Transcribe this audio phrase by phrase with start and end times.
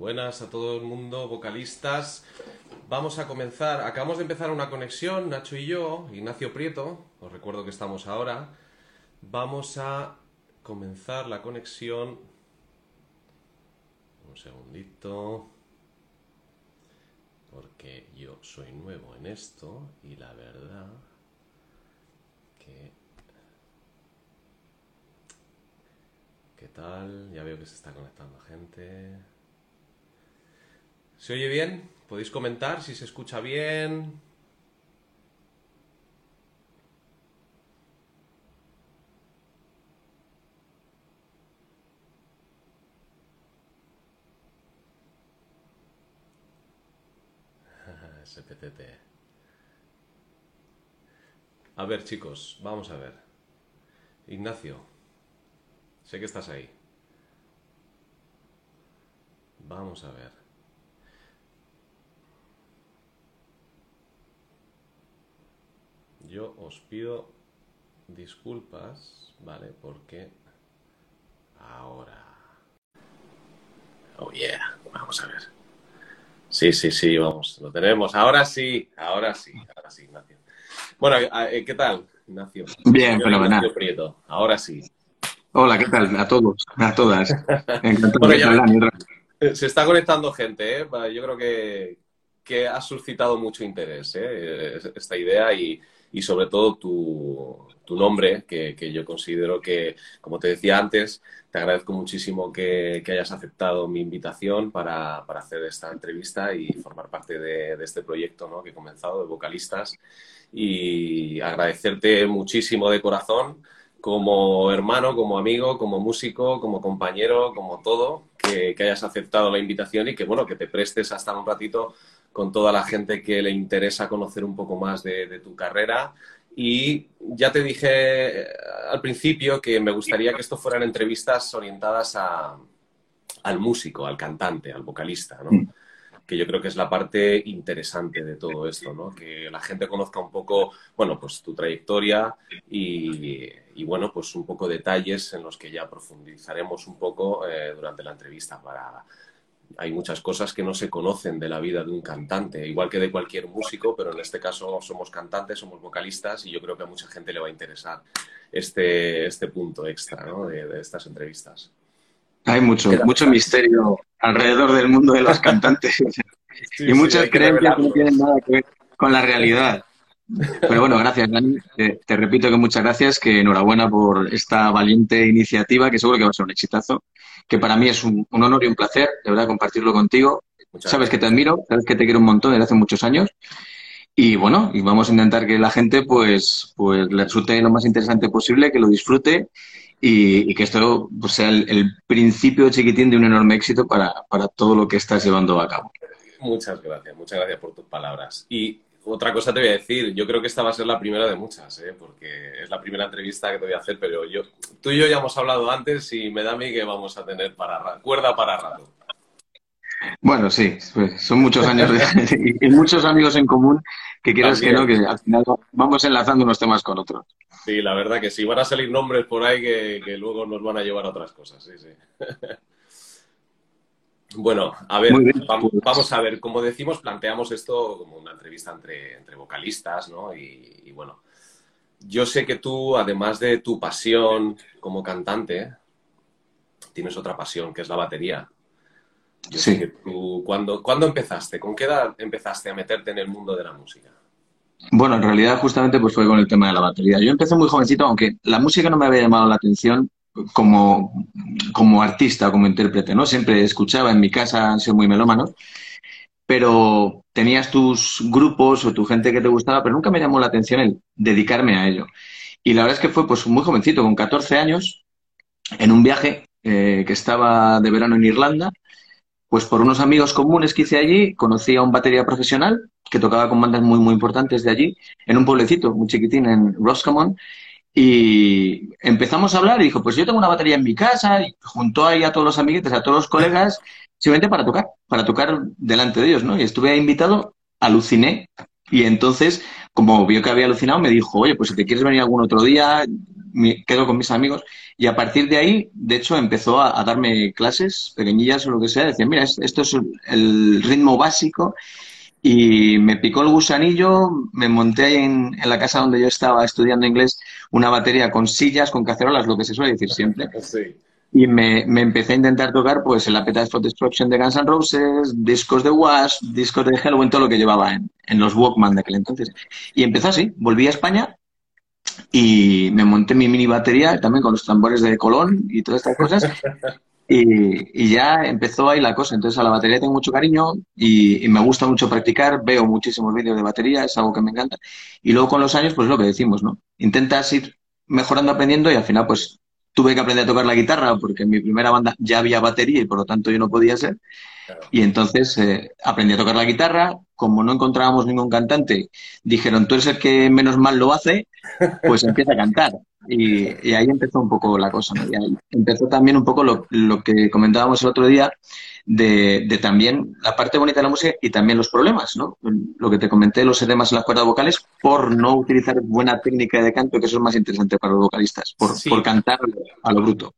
[0.00, 2.24] buenas a todo el mundo, vocalistas.
[2.88, 3.82] Vamos a comenzar.
[3.82, 8.48] Acabamos de empezar una conexión, Nacho y yo, Ignacio Prieto, os recuerdo que estamos ahora.
[9.20, 10.16] Vamos a
[10.62, 12.18] comenzar la conexión.
[14.26, 15.50] Un segundito.
[17.50, 20.88] Porque yo soy nuevo en esto y la verdad
[22.58, 22.90] que...
[26.56, 27.30] ¿Qué tal?
[27.34, 29.39] Ya veo que se está conectando gente.
[31.20, 31.88] ¿Se oye bien?
[32.08, 34.20] ¿Podéis comentar si se escucha bien?
[51.76, 53.14] A ver, chicos, vamos a ver.
[54.26, 54.76] Ignacio,
[56.04, 56.70] sé que estás ahí.
[59.68, 60.39] Vamos a ver.
[66.30, 67.28] Yo os pido
[68.06, 69.72] disculpas, ¿vale?
[69.82, 70.28] Porque
[71.58, 72.24] ahora...
[74.18, 75.42] Oh, yeah, vamos a ver.
[76.48, 78.14] Sí, sí, sí, vamos, lo tenemos.
[78.14, 80.36] Ahora sí, ahora sí, ahora sí, Ignacio.
[80.98, 82.64] Bueno, eh, ¿qué tal, Ignacio?
[82.84, 83.58] Bien, fenomenal.
[83.58, 84.82] Ignacio Prieto, ahora sí.
[85.52, 86.14] Hola, ¿qué tal?
[86.14, 87.30] A todos, a todas.
[87.82, 88.36] Encantado bueno,
[89.40, 90.86] ya, Se está conectando gente, ¿eh?
[91.12, 91.98] Yo creo que,
[92.44, 94.78] que ha suscitado mucho interés ¿eh?
[94.94, 95.80] esta idea y,
[96.12, 101.22] y sobre todo tu, tu nombre, que, que, yo considero que, como te decía antes,
[101.50, 106.72] te agradezco muchísimo que, que hayas aceptado mi invitación para, para, hacer esta entrevista y
[106.74, 108.62] formar parte de, de este proyecto ¿no?
[108.62, 109.94] que he comenzado de vocalistas.
[110.52, 113.62] Y agradecerte muchísimo de corazón
[114.00, 119.58] como hermano, como amigo, como músico, como compañero, como todo, que, que, hayas aceptado la
[119.58, 121.94] invitación y que, bueno, que te prestes hasta un ratito
[122.32, 126.14] con toda la gente que le interesa conocer un poco más de, tu carrera.
[126.54, 128.46] Y ya te dije eh,
[128.90, 134.82] al principio que me gustaría que esto fueran entrevistas orientadas al músico, al cantante, al
[134.82, 135.50] vocalista, ¿no?
[135.52, 135.68] Mm.
[136.26, 139.12] que yo creo que es la parte interesante de todo esto, ¿no?
[139.12, 142.34] Que la gente conozca un poco, bueno, pues tu trayectoria
[142.70, 147.72] y, y bueno, pues un poco detalles en los que ya profundizaremos un poco eh,
[147.74, 149.04] durante la entrevista para,
[149.78, 152.98] hay muchas cosas que no se conocen de la vida de un cantante, igual que
[152.98, 156.82] de cualquier músico, pero en este caso somos cantantes, somos vocalistas y yo creo que
[156.82, 158.02] a mucha gente le va a interesar
[158.52, 160.46] este, este punto extra ¿no?
[160.46, 161.70] de, estas entrevistas.
[162.44, 165.96] Hay mucho, mucho misterio alrededor del mundo de los cantantes
[166.78, 168.64] y muchas creencias que no tienen nada que ver
[168.96, 169.84] con la realidad.
[170.60, 171.56] Pero bueno, gracias, Dani.
[171.76, 176.30] Te, repito que muchas gracias, que enhorabuena por esta valiente iniciativa, que seguro que va
[176.30, 177.04] a ser un exitazo,
[177.48, 180.44] que para mí es un, honor y un placer, de verdad, compartirlo contigo.
[180.78, 183.30] sabes que te admiro, sabes que te quiero un montón desde hace muchos años.
[184.14, 187.84] Y bueno, y vamos a intentar que la gente pues, pues le resulte lo más
[187.84, 189.48] interesante posible, que lo disfrute
[190.00, 194.48] y, que esto pues, sea el, el, principio chiquitín de un enorme éxito para, para
[194.48, 195.92] todo lo que estás llevando a cabo.
[196.40, 198.46] Muchas gracias, muchas gracias por tus palabras.
[198.48, 200.98] Y otra cosa te voy a decir, yo creo que esta va a ser la
[200.98, 201.94] primera de muchas, ¿eh?
[201.98, 204.42] porque es la primera entrevista que te voy a hacer, pero yo,
[204.82, 207.24] tú y yo ya hemos hablado antes y me da a mí que vamos a
[207.24, 208.92] tener para, cuerda para rato.
[210.20, 213.82] Bueno, sí, pues, son muchos años de, y muchos amigos en común
[214.22, 217.26] que quieras que no, que al final vamos enlazando unos temas con otros.
[217.64, 220.62] Sí, la verdad que sí, van a salir nombres por ahí que, que luego nos
[220.62, 221.88] van a llevar a otras cosas, sí, sí.
[224.36, 225.46] Bueno, a ver, pues.
[225.82, 230.34] vamos, a ver, como decimos, planteamos esto como una entrevista entre, entre vocalistas, ¿no?
[230.34, 231.22] Y, bueno,
[232.00, 235.74] yo sé que tú, además de tu pasión como cantante,
[236.92, 238.48] tienes otra pasión, que es la batería.
[239.48, 239.72] Yo sí.
[239.72, 241.58] sé que tú, ¿cuándo, ¿cuándo empezaste?
[241.58, 244.10] ¿Con qué edad empezaste a meterte en el mundo de la música?
[244.92, 247.18] Bueno, en realidad justamente pues fue con el tema de la batería.
[247.20, 250.08] Yo empecé muy jovencito, aunque la música no me había llamado la atención,
[250.52, 251.26] como,
[251.72, 253.26] como artista, como intérprete, ¿no?
[253.26, 255.52] Siempre escuchaba en mi casa, han muy melómanos,
[256.46, 260.46] pero tenías tus grupos o tu gente que te gustaba, pero nunca me llamó la
[260.46, 262.06] atención el dedicarme a ello.
[262.64, 265.04] Y la verdad es que fue pues muy jovencito, con 14 años,
[265.78, 268.70] en un viaje eh, que estaba de verano en Irlanda,
[269.48, 273.48] pues por unos amigos comunes que hice allí, conocí a un batería profesional que tocaba
[273.48, 274.96] con bandas muy, muy importantes de allí,
[275.26, 277.36] en un pueblecito muy chiquitín en Roscommon,
[277.94, 281.54] y empezamos a hablar y dijo, pues yo tengo una batería en mi casa, y
[281.62, 283.80] juntó ahí a todos los amiguetes, a todos los colegas,
[284.18, 286.58] simplemente para tocar, para tocar delante de ellos, ¿no?
[286.58, 288.48] Y estuve invitado, aluciné,
[288.90, 292.20] y entonces, como vio que había alucinado, me dijo, oye, pues si te quieres venir
[292.20, 293.04] algún otro día,
[293.86, 294.62] quedo con mis amigos
[294.96, 298.88] y a partir de ahí, de hecho, empezó a, darme clases pequeñillas o lo que
[298.88, 299.06] sea.
[299.06, 299.96] Decía, mira, esto es
[300.26, 301.74] el ritmo básico
[302.42, 307.06] y me picó el gusanillo, me monté ahí en, la casa donde yo estaba estudiando
[307.06, 307.38] inglés
[307.70, 310.48] una batería con sillas, con cacerolas, lo que se suele decir siempre.
[311.32, 314.66] Y me, me, empecé a intentar tocar pues el Appetite for Destruction de Guns N'
[314.66, 318.96] Roses, discos de Wasp, discos de Halloween, todo lo que llevaba en, en los Walkman
[318.96, 319.48] de aquel entonces.
[319.94, 321.36] Y empezó así, volví a España
[322.32, 326.16] y me monté mi mini batería también con los tambores de Colón y todas estas
[326.16, 326.44] cosas.
[327.32, 329.36] Y, ya empezó ahí la cosa.
[329.36, 332.62] Entonces a la batería tengo mucho cariño y, me gusta mucho practicar.
[332.64, 334.76] Veo muchísimos vídeos de batería, es algo que me encanta.
[335.22, 336.78] Y luego con los años, pues lo que decimos, ¿no?
[336.98, 337.76] Intentas ir
[338.08, 339.60] mejorando, aprendiendo y al final, pues
[339.92, 343.00] tuve que aprender a tocar la guitarra porque en mi primera banda ya había batería
[343.00, 344.16] y por lo tanto yo no podía ser.
[344.90, 347.16] Y entonces eh, aprendí a tocar la guitarra.
[347.40, 349.08] Como no encontrábamos ningún cantante,
[349.42, 351.48] dijeron, tú eres el que menos mal lo hace,
[352.02, 352.92] pues empieza a cantar.
[353.26, 355.14] Y, ahí empezó un poco la cosa.
[355.16, 358.52] Y ahí empezó también un poco lo, que comentábamos el otro día
[359.06, 362.58] de, también la parte bonita de la música y también los problemas, ¿no?
[362.98, 366.82] Lo que te comenté, los edemas en las cuerdas vocales, por no utilizar buena técnica
[366.82, 369.60] de canto, que eso es más interesante para los vocalistas, por, por cantar
[370.02, 370.54] a lo bruto.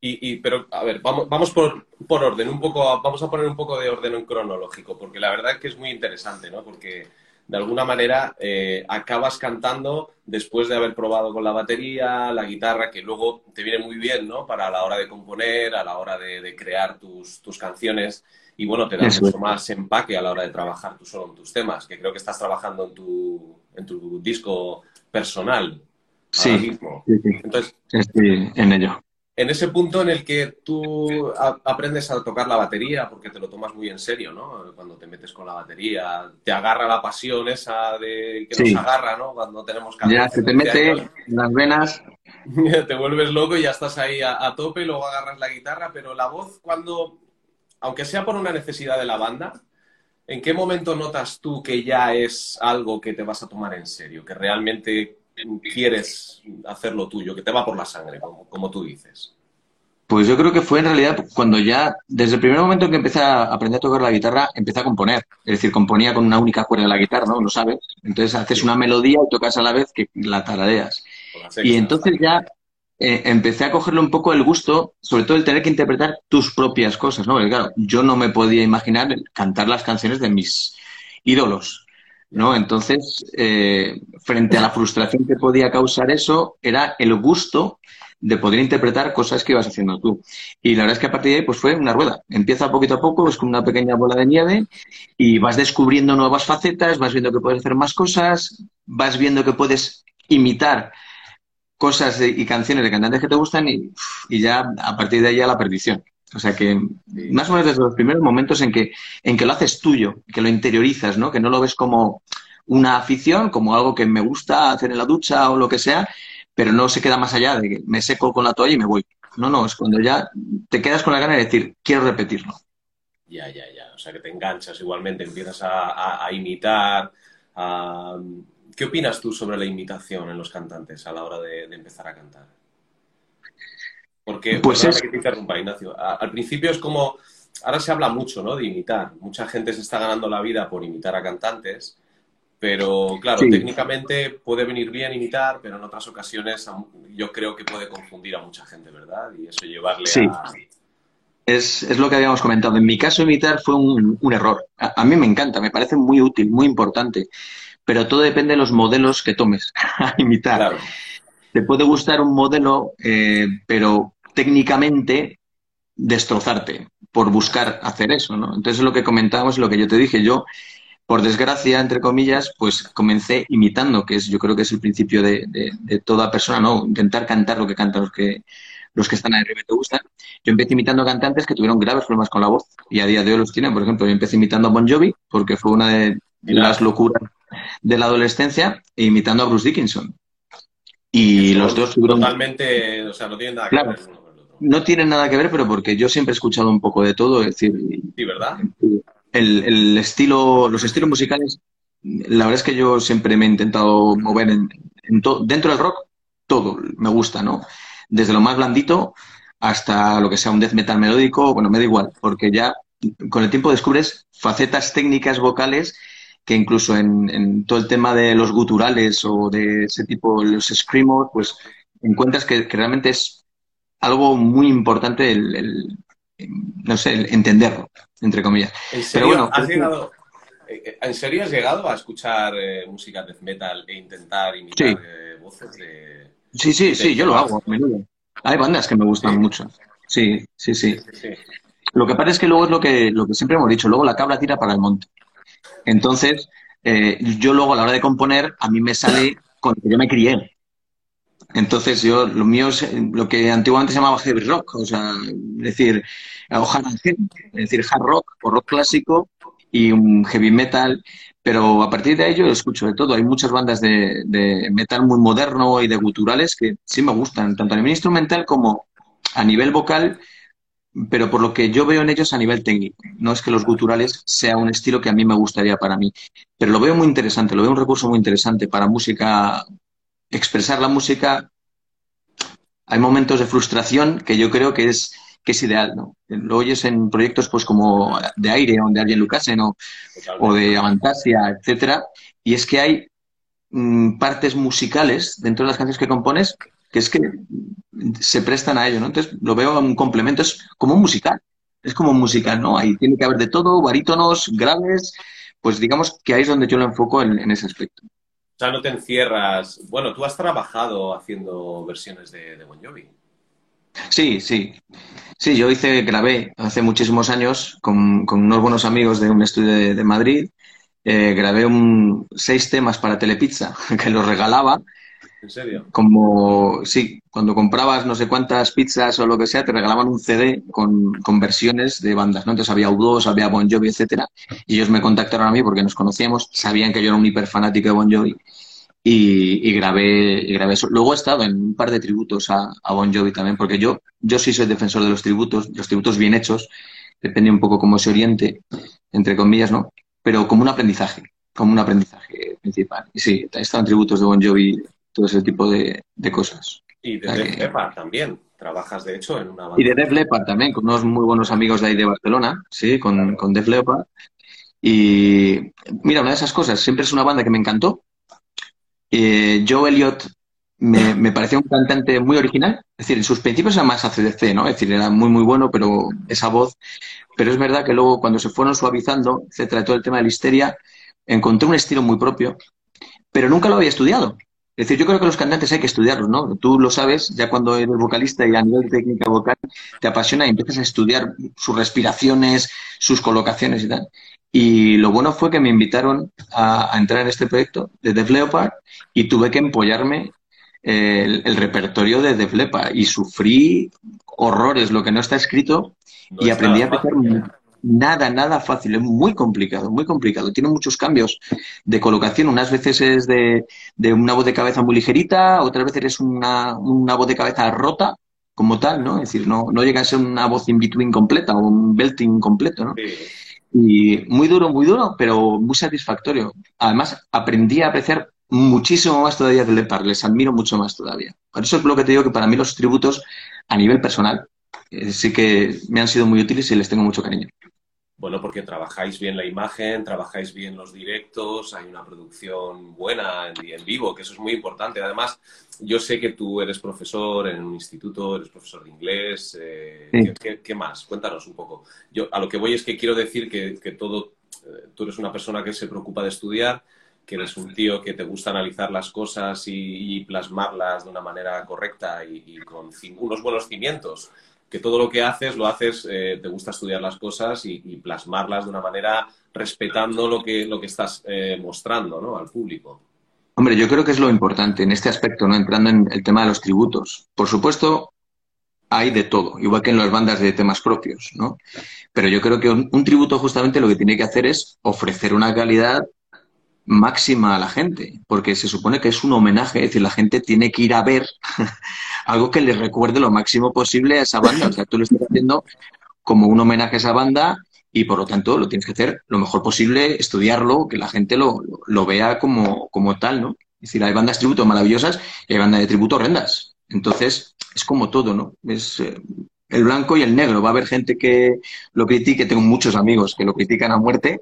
[0.00, 3.56] Y, pero, a ver, vamos, vamos por, por, orden, un poco, vamos a poner un
[3.56, 6.62] poco de orden en cronológico, porque la verdad es que es muy interesante, ¿no?
[6.62, 7.08] Porque
[7.48, 12.92] de alguna manera eh, acabas cantando después de haber probado con la batería, la guitarra,
[12.92, 14.46] que luego te viene muy bien, ¿no?
[14.46, 18.24] Para la hora de componer, a la hora de, crear tus, tus, canciones
[18.56, 21.34] y bueno, te da mucho más empaque a la hora de trabajar tú solo en
[21.34, 25.82] tus temas, que creo que estás trabajando en tu, en tu disco personal.
[26.30, 27.02] Sí, mismo.
[27.04, 27.30] sí, sí.
[27.42, 29.02] Entonces, estoy en ello
[29.38, 31.32] en ese punto en el que tú
[31.64, 34.74] aprendes a tocar la batería, porque te lo tomas muy en serio, ¿no?
[34.74, 39.16] Cuando te metes con la batería, te agarra la pasión esa de que nos agarra,
[39.16, 39.34] ¿no?
[39.34, 42.02] Cuando tenemos Ya se te mete en las venas.
[42.88, 46.16] te vuelves loco y ya estás ahí a, a, tope, luego agarras la guitarra, pero
[46.16, 47.20] la voz cuando,
[47.78, 49.52] aunque sea por una necesidad de la banda,
[50.26, 53.86] ¿en qué momento notas tú que ya es algo que te vas a tomar en
[53.86, 55.17] serio, que realmente
[55.72, 59.34] quieres hacerlo tuyo, que te va por la sangre, como, tú dices?
[60.06, 62.96] Pues yo creo que fue en realidad cuando ya, desde el primer momento en que
[62.96, 65.26] empecé a aprender a tocar la guitarra, empecé a componer.
[65.44, 67.40] Es decir, componía con una única cuerda de la guitarra, ¿no?
[67.42, 67.78] Lo sabes.
[68.02, 71.04] Entonces haces una melodía y tocas a la vez que la taradeas.
[71.62, 72.42] Y entonces ya
[72.98, 76.52] eh, empecé a cogerle un poco el gusto, sobre todo el tener que interpretar tus
[76.52, 77.34] propias cosas, ¿no?
[77.34, 80.74] Porque claro, yo no me podía imaginar cantar las canciones de mis
[81.22, 81.86] ídolos.
[82.30, 82.54] ¿No?
[82.54, 87.80] Entonces, eh, frente a la frustración que podía causar eso, era el gusto
[88.20, 90.20] de poder interpretar cosas que ibas haciendo tú.
[90.62, 92.22] Y la verdad es que a partir de ahí, pues fue una rueda.
[92.28, 94.66] Empieza poquito a poco, es como una pequeña bola de nieve
[95.16, 99.52] y vas descubriendo nuevas facetas, vas viendo que puedes hacer más cosas, vas viendo que
[99.52, 100.92] puedes imitar
[101.76, 103.92] cosas y canciones de cantantes que te gustan y,
[104.28, 106.02] y ya a partir de ahí a la perdición.
[106.34, 106.74] O sea que
[107.30, 108.92] más o menos desde los primeros momentos en que,
[109.22, 111.30] en que lo haces tuyo, que lo interiorizas, ¿no?
[111.30, 112.22] Que no lo ves como
[112.66, 116.08] una afición, como algo que me gusta hacer en la ducha o lo que sea,
[116.54, 118.84] pero no se queda más allá de que me seco con la toalla y me
[118.84, 119.06] voy.
[119.36, 120.28] No, no, es cuando ya
[120.68, 122.52] te quedas con la gana de decir, quiero repetirlo.
[123.26, 123.92] Ya, ya, ya.
[123.94, 127.10] O sea que te enganchas igualmente, empiezas a, imitar.
[128.76, 132.14] ¿Qué opinas tú sobre la imitación en los cantantes a la hora de empezar a
[132.14, 132.57] cantar?
[134.28, 135.00] Porque, pues es...
[135.00, 135.98] que te interrumpa, Ignacio.
[135.98, 137.16] al principio es como,
[137.64, 138.56] ahora se habla mucho, ¿no?
[138.56, 139.12] De imitar.
[139.20, 141.96] Mucha gente se está ganando la vida por imitar a cantantes,
[142.58, 146.70] pero claro, técnicamente puede venir bien imitar, pero en otras ocasiones
[147.14, 149.30] yo creo que puede confundir a mucha gente, ¿verdad?
[149.38, 150.52] Y eso llevarle a...
[151.46, 152.76] Es, es, lo que habíamos comentado.
[152.76, 154.66] En mi caso, imitar fue un, error.
[154.76, 157.30] A, a, mí me encanta, me parece muy útil, muy importante,
[157.82, 160.58] pero todo depende de los modelos que tomes a imitar.
[160.58, 160.76] Claro.
[161.52, 165.40] Te puede gustar un modelo, eh, pero técnicamente
[165.96, 168.54] destrozarte por buscar hacer eso, ¿no?
[168.54, 170.44] Entonces lo que comentábamos, lo que yo te dije, yo,
[171.06, 175.22] por desgracia, entre comillas, pues comencé imitando, que es, yo creo que es el principio
[175.22, 175.44] de,
[176.04, 176.86] toda persona, ¿no?
[176.86, 178.44] Intentar cantar lo que cantan los que,
[178.94, 180.00] los que están arriba y te gustan.
[180.44, 183.32] Yo empecé imitando cantantes que tuvieron graves problemas con la voz y a día de
[183.32, 183.72] hoy los tienen.
[183.72, 187.28] Por ejemplo, yo empecé imitando a Bon Jovi porque fue una de las locuras
[187.82, 190.14] de la adolescencia e imitando a Bruce Dickinson.
[191.10, 192.20] Y los dos tuvieron...
[192.20, 194.27] Totalmente, o sea, no tienen nada que ver
[194.60, 197.40] no tiene nada que ver, pero porque yo siempre he escuchado un poco de todo,
[197.40, 197.72] es decir,
[198.16, 198.58] sí, ¿verdad?
[199.32, 201.60] El, estilo, los estilos musicales,
[202.02, 204.68] la verdad es que yo siempre me he intentado mover en,
[205.46, 206.06] dentro del rock,
[206.46, 207.62] todo me gusta, ¿no?
[208.08, 209.14] Desde lo más blandito
[209.60, 212.74] hasta lo que sea un death metal melódico, bueno, me da igual, porque ya
[213.30, 215.96] con el tiempo descubres facetas técnicas vocales
[216.44, 220.68] que incluso en, en todo el tema de los guturales o de ese tipo, los
[220.68, 221.58] screamos, pues
[222.02, 223.37] encuentras que, realmente es
[224.00, 225.98] algo muy importante el,
[226.84, 227.90] no sé, entenderlo,
[228.20, 228.72] entre comillas.
[228.92, 230.12] ¿En serio, has llegado,
[230.68, 235.36] eh, ¿En serio has llegado a escuchar eh, música death metal e intentar imitar eh,
[235.40, 236.30] voces de...
[236.52, 238.04] Sí, sí, sí, yo lo hago a menudo.
[238.44, 239.68] Hay bandas que me gustan mucho.
[240.06, 240.96] Sí, sí, sí,
[241.92, 244.04] Lo que pasa es que luego es lo que, lo que siempre hemos dicho, luego
[244.04, 245.08] la cabra tira para el monte.
[245.84, 246.48] Entonces,
[246.82, 249.98] yo luego a la hora de componer, a mí me sale con lo que yo
[249.98, 250.57] me crié.
[251.54, 255.32] Entonces, yo, lo mío es lo que antiguamente se llamaba heavy rock, o sea, es
[255.64, 256.02] decir,
[256.50, 257.16] o hard, es
[257.52, 259.28] decir, hard rock o rock clásico
[259.70, 261.02] y un heavy metal,
[261.42, 263.14] pero a partir de yo escucho de todo.
[263.14, 267.56] Hay muchas bandas de, de metal muy moderno y de guturales que sí me gustan,
[267.56, 268.86] tanto a nivel instrumental como
[269.34, 270.20] a nivel vocal,
[271.10, 272.96] pero por lo que yo veo en ellos a nivel técnico.
[273.18, 276.12] No es que los guturales sea un estilo que a mí me gustaría para mí,
[276.58, 279.64] pero lo veo muy interesante, lo veo un recurso muy interesante para música,
[280.30, 281.50] expresar la música.
[282.86, 285.12] Hay momentos de frustración que yo creo que es
[285.44, 286.16] que es ideal, ¿no?
[286.26, 289.76] Lo oyes en proyectos pues como de Aire o de Arjen Lucasen o,
[290.40, 292.04] o de Avantasia, etcétera,
[292.44, 293.06] y es que hay
[293.70, 296.54] mm, partes musicales dentro de las canciones que compones
[296.90, 297.20] que es que
[298.20, 299.06] se prestan a ello, ¿no?
[299.06, 301.40] Entonces lo veo un complemento, es como un musical,
[301.82, 302.78] es como un musical, ¿no?
[302.78, 305.12] Ahí tiene que haber de todo, barítonos, graves,
[305.60, 308.02] pues digamos que ahí es donde yo lo enfoco en, ese aspecto.
[308.58, 309.80] O sea, no te encierras.
[309.88, 313.08] Bueno, tú has trabajado haciendo versiones de, de Bon Jovi.
[314.10, 314.74] Sí, sí.
[315.38, 320.02] Sí, yo hice, grabé hace muchísimos años con, unos buenos amigos de un estudio de,
[320.04, 320.50] Madrid.
[321.04, 324.82] Eh, grabé un, seis temas para Telepizza que los regalaba.
[325.40, 325.86] ¿En serio?
[325.92, 330.18] Como, sí, cuando comprabas no sé cuántas pizzas o lo que sea, te regalaban un
[330.18, 332.52] CD con, con versiones de bandas, ¿no?
[332.52, 334.26] Entonces había U2, había Bon Jovi, etcétera.
[334.66, 337.88] Y ellos me contactaron a mí porque nos conocíamos, sabían que yo era un hiperfanático
[337.88, 338.36] de Bon Jovi
[339.02, 340.88] y, grabé, y grabé eso.
[340.90, 344.38] Luego he estado en un par de tributos a, Bon Jovi también, porque yo, yo
[344.38, 346.68] sí soy defensor de los tributos, los tributos bien hechos,
[347.20, 348.62] depende un poco cómo se oriente,
[349.12, 349.92] entre comillas, ¿no?
[350.22, 351.22] Pero como un aprendizaje,
[351.54, 353.04] como un aprendizaje principal.
[353.12, 354.76] Y sí, he estado en tributos de Bon Jovi,
[355.12, 356.82] todo ese tipo de, cosas.
[357.02, 358.40] Y de Def Leppard también.
[358.56, 359.80] Trabajas, de hecho, en una banda.
[359.80, 362.98] Y de Def Leppard también, con unos muy buenos amigos de ahí de Barcelona, sí,
[362.98, 364.04] con, con Def Leppard.
[364.82, 365.72] Y
[366.02, 368.02] mira, una de esas cosas, siempre es una banda que me encantó,
[369.10, 370.24] eh, Joe Elliott
[370.78, 372.80] me, me, pareció un cantante muy original.
[372.96, 374.66] Es decir, en sus principios era más ACDC, ¿no?
[374.66, 376.76] Es decir, era muy, muy bueno, pero esa voz.
[377.36, 380.28] Pero es verdad que luego, cuando se fueron suavizando, etcétera, todo el tema de la
[380.28, 380.76] histeria,
[381.26, 382.56] encontré un estilo muy propio,
[383.32, 384.38] pero nunca lo había estudiado.
[384.78, 386.54] Es decir, yo creo que los cantantes hay que estudiarlos, ¿no?
[386.54, 389.56] Tú lo sabes, ya cuando eres vocalista y a nivel de técnica vocal
[390.00, 392.70] te apasiona y empiezas a estudiar sus respiraciones,
[393.00, 394.06] sus colocaciones y tal.
[394.52, 398.70] Y lo bueno fue que me invitaron a, entrar en este proyecto de Def Leppard
[399.12, 400.30] y tuve que empollarme
[400.84, 403.90] el, repertorio de Def Leppard y sufrí
[404.26, 405.96] horrores, lo que no está escrito
[406.30, 407.14] y aprendí a empezar
[407.88, 410.52] nada, nada fácil, es muy complicado, muy complicado.
[410.52, 411.40] Tiene muchos cambios
[411.84, 413.64] de colocación, unas veces es de,
[413.96, 417.70] de una voz de cabeza muy ligerita, otras veces es una, una voz de cabeza
[417.70, 418.14] rota
[418.54, 419.16] como tal, ¿no?
[419.22, 422.40] Es decir, no, no llega a ser una voz in between completa o un belting
[422.40, 422.94] completo, ¿no?
[423.72, 426.52] Y muy duro, muy duro, pero muy satisfactorio.
[426.78, 431.34] Además, aprendí a apreciar muchísimo más todavía de Lepar, les admiro mucho más todavía.
[431.50, 433.22] Por eso es lo que te digo que para mí los tributos
[433.68, 434.48] a nivel personal
[434.90, 437.48] eh, sí que me han sido muy útiles y les tengo mucho cariño.
[438.18, 443.84] Bueno, porque trabajáis bien la imagen, trabajáis bien los directos, hay una producción buena en,
[443.84, 445.00] vivo, que eso es muy importante.
[445.00, 445.38] Además,
[445.78, 449.56] yo sé que tú eres profesor en un instituto, eres profesor de inglés.
[449.60, 450.34] Eh,
[450.64, 451.04] ¿qué, más?
[451.04, 451.84] Cuéntanos un poco.
[452.10, 454.32] Yo a lo que voy es que quiero decir que, todo,
[454.66, 456.82] eh, tú eres una persona que se preocupa de estudiar,
[457.24, 461.64] que eres un tío que te gusta analizar las cosas y, plasmarlas de una manera
[461.64, 464.32] correcta y, y con unos buenos cimientos
[464.68, 468.64] que todo lo que haces lo haces, eh, te gusta estudiar las cosas y, plasmarlas
[468.64, 472.36] de una manera respetando lo que, lo que estás eh, mostrando ¿no?
[472.36, 473.00] al público.
[473.54, 475.56] Hombre, yo creo que es lo importante en este aspecto, ¿no?
[475.56, 477.28] entrando en el tema de los tributos.
[477.34, 478.12] Por supuesto,
[478.90, 481.58] hay de todo, igual que en las bandas de temas propios, ¿no?
[482.12, 485.54] Pero yo creo que un tributo justamente lo que tiene que hacer es ofrecer una
[485.54, 486.02] calidad
[486.88, 490.40] máxima a la gente, porque se supone que es un homenaje, es decir, la gente
[490.40, 491.28] tiene que ir a ver
[492.26, 494.68] algo que le recuerde lo máximo posible a esa banda.
[494.68, 495.64] O sea, tú lo estás haciendo
[496.22, 497.58] como un homenaje a esa banda
[497.92, 501.36] y por lo tanto lo tienes que hacer lo mejor posible, estudiarlo, que la gente
[501.36, 503.56] lo, lo vea como, como tal, ¿no?
[503.80, 506.74] Es decir, hay bandas tributo maravillosas y hay bandas de tributo horrendas.
[506.88, 508.54] Entonces, es como todo, ¿no?
[508.64, 509.20] Es eh,
[509.68, 510.62] el blanco y el negro.
[510.62, 511.60] Va a haber gente que
[511.92, 514.40] lo critique, tengo muchos amigos que lo critican a muerte,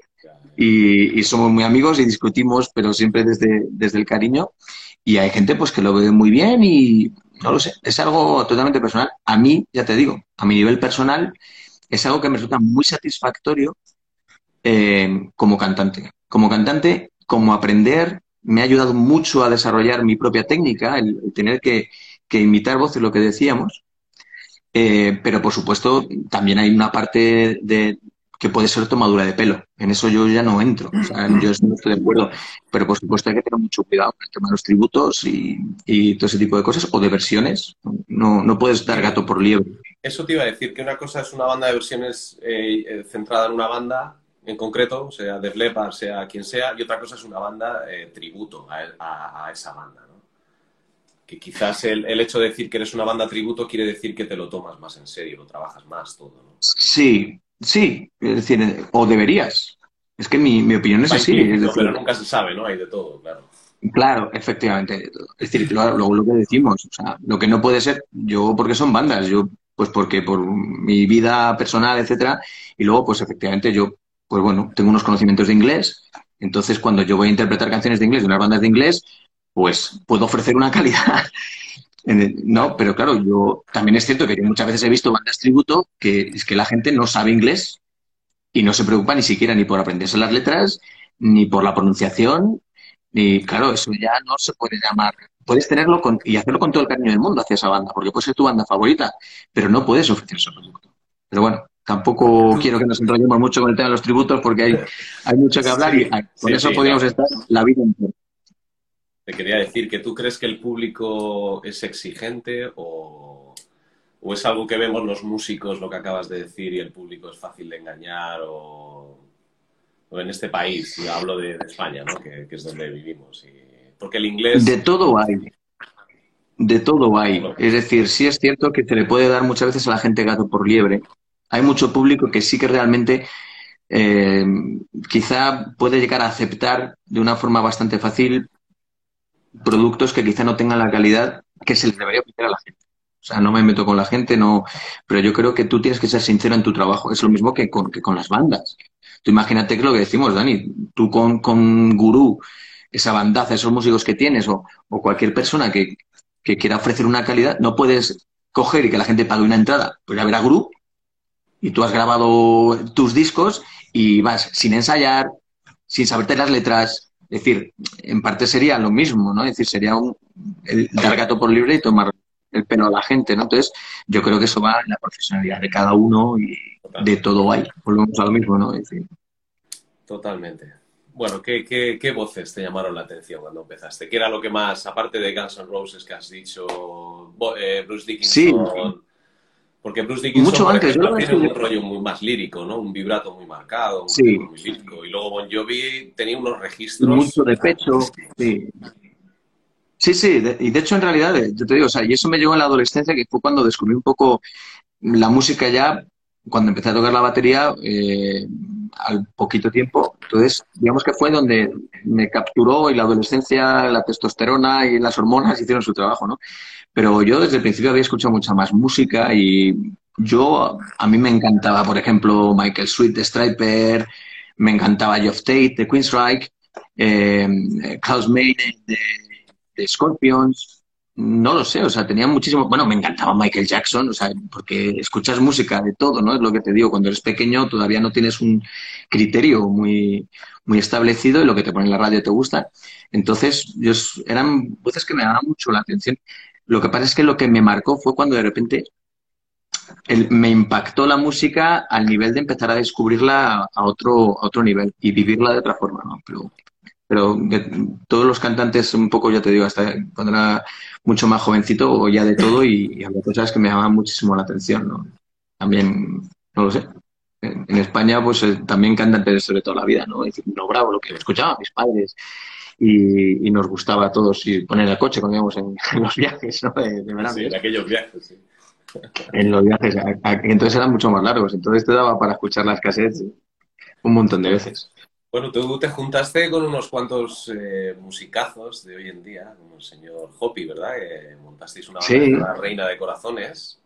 [0.57, 4.49] y, somos muy amigos y discutimos, pero siempre desde, desde el cariño.
[5.03, 8.45] Y hay gente pues que lo ve muy bien y, no lo sé, es algo
[8.47, 9.09] totalmente personal.
[9.25, 11.33] A mí, ya te digo, a mi nivel personal,
[11.89, 13.77] es algo que me resulta muy satisfactorio
[14.63, 16.11] eh, como cantante.
[16.27, 21.61] Como cantante, como aprender, me ha ayudado mucho a desarrollar mi propia técnica, el, tener
[21.61, 21.89] que,
[22.31, 23.83] imitar voces, lo que decíamos.
[24.73, 27.99] Eh, pero, por supuesto, también hay una parte de,
[28.39, 29.63] que puede ser tomadura de pelo.
[29.77, 30.91] En eso yo ya no entro.
[30.93, 32.29] O sea, yo no estoy de acuerdo.
[32.71, 36.15] Pero por supuesto hay que tener mucho cuidado con el tema de los tributos y,
[36.15, 37.75] todo ese tipo de cosas, o de versiones.
[38.07, 39.71] No, no puedes dar gato por liebre.
[40.01, 43.03] Eso te iba a decir, que una cosa es una banda de versiones eh, eh,
[43.03, 44.15] centrada en una banda
[44.45, 48.11] en concreto, sea de Leppard, sea quien sea, y otra cosa es una banda eh,
[48.13, 50.05] tributo a, esa banda.
[50.07, 50.21] ¿no?
[51.25, 54.23] Que quizás el, el, hecho de decir que eres una banda tributo quiere decir que
[54.23, 56.41] te lo tomas más en serio, lo trabajas más todo.
[56.41, 56.55] ¿no?
[56.59, 59.77] Sí, Sí, es decir, o deberías.
[60.17, 61.33] Es que mi, opinión es así.
[61.75, 62.65] pero nunca se sabe, ¿no?
[62.65, 63.47] Hay de todo, claro.
[63.93, 65.11] Claro, efectivamente.
[65.37, 68.73] Es decir, luego lo que decimos, o sea, lo que no puede ser, yo porque
[68.73, 72.41] son bandas, yo pues porque por mi vida personal, etcétera,
[72.75, 73.93] y luego pues efectivamente yo,
[74.27, 76.09] pues bueno, tengo unos conocimientos de inglés,
[76.39, 79.03] entonces cuando yo voy a interpretar canciones de inglés de unas bandas de inglés,
[79.53, 81.27] pues puedo ofrecer una calidad
[82.15, 85.89] no, pero claro, yo también es cierto que yo muchas veces he visto bandas tributo
[85.99, 87.81] que es que la gente no sabe inglés
[88.53, 90.79] y no se preocupa ni siquiera ni por aprenderse las letras,
[91.19, 92.61] ni por la pronunciación,
[93.11, 95.13] ni claro, eso ya no se puede llamar.
[95.45, 98.11] Puedes tenerlo con, y hacerlo con todo el cariño del mundo hacia esa banda, porque
[98.11, 99.13] puede ser tu banda favorita,
[99.51, 100.93] pero no puedes ofrecer ese producto.
[101.29, 104.63] Pero bueno, tampoco quiero que nos enrollemos mucho con el tema de los tributos porque
[104.63, 104.79] hay,
[105.25, 106.09] hay mucho que hablar y
[106.39, 108.11] con eso podríamos estar la vida entera.
[109.27, 113.53] Te quería decir que tú crees que el público es exigente o,
[114.21, 117.37] es algo que vemos los músicos, lo que acabas de decir, y el público es
[117.37, 119.19] fácil de engañar o,
[120.11, 122.17] en este país, yo hablo de, España, ¿no?
[122.21, 123.45] que, es donde vivimos.
[123.99, 124.63] porque el inglés...
[124.63, 125.35] De todo hay.
[126.57, 127.43] De todo hay.
[127.57, 130.23] Es decir, sí es cierto que se le puede dar muchas veces a la gente
[130.23, 131.01] gato por liebre.
[131.49, 133.27] Hay mucho público que sí que realmente
[133.89, 134.45] eh,
[135.09, 138.49] quizá puede llegar a aceptar de una forma bastante fácil
[139.63, 142.79] productos que quizá no tengan la calidad que se les debería ofrecer a la gente.
[143.19, 144.63] O sea, no me meto con la gente, no,
[145.05, 147.11] pero yo creo que tú tienes que ser sincero en tu trabajo.
[147.11, 148.77] Es lo mismo que con, que con las bandas.
[149.21, 152.39] Tú imagínate que lo que decimos, Dani, tú con, con Gurú,
[152.91, 155.97] esa bandaza, esos músicos que tienes, o, o cualquier persona que,
[156.43, 159.99] que, quiera ofrecer una calidad, no puedes coger y que la gente pague una entrada,
[160.05, 160.69] pues a ver a Gurú,
[161.59, 165.27] y tú has grabado tus discos y vas sin ensayar,
[165.85, 169.43] sin saberte las letras, es decir, en parte sería lo mismo, ¿no?
[169.43, 170.15] Es decir, sería un,
[170.65, 172.11] el, dar gato por libre y tomar
[172.51, 173.43] el pelo a la gente, ¿no?
[173.43, 173.71] Entonces,
[174.07, 176.57] yo creo que eso va en la profesionalidad de cada uno y
[177.03, 177.63] de todo hay.
[177.83, 178.73] Volvemos a lo mismo, ¿no?
[178.73, 179.05] Es decir,
[180.07, 180.73] Totalmente.
[181.13, 181.65] Bueno, ¿qué,
[181.99, 184.07] ¿qué, voces te llamaron la atención cuando empezaste?
[184.07, 188.05] ¿Qué era lo que más, aparte de Guns N' Roses que has dicho, eh, Bruce
[188.05, 189.03] Dickinson,
[189.87, 192.77] porque Bruce Dickinson Mucho antes, tiene un rollo muy más lírico, ¿no?
[192.77, 194.37] Un vibrato muy marcado, un sí.
[194.37, 195.05] muy lírico.
[195.05, 197.09] Y luego Bon Jovi tenía unos registros...
[197.09, 198.01] Mucho de pecho,
[198.37, 198.67] sí.
[199.97, 202.27] Sí, sí, y de hecho en realidad, eh, yo te digo, o sea, y eso
[202.27, 204.41] me llegó en la adolescencia, que fue cuando descubrí un poco
[204.99, 206.05] la música ya,
[206.49, 208.45] cuando empecé a tocar la batería, eh,
[208.91, 210.17] al poquito tiempo.
[210.21, 211.71] Entonces, digamos que fue donde
[212.03, 216.37] me capturó y la adolescencia, la testosterona y las hormonas hicieron su trabajo, ¿no?
[216.97, 219.71] Pero yo desde el principio había escuchado mucha más música y
[220.17, 224.07] yo, a mí me encantaba, por ejemplo, Michael Sweet de Striper,
[224.55, 226.49] me encantaba Geoff Tate de Queensryche,
[226.95, 227.47] eh,
[228.01, 228.55] Klaus de,
[229.75, 230.83] de, Scorpions,
[231.13, 234.95] no lo sé, o sea, tenía muchísimo, bueno, me encantaba Michael Jackson, o sea, porque
[234.97, 236.33] escuchas música de todo, ¿no?
[236.33, 238.63] Es lo que te digo, cuando eres pequeño todavía no tienes un
[239.07, 240.27] criterio muy,
[240.65, 242.69] muy establecido y lo que te pone en la radio te gusta.
[243.11, 243.93] Entonces, yo,
[244.25, 246.17] eran voces que me daban mucho la atención.
[246.67, 248.83] Lo que pasa es que lo que me marcó fue cuando de repente
[250.29, 254.93] me impactó la música al nivel de empezar a descubrirla a otro, a otro nivel
[254.99, 256.21] y vivirla de otra forma, ¿no?
[256.25, 256.51] Pero,
[257.07, 257.37] pero
[258.07, 260.63] todos los cantantes, un poco, ya te digo, hasta cuando era
[261.03, 264.43] mucho más jovencito, o ya de todo, y, había cosas que me llamaban muchísimo la
[264.43, 265.07] atención, ¿no?
[265.57, 266.21] También,
[266.55, 266.87] no lo sé.
[267.41, 270.25] En, España, pues eh, también cantantes sobre toda la vida, ¿no?
[270.25, 272.15] Es decir, no bravo, lo que escuchaban mis padres,
[272.79, 276.73] y, nos gustaba a todos y poner el coche cuando íbamos en, los viajes, ¿no?
[276.81, 277.33] De, verano.
[277.33, 278.35] Sí, en aquellos viajes, sí.
[279.33, 279.95] En los viajes,
[280.43, 283.23] entonces eran mucho más largos, entonces te daba para escuchar las cassettes
[284.03, 284.91] un montón de veces.
[285.29, 289.81] Bueno, tú te juntaste con unos cuantos eh, musicazos de hoy en día, como el
[289.81, 290.93] señor Hopi, ¿verdad?
[290.95, 293.79] Que montasteis una banda Reina de Corazones.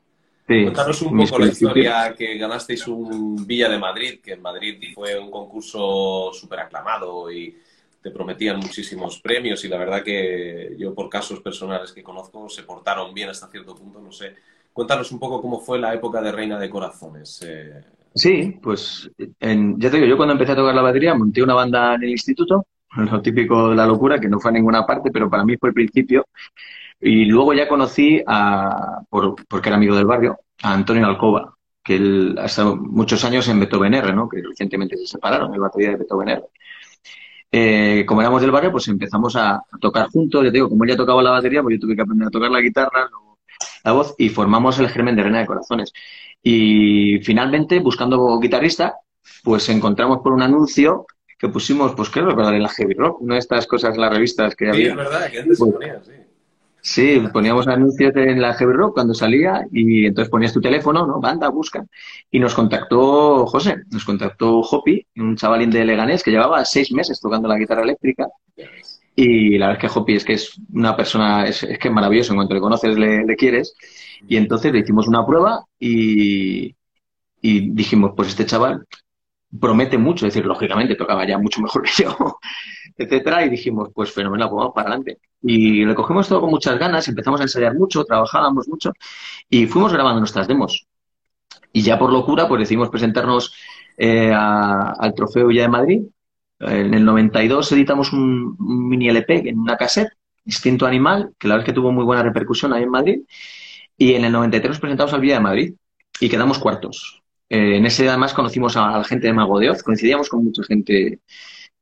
[0.48, 0.64] Sí.
[0.64, 5.18] Cuéntanos un poco la historia que ganasteis un Villa de Madrid, que en Madrid fue
[5.18, 7.58] un concurso súper aclamado y
[8.02, 12.64] te prometían muchísimos premios y la verdad que yo por casos personales que conozco se
[12.64, 14.36] portaron bien hasta cierto punto, no sé.
[14.74, 17.42] Cuéntanos un poco cómo fue la época de Reina de Corazones.
[17.46, 17.84] Eh.
[18.14, 21.96] Sí, pues ya te digo, yo cuando empecé a tocar la batería monté una banda
[21.96, 22.66] en el instituto,
[22.98, 25.70] lo típico de la locura, que no fue a ninguna parte, pero para mí fue
[25.70, 26.26] el principio.
[27.00, 32.36] Y luego ya conocí a, porque era amigo del barrio, a Antonio Alcoba, que él
[32.40, 34.30] ha estado muchos años en Beethoven R, ¿no?
[34.30, 36.44] que recientemente se separaron, el batería de Beethoven R.
[37.52, 40.44] Eh, como éramos del barrio, pues empezamos a, tocar juntos.
[40.44, 42.32] Yo te digo, como él ya tocaba la batería, pues yo tuve que aprender a
[42.32, 43.10] tocar la guitarra,
[43.84, 45.92] la voz, y formamos el germen de Reina de Corazones.
[46.42, 48.96] Y finalmente, buscando guitarrista,
[49.44, 51.06] pues encontramos por un anuncio
[51.38, 54.14] que pusimos, pues creo que en la Heavy Rock, una de estas cosas en las
[54.14, 54.86] revistas que había.
[54.86, 56.12] Sí, es verdad, que antes se pues ponía, sí.
[56.84, 61.20] Sí, poníamos anuncios en la Heavy Rock cuando salía y entonces ponías tu teléfono, ¿no?
[61.20, 61.86] Banda, busca.
[62.32, 67.20] Y nos contactó José, nos contactó Hopi, un chavalín de Leganés que llevaba seis meses
[67.20, 68.28] tocando la guitarra eléctrica.
[69.16, 72.34] Y la verdad es que Hopi es que es una persona, es, que es maravilloso,
[72.34, 73.76] en cuanto le conoces le, quieres.
[74.28, 76.76] Y entonces le hicimos una prueba y,
[77.42, 78.88] y dijimos, pues este chaval
[79.60, 82.06] promete mucho, es decir, lógicamente tocaba ya mucho mejor que
[82.98, 85.20] etcétera, y dijimos, pues fenomenal, pues vamos para adelante.
[85.42, 88.94] Y le cogimos todo con muchas ganas, empezamos a ensayar mucho, trabajábamos mucho
[89.50, 90.88] y fuimos grabando nuestras demos.
[91.74, 93.56] Y ya por locura, pues decidimos presentarnos
[93.98, 96.02] eh, al Trofeo Villa de Madrid.
[96.60, 100.12] En el 92 editamos un, mini LP en una cassette,
[100.46, 103.22] Instinto Animal, que la verdad es que tuvo muy buena repercusión ahí en Madrid.
[103.98, 105.74] Y en el 93 nos presentamos al Villa de Madrid
[106.20, 107.21] y quedamos cuartos.
[107.52, 110.64] Eh, en ese además conocimos a, la gente de Mago de Oz, coincidíamos con mucha
[110.64, 111.20] gente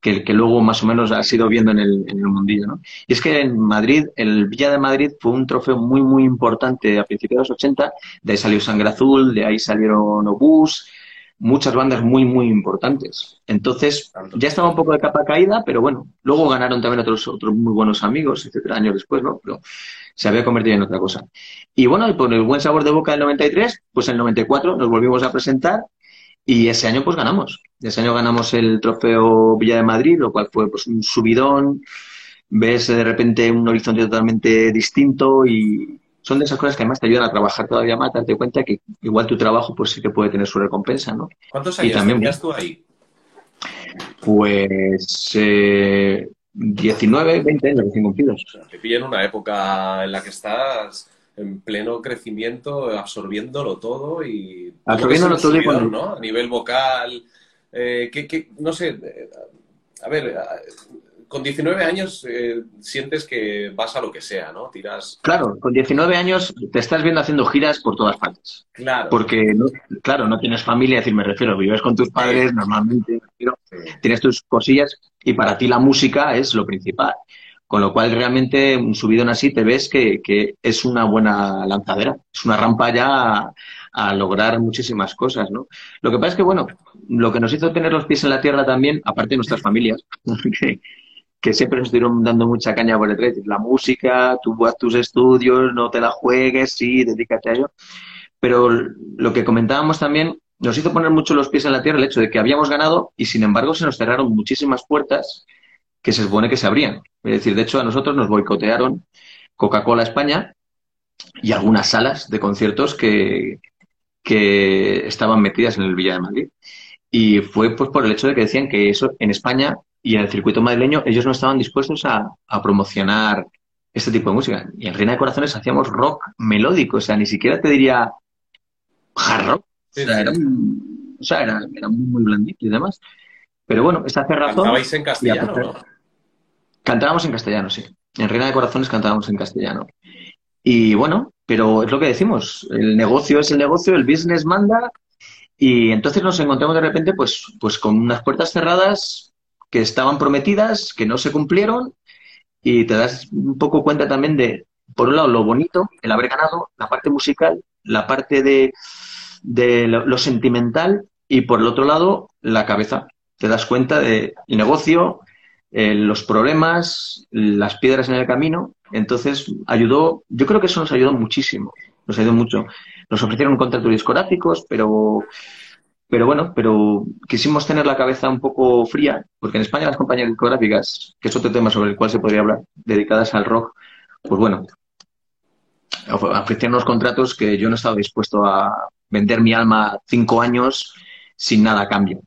[0.02, 2.66] que, que luego más o menos ha sido viendo en el, en el mundillo.
[2.66, 2.82] ¿no?
[3.06, 6.98] Y es que en Madrid, el Villa de Madrid fue un trofeo muy, muy importante
[6.98, 7.94] a principios de los 80.
[8.24, 10.90] De ahí salió Sangre Azul, de ahí salieron Obús,
[11.38, 13.40] muchas bandas muy, muy importantes.
[13.46, 17.54] Entonces, ya estaba un poco de capa caída, pero bueno, luego ganaron también otros, otros
[17.54, 19.40] muy buenos amigos, etcétera, años después, ¿no?
[19.44, 19.60] Pero
[20.20, 21.24] se había convertido en otra cosa.
[21.74, 25.24] Y bueno, por el buen sabor de boca del 93, pues el 94 nos volvimos
[25.24, 25.80] a presentar
[26.46, 27.64] y ese año pues ganamos.
[27.80, 31.82] Ese año ganamos el trofeo Villa de Madrid, lo cual fue pues un subidón.
[32.50, 37.08] Ves de repente un horizonte totalmente distinto y son de esas cosas que además te
[37.08, 40.32] ayudan a trabajar todavía más, darte cuenta que igual tu trabajo pues sí que puede
[40.32, 41.30] tener su recompensa, ¿no?
[41.50, 42.84] ¿Cuántos años también, tenías tú ahí?
[44.20, 48.46] Pues eh, 19, 20 años recién cumplidos.
[48.70, 54.74] Te pilla en una época en la que estás en pleno crecimiento, absorbiéndolo todo y...
[54.86, 56.16] Absorbiéndolo todo y ¿no?
[56.16, 57.24] A nivel vocal,
[57.72, 59.30] eh, que, no sé, eh,
[60.02, 60.36] a ver,
[61.30, 64.70] con 19 años eh, sientes que vas a lo que sea, ¿no?
[64.70, 65.20] Tiras...
[65.22, 68.66] Claro, con 19 años te estás viendo haciendo giras por todas partes.
[68.74, 69.10] Claro.
[69.12, 69.54] Porque,
[70.02, 73.22] claro, no tienes familia, es decir, me refiero, vives con tus padres normalmente,
[74.02, 77.14] tienes tus cosillas y para ti la música es lo principal.
[77.68, 82.44] Con lo cual, realmente, un subidón así te ves que, es una buena lanzadera, es
[82.44, 83.54] una rampa ya
[83.94, 85.68] a, lograr muchísimas cosas, ¿no?
[86.02, 86.66] Lo que pasa es que, bueno,
[87.08, 90.04] lo que nos hizo tener los pies en la tierra también, aparte de nuestras familias,
[91.42, 95.74] que, siempre nos estuvieron dando mucha caña por detrás, la música, tú haz tus estudios,
[95.74, 97.72] no te la juegues, sí, dedícate a ello.
[98.40, 102.06] Pero lo que comentábamos también nos hizo poner mucho los pies en la tierra el
[102.06, 105.46] hecho de que habíamos ganado y sin embargo se nos cerraron muchísimas puertas
[106.02, 107.02] que se supone que se abrían.
[107.24, 109.06] Es decir, de hecho, a nosotros nos boicotearon
[109.56, 110.54] Coca-Cola España
[111.42, 113.60] y algunas salas de conciertos que,
[114.24, 116.50] que estaban metidas en el Villa de Madrid.
[117.12, 120.22] Y fue pues por el hecho de que decían que eso en España y en
[120.22, 122.30] el circuito madrileño ellos no estaban dispuestos a,
[122.62, 123.46] promocionar
[123.94, 124.70] este tipo de música.
[124.78, 128.12] Y en Reina de Corazones hacíamos rock melódico, o sea, ni siquiera te diría
[129.16, 129.66] hard rock.
[129.66, 133.00] o sea, era, o sea, era, era muy blandito y demás.
[133.66, 134.56] Pero bueno, esta cerrazón...
[134.56, 135.74] ¿Cantabais en castellano, ¿no?
[136.84, 137.86] Cantábamos en castellano, sí.
[138.18, 139.86] En Reina de Corazones cantábamos en castellano.
[140.64, 144.92] Y bueno, pero es lo que decimos, el negocio es el negocio, el business manda,
[145.60, 149.34] y entonces nos encontramos de repente pues, pues con unas puertas cerradas
[149.70, 151.94] que estaban prometidas, que no se cumplieron,
[152.64, 156.30] y te das un poco cuenta también de, por un lado, lo bonito, el haber
[156.30, 158.74] ganado, la parte musical, la parte de,
[159.44, 165.20] de lo sentimental, y por el otro lado, la cabeza, te das cuenta del negocio,
[165.72, 168.74] eh, los problemas, las piedras en el camino.
[168.92, 171.74] Entonces, ayudó, yo creo que eso nos ayudó muchísimo,
[172.08, 172.66] nos ayudó mucho.
[173.10, 175.24] Nos ofrecieron contratos discográficos, pero,
[176.08, 180.28] pero bueno, pero quisimos tener la cabeza un poco fría, porque en España las compañías
[180.28, 183.74] discográficas, que es otro tema sobre el cual se podría hablar, dedicadas al rock,
[184.22, 184.66] pues bueno,
[186.12, 190.94] ofrecieron unos contratos que yo no estaba dispuesto a vender mi alma cinco años
[191.36, 192.22] sin nada a cambio.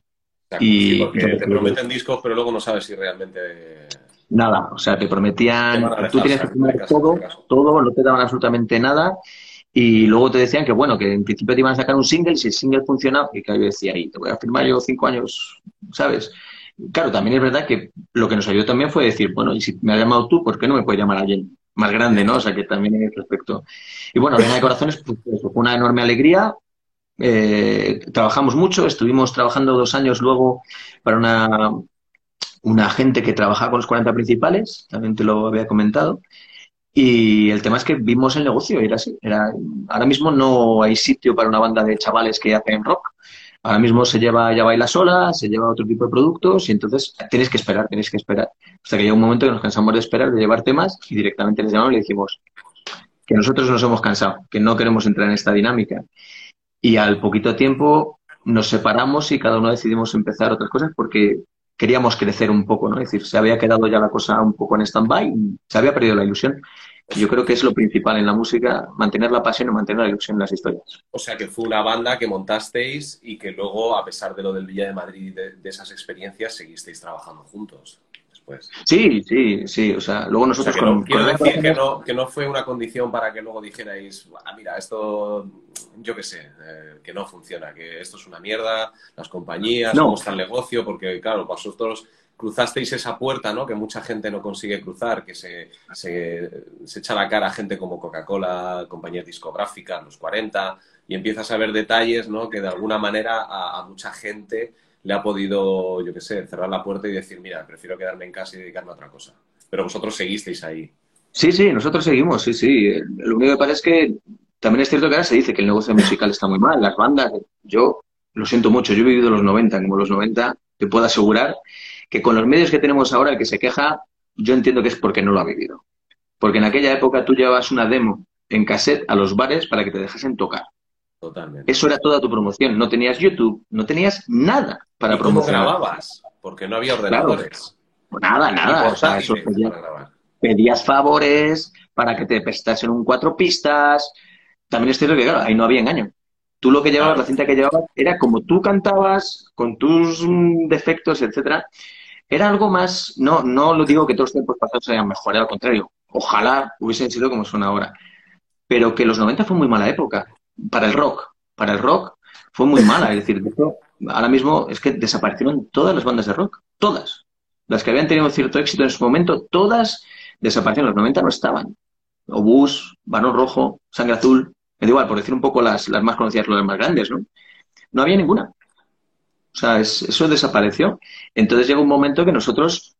[0.59, 3.87] Y porque te prometen discos, pero luego no sabes si realmente...
[4.29, 8.79] Nada, o sea, te prometían, tú tienes que firmar todo, todo, no te daban absolutamente
[8.79, 9.15] nada
[9.73, 12.35] y luego te decían que, bueno, que en principio te iban a sacar un single,
[12.35, 15.07] si el single funcionaba, y claro, yo decía, ahí, te voy a firmar yo cinco
[15.07, 16.31] años, ¿sabes?
[16.91, 19.77] Claro, también es verdad que lo que nos ayudó también fue decir, bueno, y si
[19.81, 22.35] me has llamado tú, ¿por qué no me puedes llamar alguien más grande, no?
[22.35, 23.63] O sea, que también en ese aspecto.
[24.13, 26.53] Y bueno, Reina de Corazones pues, fue una enorme alegría.
[27.17, 30.61] Eh, trabajamos mucho, estuvimos trabajando dos años luego
[31.03, 31.69] para una,
[32.63, 36.21] una que trabajaba con los 40 principales, también te lo había comentado.
[36.93, 39.17] Y el tema es que vimos el negocio, era así.
[39.21, 39.51] Era,
[39.87, 43.09] ahora mismo no hay sitio para una banda de chavales que hacen rock.
[43.63, 47.15] Ahora mismo se lleva ya baila sola, se lleva otro tipo de productos y entonces
[47.31, 48.49] tienes que esperar, tienes que esperar.
[48.83, 51.63] Hasta que llega un momento que nos cansamos de esperar, de llevar temas y directamente
[51.63, 52.41] les llamamos y le decimos
[53.25, 56.03] que nosotros nos hemos cansado, que no queremos entrar en esta dinámica.
[56.81, 61.39] Y al poquito tiempo nos separamos y cada uno decidimos empezar otras cosas porque
[61.77, 62.97] queríamos crecer un poco, ¿no?
[62.99, 65.33] Es decir, se había quedado ya la cosa un poco en stand-by,
[65.67, 66.61] se había perdido la ilusión.
[67.09, 70.09] Yo creo que es lo principal en la música, mantener la pasión y mantener la
[70.09, 70.83] ilusión en las historias.
[71.11, 74.53] O sea, que fue una banda que montasteis y que luego, a pesar de lo
[74.53, 78.01] del Villa de Madrid y de esas experiencias, seguisteis trabajando juntos.
[78.85, 79.93] Sí, sí, sí.
[79.93, 83.11] O sea, luego nosotros que no, quiero decir que no, que no fue una condición
[83.11, 85.47] para que luego dijerais, ah, mira, esto,
[85.97, 90.15] yo qué sé, eh, que no funciona, que esto es una mierda, las compañías, cómo
[90.15, 93.65] está el negocio, porque claro, vosotros cruzasteis esa puerta, ¿no?
[93.65, 96.49] Que mucha gente no consigue cruzar, que se, se,
[96.95, 101.71] echa la cara a gente como Coca-Cola, compañías discográficas, los 40, y empiezas a ver
[101.71, 102.49] detalles, ¿no?
[102.49, 106.83] Que de alguna manera a mucha gente le ha podido, yo qué sé, cerrar la
[106.83, 109.33] puerta y decir, mira, prefiero quedarme en casa y dedicarme a otra cosa.
[109.69, 110.91] Pero vosotros seguisteis ahí.
[111.31, 112.93] Sí, sí, nosotros seguimos, sí, sí.
[113.17, 114.15] Lo único que pasa es que
[114.59, 116.95] también es cierto que ahora se dice que el negocio musical está muy mal, las
[116.95, 117.31] bandas,
[117.63, 118.01] yo
[118.33, 121.55] lo siento mucho, yo he vivido los 90, como los 90, te puedo asegurar
[122.13, 124.03] que con los medios que tenemos ahora, el que se queja,
[124.35, 125.83] yo entiendo que es porque no lo ha vivido.
[126.37, 129.89] Porque en aquella época tú llevabas una demo en cassette a los bares para que
[129.89, 130.61] te dejasen tocar.
[131.19, 131.71] Totalmente.
[131.71, 132.77] Eso era toda tu promoción.
[132.77, 135.65] No tenías YouTube, no tenías nada para promocionar.
[135.65, 136.21] ¿Cómo grababas?
[136.39, 137.75] Porque no había ordenadores.
[138.21, 138.91] Nada, nada.
[138.91, 139.33] O sea, eso
[140.39, 144.13] pedías, favores para que te prestasen un cuatro pistas.
[144.69, 146.11] También es cierto que, claro, ahí no había engaño.
[146.59, 150.67] Tú lo que llevabas, la cinta que llevabas, era como tú cantabas, con tus mm,
[150.67, 151.65] defectos, etcétera.
[152.33, 155.47] Era algo más, no, no lo digo que todos los tiempos pasados sean mejores, al
[155.47, 155.91] contrario.
[156.09, 157.93] Ojalá hubiesen sido como son ahora.
[158.65, 160.25] Pero que los 90 fue muy mala época
[160.71, 161.27] para el rock.
[161.53, 162.17] Para el rock
[162.51, 163.13] fue muy mala.
[163.13, 163.43] Es decir,
[164.07, 166.59] ahora mismo es que desaparecieron todas las bandas de rock.
[166.79, 167.25] Todas.
[167.67, 170.03] Las que habían tenido cierto éxito en su momento, todas
[170.39, 170.89] desaparecieron.
[170.89, 171.77] Los 90 no estaban.
[172.27, 174.55] Obús, Barón Rojo, Sangre Azul.
[174.79, 177.23] Me da igual, por decir un poco las, las más conocidas, las más grandes, ¿no?
[177.91, 178.51] No había ninguna.
[179.53, 180.99] O sea, eso desapareció.
[181.35, 182.95] Entonces llegó un momento que nosotros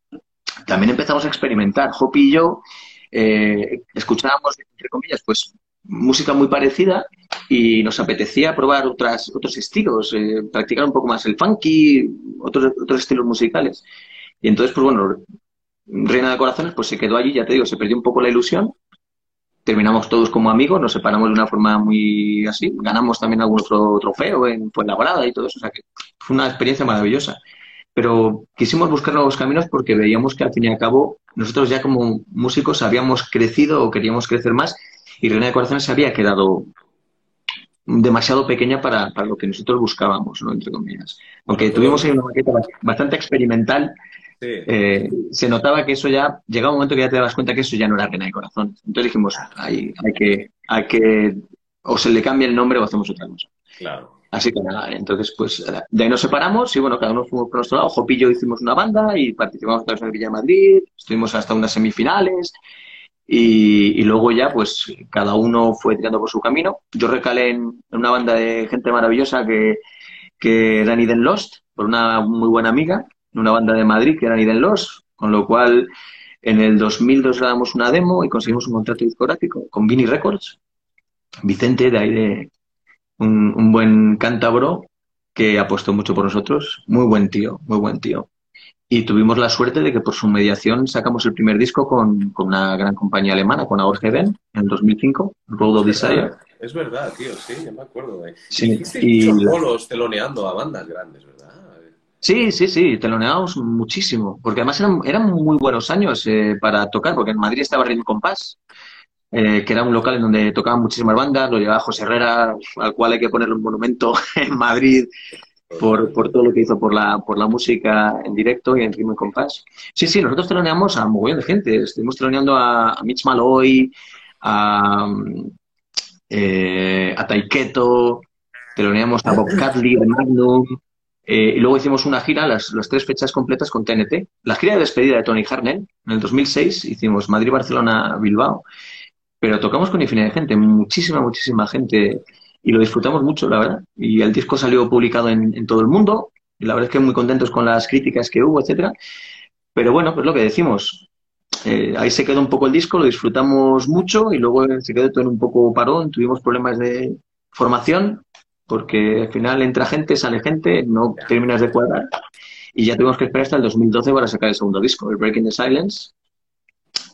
[0.68, 1.92] también empezamos a experimentar.
[2.00, 2.62] Hopi y yo
[3.12, 5.54] eh, escuchábamos, entre comillas, pues
[5.86, 7.06] música muy parecida
[7.50, 12.72] y nos apetecía probar otras, otros estilos, eh, practicar un poco más el funky, otros,
[12.82, 13.84] otros estilos musicales.
[14.42, 15.18] Y entonces, pues bueno,
[15.86, 18.30] Reina de Corazones pues se quedó allí, ya te digo, se perdió un poco la
[18.30, 18.72] ilusión.
[19.64, 22.72] Terminamos todos como amigos, nos separamos de una forma muy así.
[22.76, 25.58] Ganamos también algún otro trofeo en Fuenlabrada y todo eso.
[25.58, 25.82] O sea que
[26.20, 27.38] fue una experiencia maravillosa.
[27.94, 31.82] Pero quisimos buscar nuevos caminos porque veíamos que al fin y al cabo nosotros ya
[31.82, 34.76] como músicos habíamos crecido o queríamos crecer más
[35.22, 36.66] y Reina de Corazones se había quedado
[37.86, 40.52] demasiado pequeña para, lo que nosotros buscábamos, ¿no?
[40.52, 41.18] Entre comillas.
[41.46, 43.94] Aunque tuvimos ahí una maqueta bastante experimental,
[44.44, 47.62] eh, se notaba que eso ya, llegaba un momento que ya te dabas cuenta que
[47.62, 48.82] eso ya no era Reina de Corazones.
[48.86, 51.36] Entonces dijimos, hay, hay, que, hay que,
[51.84, 53.48] o se le cambia el nombre o hacemos otra cosa.
[53.78, 54.20] Claro.
[54.32, 57.58] Así que nada, entonces pues de ahí nos separamos y bueno, cada uno fuimos por
[57.58, 57.90] nuestro lado.
[57.90, 62.52] Jopillo hicimos una banda y participamos en la Villa de Madrid, estuvimos hasta unas semifinales
[63.28, 66.80] y, luego ya, pues cada uno fue tirando por su camino.
[66.92, 69.78] Yo recalé en, una banda de gente maravillosa que,
[70.40, 74.26] que era Niden Lost, por una muy buena amiga, en una banda de Madrid que
[74.26, 75.88] era Niden Lost, con lo cual
[76.42, 80.60] en el 2002 grabamos una demo y conseguimos un contrato discográfico con Vini Records.
[81.42, 82.52] Vicente, de ahí de
[83.18, 84.86] un, un buen cántabro
[85.34, 86.84] que apostó mucho por nosotros.
[86.88, 88.30] Muy buen tío, muy buen tío.
[88.88, 92.48] Y tuvimos la suerte de que por su mediación sacamos el primer disco con, con
[92.48, 96.30] una gran compañía alemana, con Ben, en 2005, Road of Desire.
[96.60, 98.22] Es verdad, tío, sí, me acuerdo.
[98.22, 98.36] De...
[98.50, 101.33] Sí, y muchos bolos teloneando a bandas grandes, ¿verdad?
[102.24, 107.16] Sí, sí, sí, teloneamos muchísimo, porque además eran, eran muy buenos años eh, para tocar,
[107.16, 108.60] porque en Madrid estaba Ritmo Compás,
[109.30, 112.94] eh, que era un local en donde tocaban muchísimas bandas, lo llevaba José Herrera, al
[112.94, 115.06] cual hay que ponerle un monumento en Madrid
[115.80, 119.14] por, todo lo que hizo por la, por la música en directo y en ritmo
[119.14, 119.66] y compás.
[119.94, 121.76] Sí, sí, nosotros teloneamos a un mogollón de gente.
[121.76, 123.92] Estuvimos teloneando a, a Mitch Malloy,
[124.42, 125.14] a,
[126.30, 128.22] eh, a Taiketo,
[128.78, 130.66] teloneamos a Bob Catley de Magnum,
[131.26, 134.28] eh, y luego hicimos una gira, las, las, tres fechas completas con TNT.
[134.44, 138.64] La gira de despedida de Tony Harnell, en el 2006 hicimos Madrid, Barcelona, Bilbao,
[139.40, 142.22] pero tocamos con infinidad de gente, muchísima, muchísima gente,
[142.62, 143.84] y lo disfrutamos mucho, la verdad.
[143.96, 147.14] Y el disco salió publicado en, todo el mundo, y la verdad es que muy
[147.14, 148.92] contentos con las críticas que hubo, etcétera.
[149.74, 151.10] Pero bueno, pues lo que decimos,
[151.66, 155.12] eh, ahí se quedó un poco el disco, lo disfrutamos mucho y luego se quedó
[155.12, 157.18] todo en un poco parón, tuvimos problemas de
[157.52, 158.24] formación
[158.68, 162.06] porque al final entra gente, sale gente, no terminas de cuadrar
[162.74, 165.46] y ya tuvimos que esperar hasta el 2012 para sacar el segundo disco, el Breaking
[165.46, 166.12] the Silence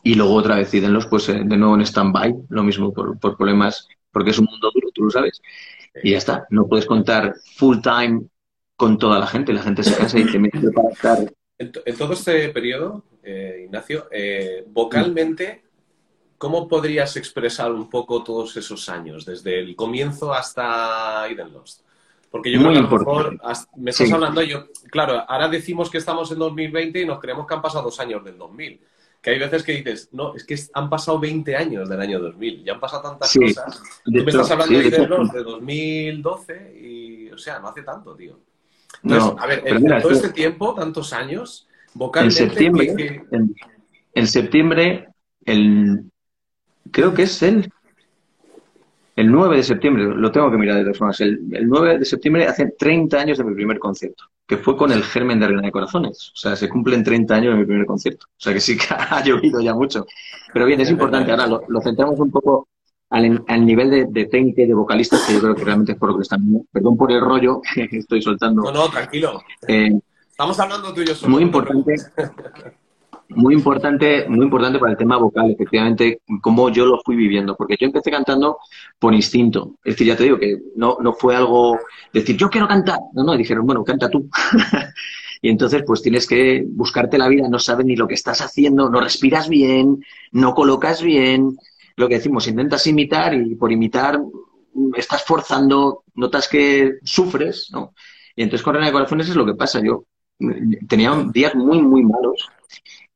[0.02, 3.36] y luego otra vez los pues eh, de nuevo en stand-by, lo mismo por, por
[3.36, 5.40] problemas, porque es un mundo duro, tú lo sabes.
[6.02, 8.22] Y ya está, no puedes contar full time
[8.76, 12.14] con toda la gente, la gente se cansa y te mete para estar en, todo
[12.14, 15.64] este periodo, eh, Ignacio, eh, vocalmente,
[16.40, 21.82] ¿cómo podrías expresar un poco todos esos años, desde el comienzo hasta Eden Lost?
[22.30, 23.38] Porque yo creo que a lo mejor
[23.76, 27.54] me estás hablando yo, claro, ahora decimos que estamos en 2020 y nos creemos que
[27.54, 28.80] han pasado dos años del 2000.
[29.20, 32.64] Que hay veces que dices, no, es que han pasado 20 años del año 2000,
[32.64, 33.82] ya han pasado tantas cosas.
[34.02, 38.16] Tú me estás hablando de Eden Lost de 2012 y, o sea, no hace tanto,
[38.16, 38.38] tío
[39.02, 42.42] no, a ver, en todo este tiempo, tantos años, vocalmente...
[42.42, 43.24] En septiembre,
[44.14, 45.08] en, septiembre
[45.44, 46.10] el,
[46.90, 47.72] creo que es el,
[49.16, 52.46] el 9 de septiembre, lo tengo que mirar de todas formas, el, 9 de septiembre
[52.46, 55.72] hace 30 años de mi primer concierto, que fue con el germen de Reina de
[55.72, 56.32] Corazones.
[56.34, 58.26] O sea, se cumplen 30 años de mi primer concierto.
[58.28, 60.06] O sea, que sí que ha llovido ya mucho.
[60.52, 61.30] Pero bien, es importante.
[61.30, 62.68] Ahora lo centramos un poco
[63.10, 66.10] al, nivel de, de, técnica y de vocalistas, que yo creo que realmente es por
[66.10, 66.42] lo que están.
[66.72, 68.62] Perdón por el rollo que estoy soltando.
[68.62, 69.42] No, no, tranquilo.
[69.66, 69.98] Eh,
[70.30, 71.32] Estamos hablando tú y yo solo.
[71.32, 71.94] Muy importante.
[73.30, 77.76] Muy importante, muy importante para el tema vocal, efectivamente, cómo yo lo fui viviendo, porque
[77.78, 78.58] yo empecé cantando
[78.98, 79.76] por instinto.
[79.84, 81.78] Es decir, ya te digo que no, no fue algo
[82.12, 82.98] decir, yo quiero cantar.
[83.12, 84.28] No, no, dijeron, bueno, canta tú.
[85.42, 88.90] y entonces, pues tienes que buscarte la vida, no sabes ni lo que estás haciendo,
[88.90, 91.56] no respiras bien, no colocas bien,
[91.96, 94.20] lo que decimos, intentas imitar y por imitar
[94.96, 97.94] estás forzando, notas que sufres, ¿no?
[98.34, 99.80] Y entonces con Reina de Corazones es lo que pasa.
[99.80, 100.04] Yo
[100.88, 102.48] tenía días muy, muy malos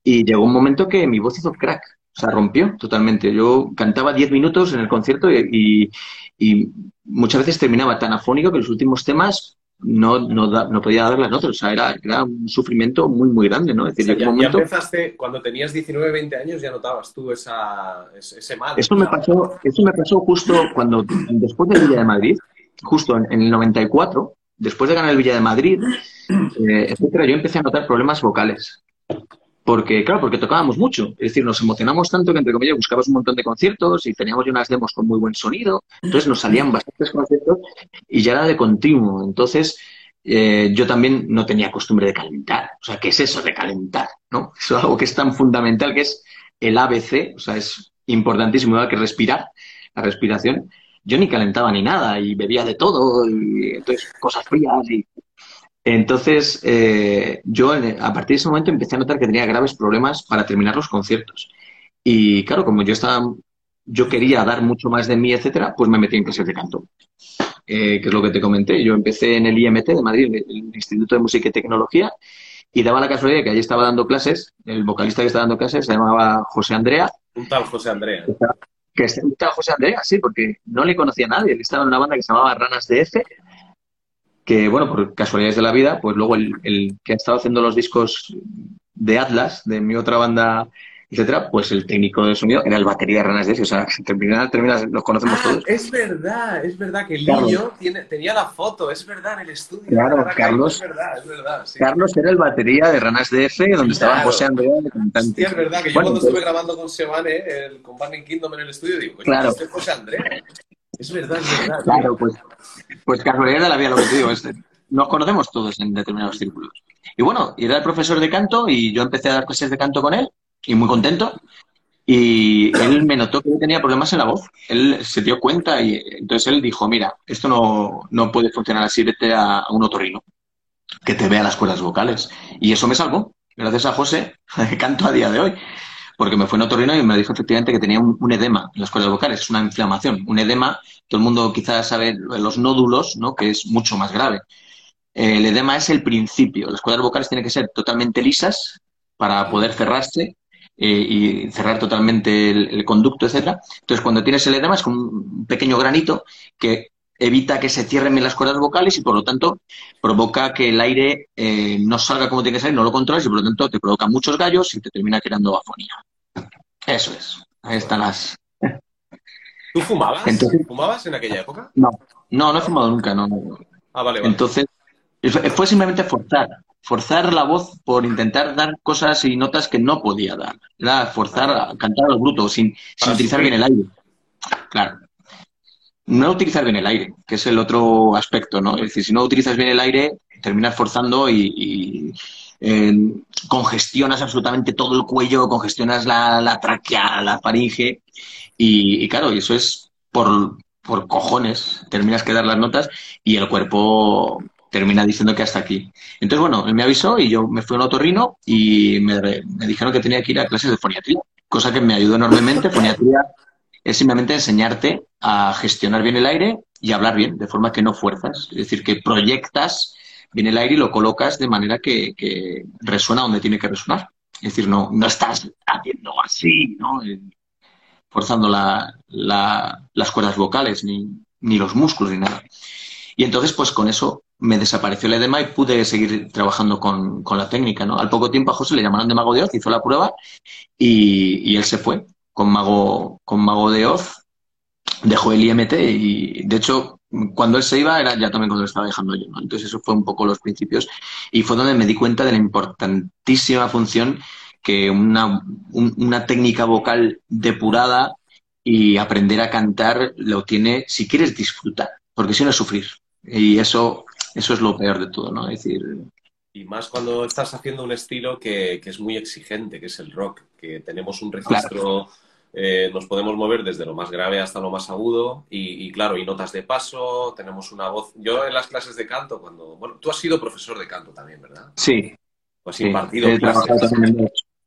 [0.04, 1.82] y llegó un momento que mi voz hizo crack,
[2.16, 3.32] o sea, rompió totalmente.
[3.32, 5.90] Yo cantaba 10 minutos en el concierto y,
[6.38, 6.70] y,
[7.06, 11.30] muchas veces terminaba tan afónico que los últimos temas no, no, no podía dar las
[11.30, 11.50] notas.
[11.50, 13.86] O sea, era, era un sufrimiento muy, muy grande, ¿no?
[13.86, 18.74] Es decir, ya, empezaste, cuando tenías 19, 20 años, ya notabas tú esa, ese mal.
[18.76, 22.38] Eso me, pasó, eso me pasó justo cuando, después del Villa de Madrid,
[22.82, 25.80] justo en, el 94, después de ganar el Villa de Madrid,
[26.28, 28.84] eh, etcétera, yo empecé a notar problemas vocales.
[29.64, 31.14] Porque, claro, porque tocábamos mucho.
[31.18, 34.46] Es decir, nos emocionamos tanto que, entre comillas, buscabas un montón de conciertos y teníamos
[34.46, 35.82] unas demos con muy buen sonido.
[36.02, 37.58] Entonces nos salían bastantes conciertos
[38.06, 39.24] y ya era de continuo.
[39.24, 39.78] Entonces,
[40.22, 42.72] eh, yo también no tenía costumbre de calentar.
[42.78, 44.08] O sea, ¿qué es eso de calentar?
[44.30, 44.52] ¿No?
[44.58, 46.22] Eso es algo que es tan fundamental que es
[46.60, 47.34] el ABC.
[47.34, 49.46] O sea, es importantísimo, igual que respirar,
[49.94, 50.70] la respiración.
[51.04, 55.06] Yo ni calentaba ni nada y bebía de todo y entonces cosas frías y
[55.84, 60.22] entonces, eh, yo a partir de ese momento empecé a notar que tenía graves problemas
[60.22, 61.50] para terminar los conciertos.
[62.02, 63.34] Y claro, como yo estaba,
[63.84, 66.88] yo quería dar mucho más de mí, etcétera, pues me metí en clases de canto,
[67.66, 68.82] eh, que es lo que te comenté.
[68.82, 72.10] Yo empecé en el IMT de Madrid, el Instituto de Música y Tecnología,
[72.72, 75.84] y daba la casualidad que allí estaba dando clases, el vocalista que estaba dando clases
[75.84, 77.10] se llamaba José Andrea.
[77.34, 78.24] Un tal José Andrea.
[78.94, 81.52] Que, un tal José Andrea, sí, porque no le conocía a nadie.
[81.52, 83.22] Él estaba en una banda que se llamaba Ranas de F,
[84.44, 87.62] que, bueno, por casualidades de la vida, pues luego el, el, que ha estado haciendo
[87.62, 88.36] los discos
[88.94, 90.68] de Atlas, de mi otra banda,
[91.10, 94.50] etcétera, pues el técnico de sonido era el batería de Ranas de o sea, termina,
[94.50, 95.64] termina, los conocemos ah, todos.
[95.66, 99.50] Es verdad, es verdad que el niño tiene, tenía la foto, es verdad, en el
[99.50, 99.86] estudio.
[99.88, 103.92] Claro, Carlos, es verdad, es verdad, Carlos era el batería de Ranas de F, donde
[103.92, 105.40] estaban José Andrea de cantante.
[105.40, 108.54] Sí, es verdad, que yo cuando estuve pues grabando con Sebane, el, con Barney Kingdom
[108.54, 109.50] en el estudio, digo, claro.
[109.50, 110.42] este es José Andrea.
[110.98, 111.84] Es verdad, es verdad.
[111.84, 112.34] Claro, pues,
[113.04, 114.30] pues casualidad de lo que te digo.
[114.30, 114.54] Este,
[114.90, 116.70] nos conocemos todos en determinados círculos.
[117.16, 120.02] Y bueno, era el profesor de canto y yo empecé a dar clases de canto
[120.02, 120.28] con él
[120.64, 121.40] y muy contento.
[122.06, 124.42] Y él me notó que tenía problemas en la voz.
[124.68, 129.02] Él se dio cuenta y entonces él dijo, mira, esto no, no puede funcionar así,
[129.02, 130.22] vete a, un otorrino
[131.04, 132.28] que te vea las cuerdas vocales.
[132.60, 133.32] Y eso me salvó.
[133.56, 134.34] Gracias a José,
[134.78, 135.54] canto a día de hoy
[136.16, 138.90] porque me fue en otorrino y me dijo efectivamente que tenía un, edema en las
[138.90, 140.24] cuerdas vocales, es una inflamación.
[140.26, 143.34] Un edema, todo el mundo quizás sabe los nódulos, ¿no?
[143.34, 144.40] que es mucho más grave.
[145.14, 146.70] el edema es el principio.
[146.70, 148.80] Las cuerdas vocales tienen que ser totalmente lisas
[149.16, 150.36] para poder cerrarse
[150.76, 153.60] eh, y cerrar totalmente el, conducto, etcétera.
[153.80, 156.24] Entonces, cuando tienes el edema es como un pequeño granito
[156.58, 156.88] que
[157.18, 159.58] evita que se cierren bien las cuerdas vocales y por lo tanto
[160.00, 163.28] provoca que el aire eh, no salga como tiene que salir, no lo controles y
[163.28, 165.94] por lo tanto te provoca muchos gallos y te termina creando afonía.
[166.86, 167.42] Eso es.
[167.62, 168.36] Ahí están las.
[169.74, 170.22] ¿Tú fumabas?
[170.66, 171.70] ¿Fumabas en aquella época?
[171.74, 171.90] No,
[172.30, 173.26] no, no he fumado nunca, no.
[173.92, 174.30] Ah, vale, vale.
[174.30, 174.66] Entonces,
[175.54, 176.48] fue simplemente forzar,
[176.82, 180.58] forzar la voz por intentar dar cosas y notas que no podía dar.
[180.78, 182.76] Era forzar a cantar a lo bruto, sin,
[183.10, 183.84] utilizar bien el aire.
[184.70, 184.98] Claro.
[186.06, 188.76] No utilizar bien el aire, que es el otro aspecto, ¿no?
[188.76, 192.12] Es decir, si no utilizas bien el aire, terminas forzando y,
[193.48, 198.00] congestionas absolutamente todo el cuello, congestionas la, la tráquea, la faringe,
[198.56, 202.88] y, y, claro, eso es por, por cojones, terminas que dar las notas
[203.22, 204.42] y el cuerpo
[204.74, 205.90] termina diciendo que hasta aquí.
[206.20, 209.20] Entonces, bueno, él me avisó y yo me fui a un otorrino y me,
[209.66, 212.70] dijeron que tenía que ir a clases de foniatría, cosa que me ayudó enormemente.
[212.70, 213.20] Foniatría
[213.84, 217.94] es simplemente enseñarte a gestionar bien el aire y hablar bien, de forma que no
[217.94, 218.48] fuerzas.
[218.50, 219.94] Es decir, que proyectas
[220.32, 224.08] bien el aire y lo colocas de manera que, resuena donde tiene que resonar.
[224.34, 227.02] Es decir, no, no estás haciendo así, ¿no?
[227.02, 227.20] Eh,
[228.10, 231.08] forzando las cuerdas vocales, ni,
[231.40, 232.42] ni los músculos, ni nada.
[233.16, 237.48] Y entonces, pues con eso me desapareció el edema y pude seguir trabajando con, la
[237.48, 237.98] técnica, ¿no?
[237.98, 240.12] Al poco tiempo a José le llamaron de Mago de Oz, hizo la prueba
[240.76, 244.26] y, él se fue con Mago, con Mago de Oz,
[245.02, 247.00] dejó el IMT y, de hecho,
[247.34, 249.26] cuando él se iba era ya también cuando lo estaba dejando yo.
[249.40, 250.88] Entonces eso fue un poco los principios
[251.30, 254.18] y fue donde me di cuenta de la importantísima función
[254.62, 258.14] que una, una técnica vocal depurada
[258.62, 262.86] y aprender a cantar lo tiene si quieres disfrutar, porque si no es sufrir.
[263.22, 264.04] Y eso
[264.34, 265.48] eso es lo peor de todo, ¿no?
[265.48, 265.80] Es decir...
[266.56, 270.42] Y más cuando estás haciendo un estilo que, es muy exigente, que es el rock,
[270.56, 272.06] que tenemos un registro,
[272.52, 276.24] eh, nos podemos mover desde lo más grave hasta lo más agudo y, claro, y
[276.24, 278.12] notas de paso, tenemos una voz.
[278.14, 279.74] Yo en las clases de canto, cuando...
[279.76, 281.72] Bueno, tú has sido profesor de canto también, ¿verdad?
[281.74, 282.14] Sí.
[282.62, 283.92] Pues impartido clases.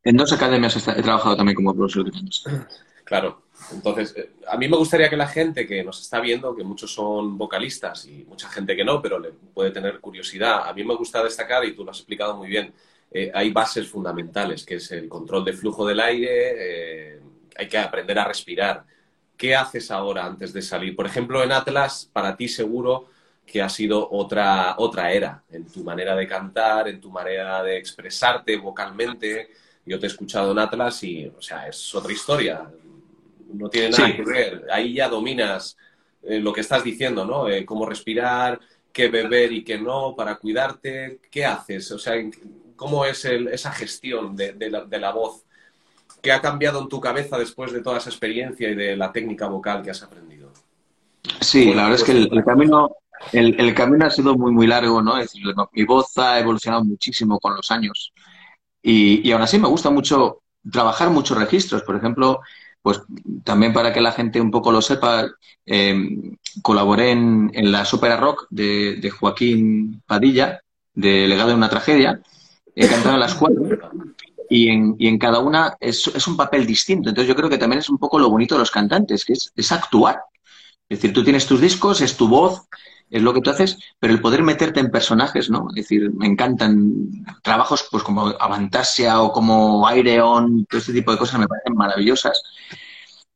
[0.04, 2.68] en dos academias he trabajado también como profesor de canto.
[3.06, 6.64] Claro, entonces, eh, a mí me gustaría que la gente que nos está viendo, que
[6.64, 10.84] muchos son vocalistas y mucha gente que no, pero le puede tener curiosidad, a mí
[10.84, 12.74] me gusta destacar, y tú lo has explicado muy bien,
[13.12, 17.22] eh, hay bases fundamentales, que es el control de flujo del aire, eh,
[17.58, 18.86] hay que aprender a respirar.
[19.36, 20.96] ¿Qué haces ahora antes de salir?
[20.96, 23.10] Por ejemplo, en Atlas, para ti seguro
[23.46, 27.78] que ha sido otra, otra era en tu manera de cantar, en tu manera de
[27.78, 29.50] expresarte vocalmente.
[29.86, 32.70] Yo te he escuchado en Atlas y, o sea, es otra historia
[33.54, 34.66] no tiene nada que ver.
[34.72, 35.78] Ahí ya dominas
[36.24, 37.48] eh, lo que estás diciendo, ¿no?
[37.48, 38.60] Eh, cómo respirar,
[38.92, 41.20] qué beber y qué no para cuidarte.
[41.30, 41.92] ¿Qué haces?
[41.92, 42.16] O sea,
[42.76, 45.46] ¿cómo es esa gestión de, la, voz?
[46.22, 49.48] ¿Qué ha cambiado en tu cabeza después de toda esa experiencia y de la técnica
[49.48, 50.52] vocal que has aprendido?
[51.42, 52.96] Sí, la verdad es que el, camino,
[53.32, 55.18] el, camino ha sido muy, muy largo, ¿no?
[55.18, 55.44] Es decir,
[55.74, 58.14] mi voz ha evolucionado muchísimo con los años.
[58.82, 60.42] Y, y aún así me gusta mucho
[60.72, 61.84] trabajar muchos registros.
[61.84, 62.42] Por ejemplo,
[62.88, 63.02] pues
[63.44, 65.28] también para que la gente un poco lo sepa,
[65.66, 65.94] eh,
[66.62, 70.62] colaboré en, la ópera rock de, Joaquín Padilla,
[70.94, 72.22] de Legado de una tragedia,
[72.74, 73.62] he cantado las cuatro
[74.50, 77.10] y en, y en cada una es, un papel distinto.
[77.10, 79.72] Entonces yo creo que también es un poco lo bonito de los cantantes, que es,
[79.74, 80.22] actuar.
[80.90, 82.68] Es decir, tú tienes tus discos, es tu voz,
[83.10, 85.68] es lo que tú haces, pero el poder meterte en personajes, ¿no?
[85.70, 86.94] Es decir, me encantan
[87.44, 92.42] trabajos pues como Avantasia o como Aireon, todo este tipo de cosas me parecen maravillosas.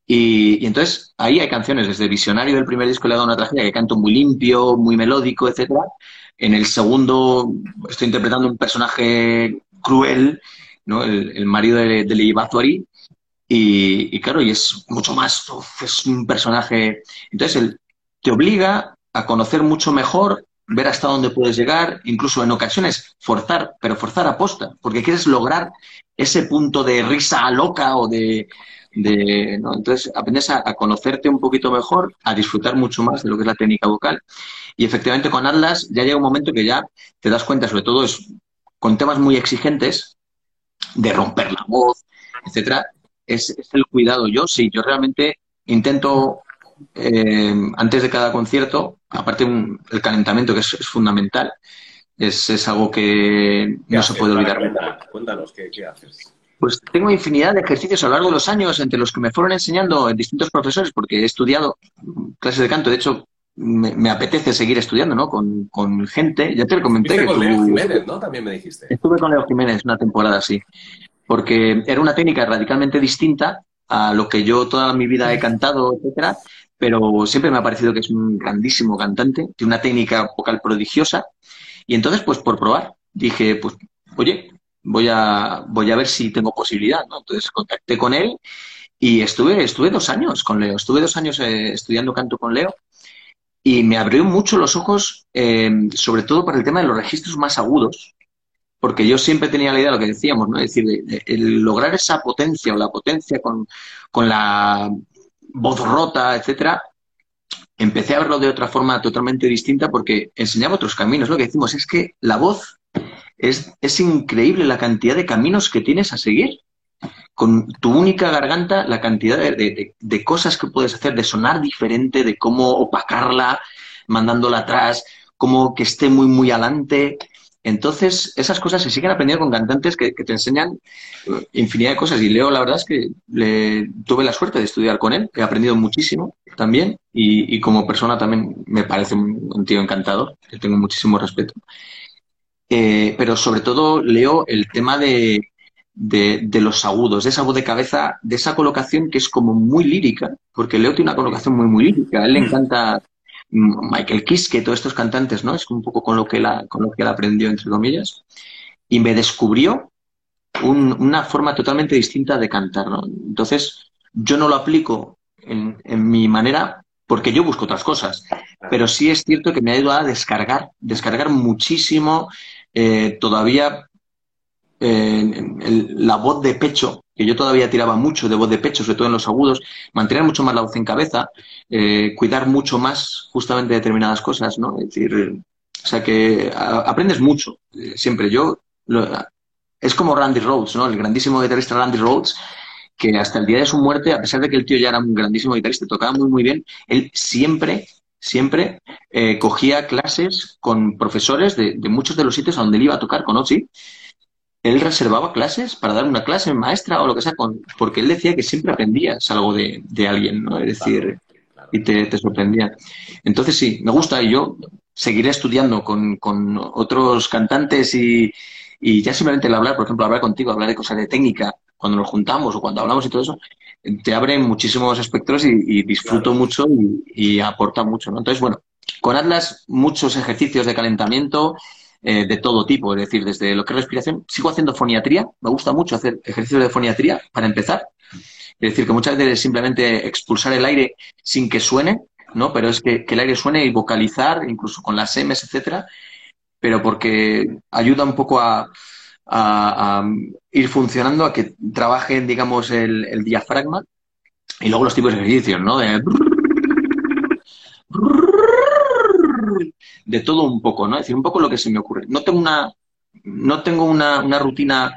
[0.05, 3.63] Y, entonces ahí hay canciones, desde Visionario del primer disco le he dado una tragedia
[3.63, 5.81] que canto muy limpio, muy melódico, etcétera.
[6.37, 7.53] En el segundo
[7.89, 10.41] estoy interpretando un personaje cruel,
[10.85, 11.03] ¿no?
[11.03, 12.33] el, marido de, de Lei
[13.53, 15.43] y, claro, y es mucho más,
[15.81, 17.01] es un personaje.
[17.31, 17.79] Entonces él
[18.21, 23.73] te obliga a conocer mucho mejor, ver hasta dónde puedes llegar, incluso en ocasiones forzar,
[23.81, 25.69] pero forzar a posta, porque quieres lograr
[26.15, 28.47] ese punto de risa loca o de,
[28.93, 29.73] de, ¿no?
[29.75, 33.47] Entonces aprendes a, conocerte un poquito mejor, a disfrutar mucho más de lo que es
[33.47, 34.21] la técnica vocal.
[34.77, 36.83] Y efectivamente con Atlas ya llega un momento que ya
[37.19, 38.31] te das cuenta, sobre todo es
[38.79, 40.15] con temas muy exigentes,
[40.95, 42.05] de romper la voz,
[42.45, 42.85] etcétera,
[43.33, 44.27] es, el cuidado.
[44.27, 46.41] Yo sí, yo realmente intento
[46.95, 51.51] eh, antes de cada concierto, aparte el calentamiento que es, fundamental,
[52.17, 55.09] es, es, algo que no se puede olvidar.
[55.11, 56.33] Cuéntanos, ¿qué, ¿qué haces?
[56.59, 59.31] Pues tengo infinidad de ejercicios a lo largo de los años entre los que me
[59.31, 61.77] fueron enseñando distintos profesores, porque he estudiado
[62.39, 62.91] clases de canto.
[62.91, 65.27] De hecho, me, apetece seguir estudiando, ¿no?
[65.27, 66.55] Con, con gente.
[66.55, 67.17] Ya te lo comenté.
[67.17, 68.19] Que con Leo Jiménez, ¿no?
[68.19, 68.87] También me dijiste.
[68.89, 70.61] Estuve con Leo Jiménez una temporada, sí.
[71.31, 75.93] Porque era una técnica radicalmente distinta a lo que yo toda mi vida he cantado,
[75.95, 76.35] etcétera,
[76.77, 81.23] pero siempre me ha parecido que es un grandísimo cantante, tiene una técnica vocal prodigiosa.
[81.87, 83.75] Y entonces, pues por probar, dije, pues,
[84.17, 84.51] oye,
[84.83, 86.99] voy a, voy a ver si tengo posibilidad.
[87.03, 88.35] Entonces contacté con él
[88.99, 92.75] y estuve, estuve dos años con Leo, estuve dos años eh, estudiando canto con Leo
[93.63, 97.37] y me abrió mucho los ojos, eh, sobre todo para el tema de los registros
[97.37, 98.15] más agudos,
[98.81, 100.57] porque yo siempre tenía la idea de lo que decíamos, ¿no?
[100.57, 103.67] Es decir, el lograr esa potencia o la potencia con,
[104.09, 104.89] con la
[105.53, 106.81] voz rota, etcétera,
[107.77, 111.29] empecé a verlo de otra forma totalmente distinta porque enseñaba otros caminos.
[111.29, 112.79] Lo que decimos es que la voz
[113.37, 116.59] es, es increíble la cantidad de caminos que tienes a seguir.
[117.35, 122.23] Con tu única garganta, la cantidad de, de, cosas que puedes hacer, de sonar diferente,
[122.23, 123.59] de cómo opacarla,
[124.07, 125.03] mandándola atrás,
[125.37, 127.17] cómo que esté muy, muy adelante.
[127.63, 130.79] Entonces, esas cosas se siguen aprendiendo con cantantes que, te enseñan
[131.27, 132.21] eh, infinidad de cosas.
[132.21, 135.29] Y Leo, la verdad es que le, tuve la suerte de estudiar con él.
[135.35, 136.97] He aprendido muchísimo también.
[137.13, 140.37] Y, como persona también me parece un, tío encantador.
[140.49, 141.53] Le tengo muchísimo respeto.
[142.69, 145.41] Eh, pero sobre todo leo el tema de,
[145.93, 149.83] de, los agudos, de esa voz de cabeza, de esa colocación que es como muy
[149.83, 152.21] lírica, porque Leo tiene una colocación muy, muy lírica.
[152.21, 153.01] A él le encanta
[153.51, 155.53] Michael Kiske, todos estos cantantes, ¿no?
[155.53, 158.23] Es un poco con lo que él, con lo que él aprendió, entre comillas,
[158.87, 159.91] y me descubrió
[160.63, 163.03] una forma totalmente distinta de cantar, ¿no?
[163.05, 165.77] Entonces, yo no lo aplico en,
[166.09, 168.23] mi manera porque yo busco otras cosas,
[168.69, 172.29] pero sí es cierto que me ha ayudado a descargar, descargar muchísimo
[172.73, 173.87] eh, todavía
[174.79, 179.07] la voz de pecho, que yo todavía tiraba mucho de voz de pecho, sobre todo
[179.07, 179.61] en los agudos,
[179.93, 181.29] mantener mucho más la voz en cabeza,
[181.69, 184.77] eh, cuidar mucho más justamente determinadas cosas, ¿no?
[184.79, 185.13] Es decir,
[185.83, 188.29] o sea que aprendes mucho, eh, siempre.
[188.29, 188.59] Yo,
[189.79, 190.85] es como Randy Rhodes, ¿no?
[190.85, 192.35] El grandísimo guitarrista Randy Rhodes,
[192.95, 194.99] que hasta el día de su muerte, a pesar de que el tío ya era
[194.99, 197.87] un grandísimo guitarrista, tocaba muy, muy bien, él siempre
[198.21, 202.95] siempre eh, cogía clases con profesores de, muchos de los sitios a donde él iba
[202.95, 203.67] a tocar con Ozzy
[204.63, 208.07] él reservaba clases para dar una clase maestra o lo que sea, con, porque él
[208.07, 210.59] decía que siempre aprendías algo de, alguien, ¿no?
[210.59, 211.19] Es decir,
[211.71, 212.71] y te, sorprendía.
[213.23, 214.57] Entonces sí, me gusta y yo
[214.93, 218.31] seguiré estudiando con, otros cantantes y,
[218.81, 222.09] ya simplemente el hablar, por ejemplo, hablar contigo, hablar de cosas de técnica, cuando nos
[222.09, 223.37] juntamos o cuando hablamos y todo eso,
[224.03, 228.19] te abre muchísimos espectros y, disfruto mucho y, y, aporta mucho, ¿no?
[228.19, 228.61] Entonces, bueno,
[229.01, 231.55] con Atlas muchos ejercicios de calentamiento,
[232.03, 235.49] eh, de todo tipo, es decir, desde lo que es respiración, sigo haciendo foniatría, me
[235.49, 240.07] gusta mucho hacer ejercicios de foniatría para empezar, es decir, que muchas veces es simplemente
[240.07, 241.99] expulsar el aire sin que suene,
[242.33, 242.53] ¿no?
[242.53, 245.85] Pero es que, el aire suene y vocalizar, incluso con las M's, etcétera,
[246.59, 248.69] pero porque ayuda un poco a,
[250.51, 253.83] ir funcionando, a que trabaje, digamos, el, el diafragma
[254.59, 255.77] y luego los tipos de ejercicios, ¿no?
[255.77, 256.01] De
[260.05, 260.95] de todo un poco, ¿no?
[260.95, 262.05] Es decir, un poco lo que se me ocurre.
[262.07, 262.71] No tengo una,
[263.23, 264.95] no tengo una, rutina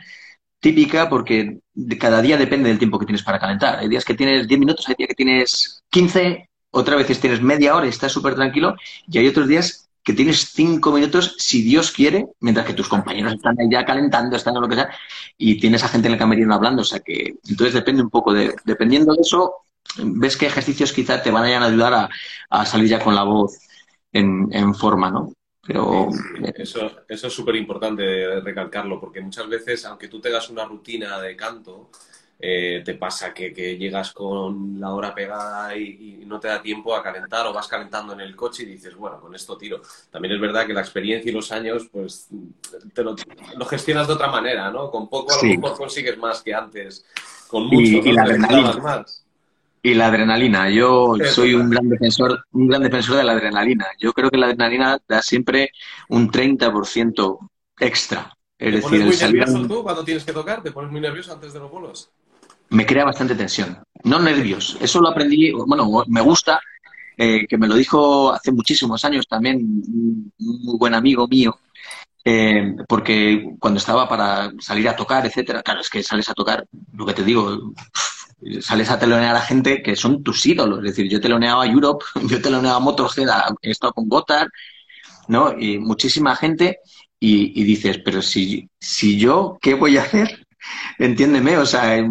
[0.61, 1.61] típica porque
[1.99, 3.79] cada día depende del tiempo que tienes para calentar.
[3.79, 7.75] Hay días que tienes 10 minutos, hay días que tienes 15, otras veces tienes media
[7.77, 8.75] hora y estás súper tranquilo,
[9.07, 13.35] y hay otros días que tienes 5 minutos, si Dios quiere, mientras que tus compañeros
[13.35, 14.91] están ahí ya calentando, están en lo que sea,
[15.37, 16.83] y tienes a gente en el camerino hablando.
[16.83, 19.55] O sea que, entonces depende un poco de, dependiendo de eso,
[19.99, 22.09] ves qué ejercicios quizá te van a ayudar
[22.51, 23.59] a salir ya con la voz
[24.15, 25.33] en, forma, ¿no?
[25.67, 26.09] Pero...
[26.55, 31.37] Eso, eso es súper importante recalcarlo, porque muchas veces, aunque tú tengas una rutina de
[31.37, 31.91] canto,
[32.47, 37.03] eh, te pasa que, llegas con la hora pegada y, no te da tiempo a
[37.03, 39.81] calentar o vas calentando en el coche y dices, bueno, con esto tiro.
[40.11, 42.29] También es verdad que la experiencia y los años, pues
[42.93, 43.15] te lo,
[43.67, 44.91] gestionas de otra manera, ¿no?
[44.91, 47.07] Con poco a lo mejor consigues más que antes,
[47.49, 48.25] con mucho, y, la
[48.83, 49.24] más.
[49.85, 50.71] Y la adrenalina.
[50.71, 53.87] Yo soy un gran defensor, un gran defensor de la adrenalina.
[53.99, 55.73] Yo creo que la adrenalina da siempre
[56.09, 58.35] un 30% extra.
[58.59, 60.63] Es ¿Te decir, pones muy nervioso tú cuando tienes que tocar?
[60.63, 62.09] ¿Te pones muy nervioso antes de los bolos?
[62.71, 63.79] Me crea bastante tensión.
[64.05, 64.79] No nervios.
[64.81, 66.59] Eso lo aprendí, bueno, me gusta,
[67.19, 71.59] eh, que me lo dijo hace muchísimos años también un muy buen amigo mío,
[72.25, 76.67] eh, porque cuando estaba para salir a tocar, etcétera, claro, es que sales a tocar,
[76.95, 77.75] lo que te digo,
[78.61, 80.79] sales a telonear a gente que son tus ídolos.
[80.79, 83.29] Es decir, yo teloneaba a Europe, yo teloneaba a Motorhead,
[83.63, 84.49] he estado con Gotthard,
[85.29, 85.59] ¿no?
[85.59, 86.81] Y muchísima gente.
[87.27, 90.47] Y, dices, pero si, si yo, ¿qué voy a hacer?
[90.99, 92.05] Entiéndeme, o sea,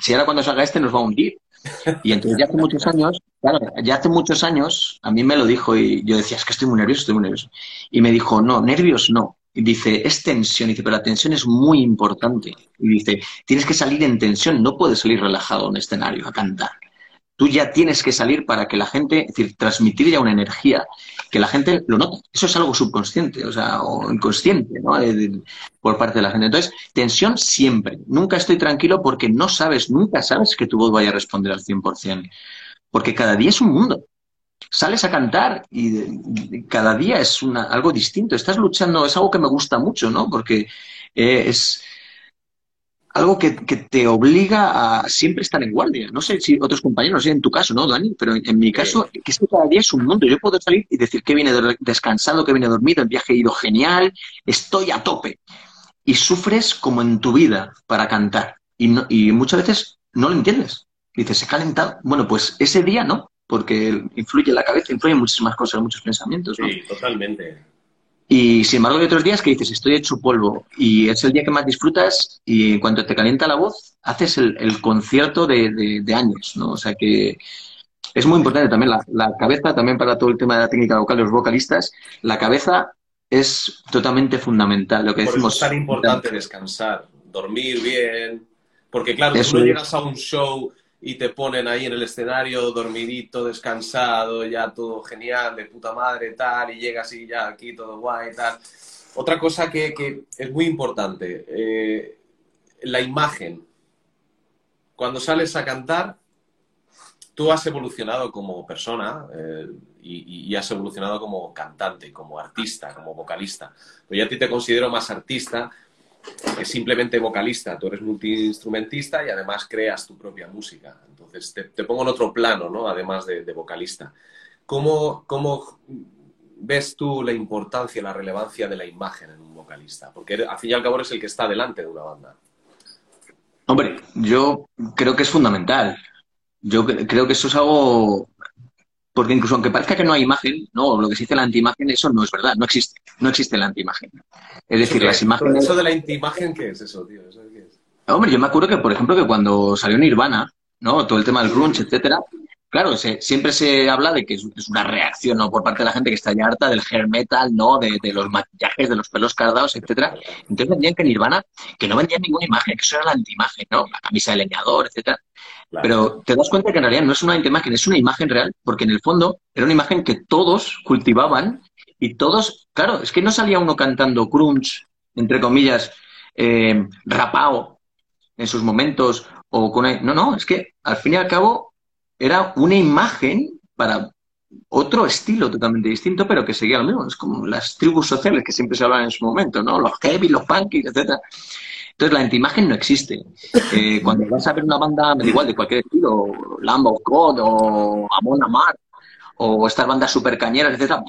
[0.00, 1.36] si ahora cuando salga este nos va a hundir.
[2.02, 5.44] Y entonces ya hace muchos años, claro, ya hace muchos años, a mí me lo
[5.44, 7.50] dijo y yo decía, es que estoy muy nervioso, estoy muy nervioso.
[7.90, 9.37] Y me dijo, no, nervios no.
[9.62, 10.68] Dice, es tensión.
[10.68, 12.54] Dice, pero la tensión es muy importante.
[12.78, 16.32] Y dice, tienes que salir en tensión, no puedes salir relajado a un escenario a
[16.32, 16.70] cantar
[17.38, 20.84] tú ya tienes que salir para que la gente, es decir, transmitir ya una energía
[21.30, 22.20] que la gente lo note.
[22.32, 24.98] Eso es algo subconsciente, o sea, o inconsciente, ¿no?
[25.80, 26.46] por parte de la gente.
[26.46, 27.98] Entonces, tensión siempre.
[28.08, 31.60] Nunca estoy tranquilo porque no sabes, nunca sabes que tu voz vaya a responder al
[31.60, 32.28] 100%.
[32.90, 34.04] Porque cada día es un mundo.
[34.70, 38.34] Sales a cantar y cada día es una, algo distinto.
[38.34, 40.28] Estás luchando, es algo que me gusta mucho, ¿no?
[40.28, 40.66] Porque
[41.14, 41.82] eh, es,
[43.18, 46.08] algo que, te obliga a siempre estar en guardia.
[46.12, 48.14] No sé si otros compañeros, no en tu caso, ¿no, Dani?
[48.18, 50.26] Pero en, mi caso, que es que cada día es un mundo.
[50.26, 53.52] Yo puedo salir y decir que viene descansado, que viene dormido, el viaje ha ido
[53.52, 54.12] genial,
[54.46, 55.40] estoy a tope.
[56.04, 58.56] Y sufres como en tu vida para cantar.
[58.76, 60.86] Y, y muchas veces no lo entiendes.
[61.14, 61.98] Dices, se ha calentado.
[62.04, 66.02] Bueno, pues ese día no, porque influye en la cabeza, influye en muchísimas cosas, muchos
[66.02, 66.56] pensamientos.
[66.56, 67.58] Sí, totalmente.
[68.28, 71.42] Y sin embargo hay otros días que dices, estoy hecho polvo y es el día
[71.42, 76.72] que más disfrutas y cuando te calienta la voz haces el, concierto de, años, ¿no?
[76.72, 77.38] O sea que
[78.12, 81.16] es muy importante también la, cabeza, también para todo el tema de la técnica vocal
[81.16, 81.90] de los vocalistas,
[82.20, 82.92] la cabeza
[83.30, 85.06] es totalmente fundamental.
[85.06, 88.46] Lo que Por decimos, es tan importante descansar, dormir bien,
[88.90, 90.70] porque claro, tú no llegas a un show
[91.00, 96.32] y te ponen ahí en el escenario dormidito, descansado, ya todo genial, de puta madre,
[96.32, 98.58] tal, y llegas y ya aquí todo guay, tal.
[99.14, 102.18] Otra cosa que, que es muy importante, eh,
[102.82, 103.66] la imagen.
[104.96, 106.16] Cuando sales a cantar,
[107.38, 109.68] tú has evolucionado como persona eh,
[110.02, 113.72] y, has evolucionado como cantante, como artista, como vocalista.
[114.08, 115.70] Pero yo a ti te considero más artista
[116.60, 121.00] es simplemente vocalista, tú eres multiinstrumentista y además creas tu propia música.
[121.08, 122.88] Entonces, te, pongo en otro plano, ¿no?
[122.88, 124.12] Además de, vocalista.
[124.66, 125.80] ¿Cómo, ¿Cómo,
[126.60, 130.12] ves tú la importancia, la relevancia de la imagen en un vocalista?
[130.12, 132.36] Porque al fin y al cabo eres el que está delante de una banda.
[133.66, 135.96] Hombre, yo creo que es fundamental.
[136.60, 138.28] Yo creo que eso es algo
[139.18, 141.90] porque incluso aunque parezca que no hay imagen, no, lo que se dice la antiimagen,
[141.90, 144.10] eso no es verdad, no existe, no existe la antiimagen.
[144.68, 145.64] Es decir, las imágenes...
[145.64, 147.22] ¿Eso de la antiimagen qué es eso, tío?
[148.06, 150.50] Hombre, yo me acuerdo que, por ejemplo, que cuando salió Nirvana,
[150.80, 151.06] ¿no?
[151.06, 152.20] Todo el tema del grunge, etcétera,
[152.70, 155.50] claro, siempre se habla de que es, una reacción, ¿no?
[155.50, 157.78] Por parte de la gente que está ya harta del hair metal, ¿no?
[157.78, 160.14] De, los maquillajes, de los pelos cardados, etcétera.
[160.42, 161.42] Entonces vendían que Nirvana,
[161.78, 163.84] que no vendían ninguna imagen, que eso era la antiimagen, ¿no?
[163.92, 165.18] La camisa de leñador, etcétera.
[165.82, 168.52] Pero te das cuenta que en realidad no es una imagen, es una imagen real,
[168.64, 171.60] porque en el fondo era una imagen que todos cultivaban
[171.98, 175.92] y todos, claro, es que no salía uno cantando crunch, entre comillas,
[176.34, 177.80] eh, rapao
[178.36, 179.84] en sus momentos, o con...
[180.04, 181.74] No, no, es que al fin y al cabo
[182.18, 184.10] era una imagen para
[184.68, 187.06] otro estilo totalmente distinto, pero que seguía lo mismo.
[187.06, 189.80] Es como las tribus sociales que siempre se hablan en su momento, ¿no?
[189.80, 191.20] Los heavy, los punky, etcétera.
[191.92, 193.20] Entonces, la antiimagen no existe.
[193.72, 196.26] Eh, cuando vas a ver una banda, me igual, de cualquier estilo,
[196.62, 198.76] Lambo God o Amon Amar,
[199.38, 201.02] o estas bandas super cañeras, etcétera,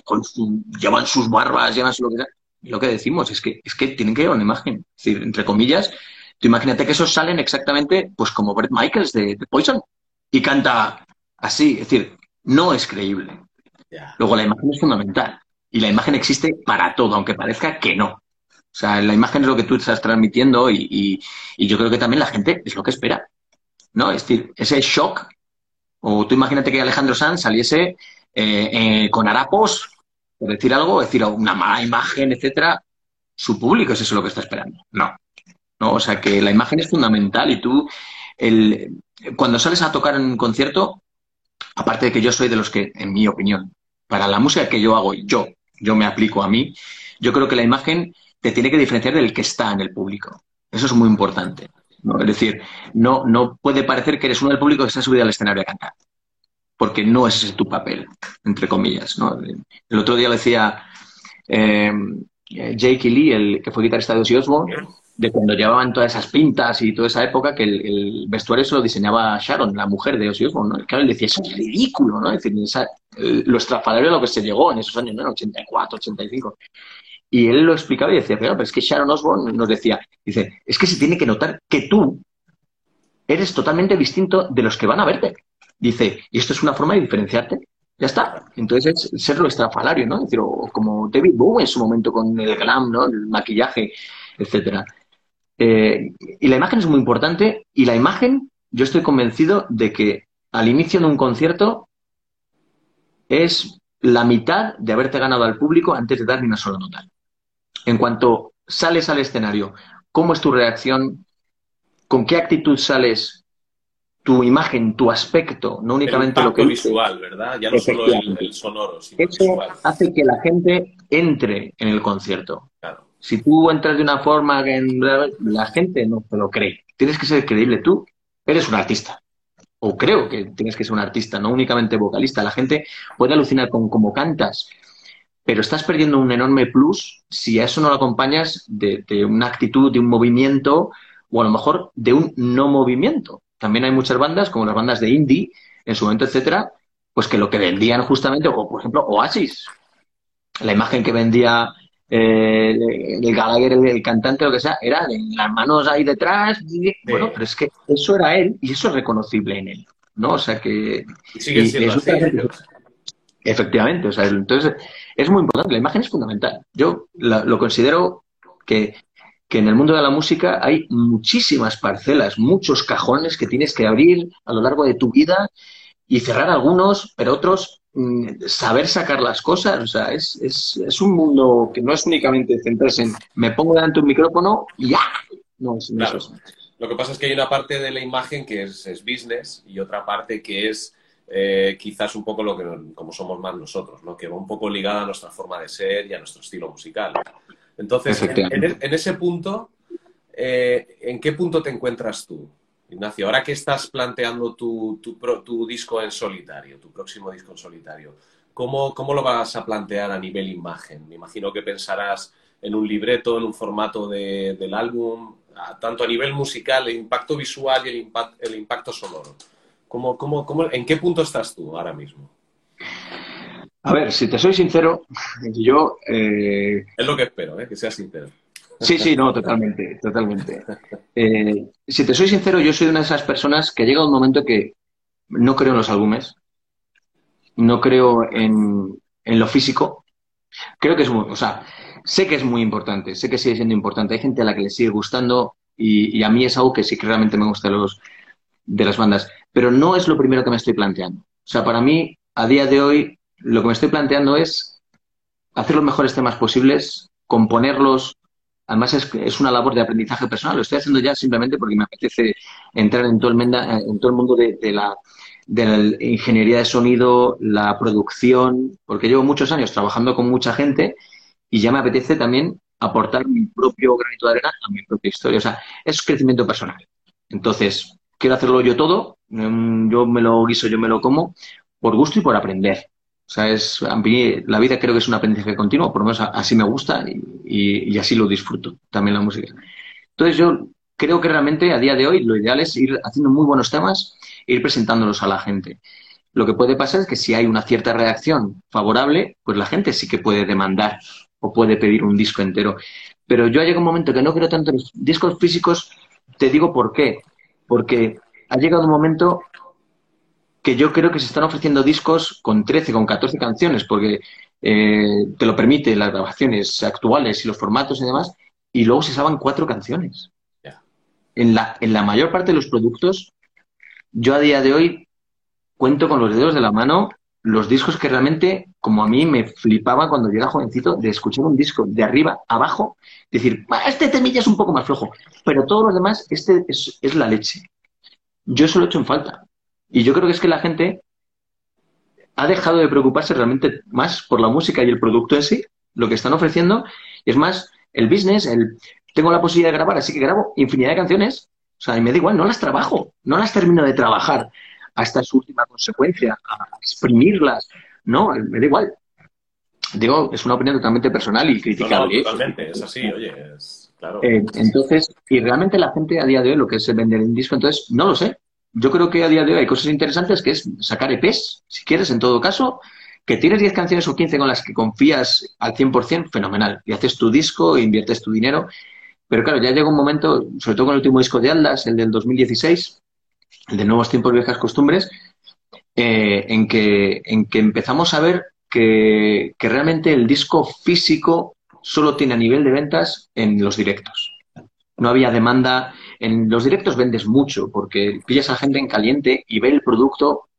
[0.79, 2.27] llevan sus barbas, llevan su lo que sea.
[2.61, 4.85] lo que decimos es que, es que tienen que llevar una imagen.
[4.95, 5.91] Es decir, entre comillas,
[6.37, 9.81] tú imagínate que esos salen exactamente pues como Brett Michaels de, Poison
[10.31, 11.05] y canta
[11.37, 11.73] así.
[11.73, 13.39] Es decir, no es creíble.
[14.19, 15.39] Luego, la imagen es fundamental.
[15.71, 18.09] Y la imagen existe para todo, aunque parezca que no.
[18.09, 21.19] O sea, la imagen es lo que tú estás transmitiendo y,
[21.57, 23.27] yo creo que también la gente es lo que espera.
[23.93, 24.11] ¿No?
[24.11, 25.27] Es decir, ese shock.
[26.01, 27.97] O tú imagínate que Alejandro Sanz saliese
[28.33, 29.89] eh, eh, con harapos,
[30.37, 32.81] por decir algo, decir una mala imagen, etcétera.
[33.35, 34.85] Su público es eso lo que está esperando.
[34.91, 35.15] No.
[35.79, 37.89] No, o sea que la imagen es fundamental y tú,
[38.37, 39.01] el,
[39.35, 41.03] cuando sales a tocar en un concierto,
[41.75, 43.71] aparte de que yo soy de los que, en mi opinión,
[44.07, 45.47] para la música que yo hago, yo,
[45.79, 46.73] yo me aplico a mí,
[47.19, 50.43] yo creo que la imagen te tiene que diferenciar del que está en el público.
[50.69, 51.69] Eso es muy importante.
[52.03, 52.19] ¿no?
[52.19, 52.61] Es decir,
[52.93, 55.65] no, no puede parecer que eres uno del público que está subido al escenario a
[55.65, 55.93] cantar,
[56.79, 58.07] porque no es tu papel,
[58.45, 59.19] entre comillas.
[59.19, 59.37] ¿no?
[59.89, 60.81] El otro día decía
[61.45, 61.91] eh,
[62.49, 66.81] Jake Lee, el que fue guitarrista de Ozzy Osbourne, de cuando llevaban todas esas pintas
[66.81, 70.45] y toda esa época, que el, vestuario se lo diseñaba Sharon, la mujer de Ozzy
[70.45, 70.79] Osbourne.
[70.79, 70.85] ¿no?
[70.85, 72.31] Claro, él decía, eso es ridículo, ¿no?
[72.31, 75.31] Es decir, esa, lo estrafalario a lo que se llegó en esos años, ¿no?
[75.31, 76.57] 84, 85.
[77.29, 80.79] Y él lo explicaba y decía, pero, es que Sharon Osbourne nos decía, dice, es
[80.79, 82.21] que se tiene que notar que tú
[83.27, 85.35] eres totalmente distinto de los que van a verte.
[85.79, 87.59] Dice, y esto es una forma de diferenciarte.
[87.97, 88.45] Ya está.
[88.55, 90.17] Entonces es ser lo estrafalario, ¿no?
[90.17, 93.05] Es decir, o como David Bowie en su momento con el glam, ¿no?
[93.05, 93.91] El maquillaje,
[94.37, 94.85] etcétera.
[95.57, 100.27] Eh, y la imagen es muy importante y la imagen, yo estoy convencido de que
[100.51, 101.89] al inicio de un concierto
[103.27, 107.05] es la mitad de haberte ganado al público antes de dar ni una sola nota.
[107.85, 109.73] En cuanto sales al escenario,
[110.11, 111.25] ¿cómo es tu reacción?
[112.07, 113.38] ¿Con qué actitud sales?
[114.21, 117.59] Tu imagen, tu aspecto, no únicamente lo que visual, ¿verdad?
[117.59, 119.69] Ya no solo el, sonoro, sino Eso visual.
[119.83, 122.71] hace que la gente entre en el concierto.
[122.79, 123.05] Claro.
[123.19, 124.81] Si tú entras de una forma que
[125.41, 126.85] la gente no te lo cree.
[126.95, 127.77] Tienes que ser creíble.
[127.77, 128.05] Tú
[128.45, 129.21] eres un artista
[129.79, 132.43] o creo que tienes que ser un artista, no únicamente vocalista.
[132.43, 132.85] La gente
[133.17, 134.69] puede alucinar con cómo cantas,
[135.43, 139.91] pero estás perdiendo un enorme plus si a eso no lo acompañas de, una actitud,
[139.91, 140.91] de un movimiento,
[141.31, 143.41] o a lo mejor de un no movimiento.
[143.59, 145.51] También hay muchas bandas, como las bandas de indie,
[145.85, 146.71] en su momento, etcétera,
[147.13, 149.67] pues que lo que vendían justamente, o por ejemplo, Oasis,
[150.61, 151.69] la imagen que vendía
[152.09, 152.71] eh,
[153.21, 156.63] el Gallagher, el, cantante, lo que sea, era de las manos ahí detrás.
[157.03, 159.85] Bueno, pero es que eso era él y eso es reconocible en él,
[160.15, 160.33] ¿no?
[160.33, 161.05] O sea que.
[161.37, 162.11] sigue siendo así,
[163.41, 164.73] Efectivamente, o sea, entonces
[165.15, 166.59] es muy importante, la imagen es fundamental.
[166.73, 168.25] Yo lo considero
[168.65, 168.95] que,
[169.49, 173.87] que en el mundo de la música hay muchísimas parcelas, muchos cajones que tienes que
[173.87, 175.49] abrir a lo largo de tu vida
[176.07, 179.81] y cerrar algunos, pero otros Mm, saber sacar las cosas.
[179.81, 183.73] O sea, es, es, es, un mundo que no es únicamente centrarse en me pongo
[183.73, 184.99] delante de un micrófono y ya.
[185.57, 185.91] No, es,
[186.77, 189.63] Lo que pasa es que hay una parte de la imagen que es, es business
[189.65, 190.93] y otra parte que es
[191.27, 194.15] eh, quizás un poco lo que como somos más nosotros, ¿no?
[194.15, 197.13] que va un poco ligada a nuestra forma de ser y a nuestro estilo musical.
[197.79, 199.69] Entonces, en, en, ese punto,
[200.33, 202.49] eh, ¿en qué punto te encuentras tú?
[202.89, 208.15] Ignacio, ahora que estás planteando tu, tu, disco en solitario, tu próximo disco en solitario,
[208.53, 211.07] ¿cómo, ¿cómo, lo vas a plantear a nivel imagen?
[211.07, 215.35] Me imagino que pensarás en un libreto, en un formato de, del álbum,
[215.79, 219.35] tanto a nivel musical, el impacto visual y el, impact, el impacto sonoro.
[219.87, 222.29] ¿Cómo, cómo, cómo, ¿En qué punto estás tú ahora mismo?
[223.83, 225.03] A ver, si te soy sincero,
[225.53, 225.97] yo...
[226.05, 227.67] Eh, es lo que espero, ¿eh?
[227.67, 228.29] que seas sincero.
[228.79, 230.63] Sí, sí, no, totalmente, totalmente.
[231.13, 234.45] Eh, si te soy sincero, yo soy una de esas personas que llega un momento
[234.45, 234.73] que
[235.27, 236.35] no creo en los álbumes,
[237.57, 240.05] no creo en, lo físico.
[240.79, 241.63] Creo que es muy, o sea,
[242.05, 244.13] sé que es muy importante, sé que sigue siendo importante.
[244.13, 246.97] Hay gente a la que le sigue gustando y, a mí es algo que sí
[246.97, 247.99] que realmente me gusta los,
[248.65, 251.19] de las bandas, pero no es lo primero que me estoy planteando.
[251.21, 254.81] O sea, para mí, a día de hoy, lo que me estoy planteando es
[255.53, 258.19] hacer los mejores temas posibles, componerlos
[258.69, 260.55] Además, es, es una labor de aprendizaje personal.
[260.55, 262.35] Lo estoy haciendo ya simplemente porque me apetece
[262.73, 264.95] entrar en todo el, en todo el mundo de, la,
[265.47, 270.93] de la ingeniería de sonido, la producción, porque llevo muchos años trabajando con mucha gente
[271.49, 275.39] y ya me apetece también aportar mi propio granito de arena a mi propia historia.
[275.39, 276.77] O sea, es crecimiento personal.
[277.27, 281.33] Entonces, quiero hacerlo yo todo, mm, yo me lo guiso, yo me lo como,
[281.79, 282.85] por gusto y por aprender.
[283.29, 286.05] O sea, es, a mí la vida creo que es un aprendizaje continuo, por lo
[286.05, 287.05] menos así me gusta
[287.45, 289.53] y, así lo disfruto, también la música.
[290.09, 293.45] Entonces yo creo que realmente a día de hoy lo ideal es ir haciendo muy
[293.45, 294.17] buenos temas
[294.47, 295.79] e ir presentándolos a la gente.
[296.33, 299.93] Lo que puede pasar es que si hay una cierta reacción favorable, pues la gente
[299.93, 300.97] sí que puede demandar
[301.39, 302.77] o puede pedir un disco entero.
[303.27, 305.91] Pero yo llegado un momento que no creo tanto los discos físicos,
[306.39, 307.19] te digo por qué.
[307.67, 308.17] Porque
[308.49, 309.41] ha llegado un momento
[310.61, 314.19] que yo creo que se están ofreciendo discos con 13, con 14 canciones, porque
[314.61, 318.33] eh, te lo permite las grabaciones actuales y los formatos y demás,
[318.73, 320.31] y luego se saben cuatro canciones.
[321.35, 323.31] En, la, en la mayor parte de los productos,
[324.11, 325.07] yo a día de hoy
[325.77, 327.09] cuento con los dedos de la mano
[327.41, 331.45] los discos que realmente, como a mí me flipaba cuando yo era jovencito, de escuchar
[331.45, 332.97] un disco de arriba abajo,
[333.31, 335.11] decir, este temilla es un poco más flojo,
[335.45, 337.61] pero todos los demás, este es, es la leche.
[338.45, 339.45] Yo eso lo he hecho en falta.
[339.89, 341.01] Y yo creo que es que la gente
[342.35, 345.63] ha dejado de preocuparse realmente más por la música y el producto en sí,
[345.95, 346.85] lo que están ofreciendo,
[347.25, 348.77] y es más el business, el
[349.13, 352.11] tengo la posibilidad de grabar, así que grabo infinidad de canciones, o sea, y me
[352.11, 354.49] da igual, no las trabajo, no las termino de trabajar
[354.95, 357.67] hasta su última consecuencia, a exprimirlas,
[358.05, 358.93] no, me da igual.
[359.93, 362.19] Digo, es una opinión totalmente personal y criticable.
[362.19, 362.23] ¿eh?
[362.23, 364.23] totalmente, es así, oye, es claro.
[364.23, 367.33] Eh, entonces, y realmente la gente a día de hoy lo que es vender en
[367.33, 368.37] disco, entonces, no lo sé,
[368.73, 371.83] yo creo que a día de hoy hay cosas interesantes que es sacar EPs, si
[371.83, 372.79] quieres, en todo caso,
[373.25, 376.81] que tienes 10 canciones o 15 con las que confías al 100%, fenomenal.
[376.85, 378.67] Y haces tu disco, e inviertes tu dinero.
[379.27, 381.95] Pero claro, ya llega un momento, sobre todo con el último disco de Aldas, el
[381.95, 383.01] del 2016,
[383.69, 385.09] el de Nuevos Tiempos, Viejas Costumbres,
[385.95, 392.15] eh, en, que, en que empezamos a ver que, que realmente el disco físico solo
[392.15, 394.37] tiene a nivel de ventas en los directos.
[394.97, 399.45] No había demanda En los directos vendes mucho porque pillas a la gente en caliente
[399.47, 400.49] y ve el producto,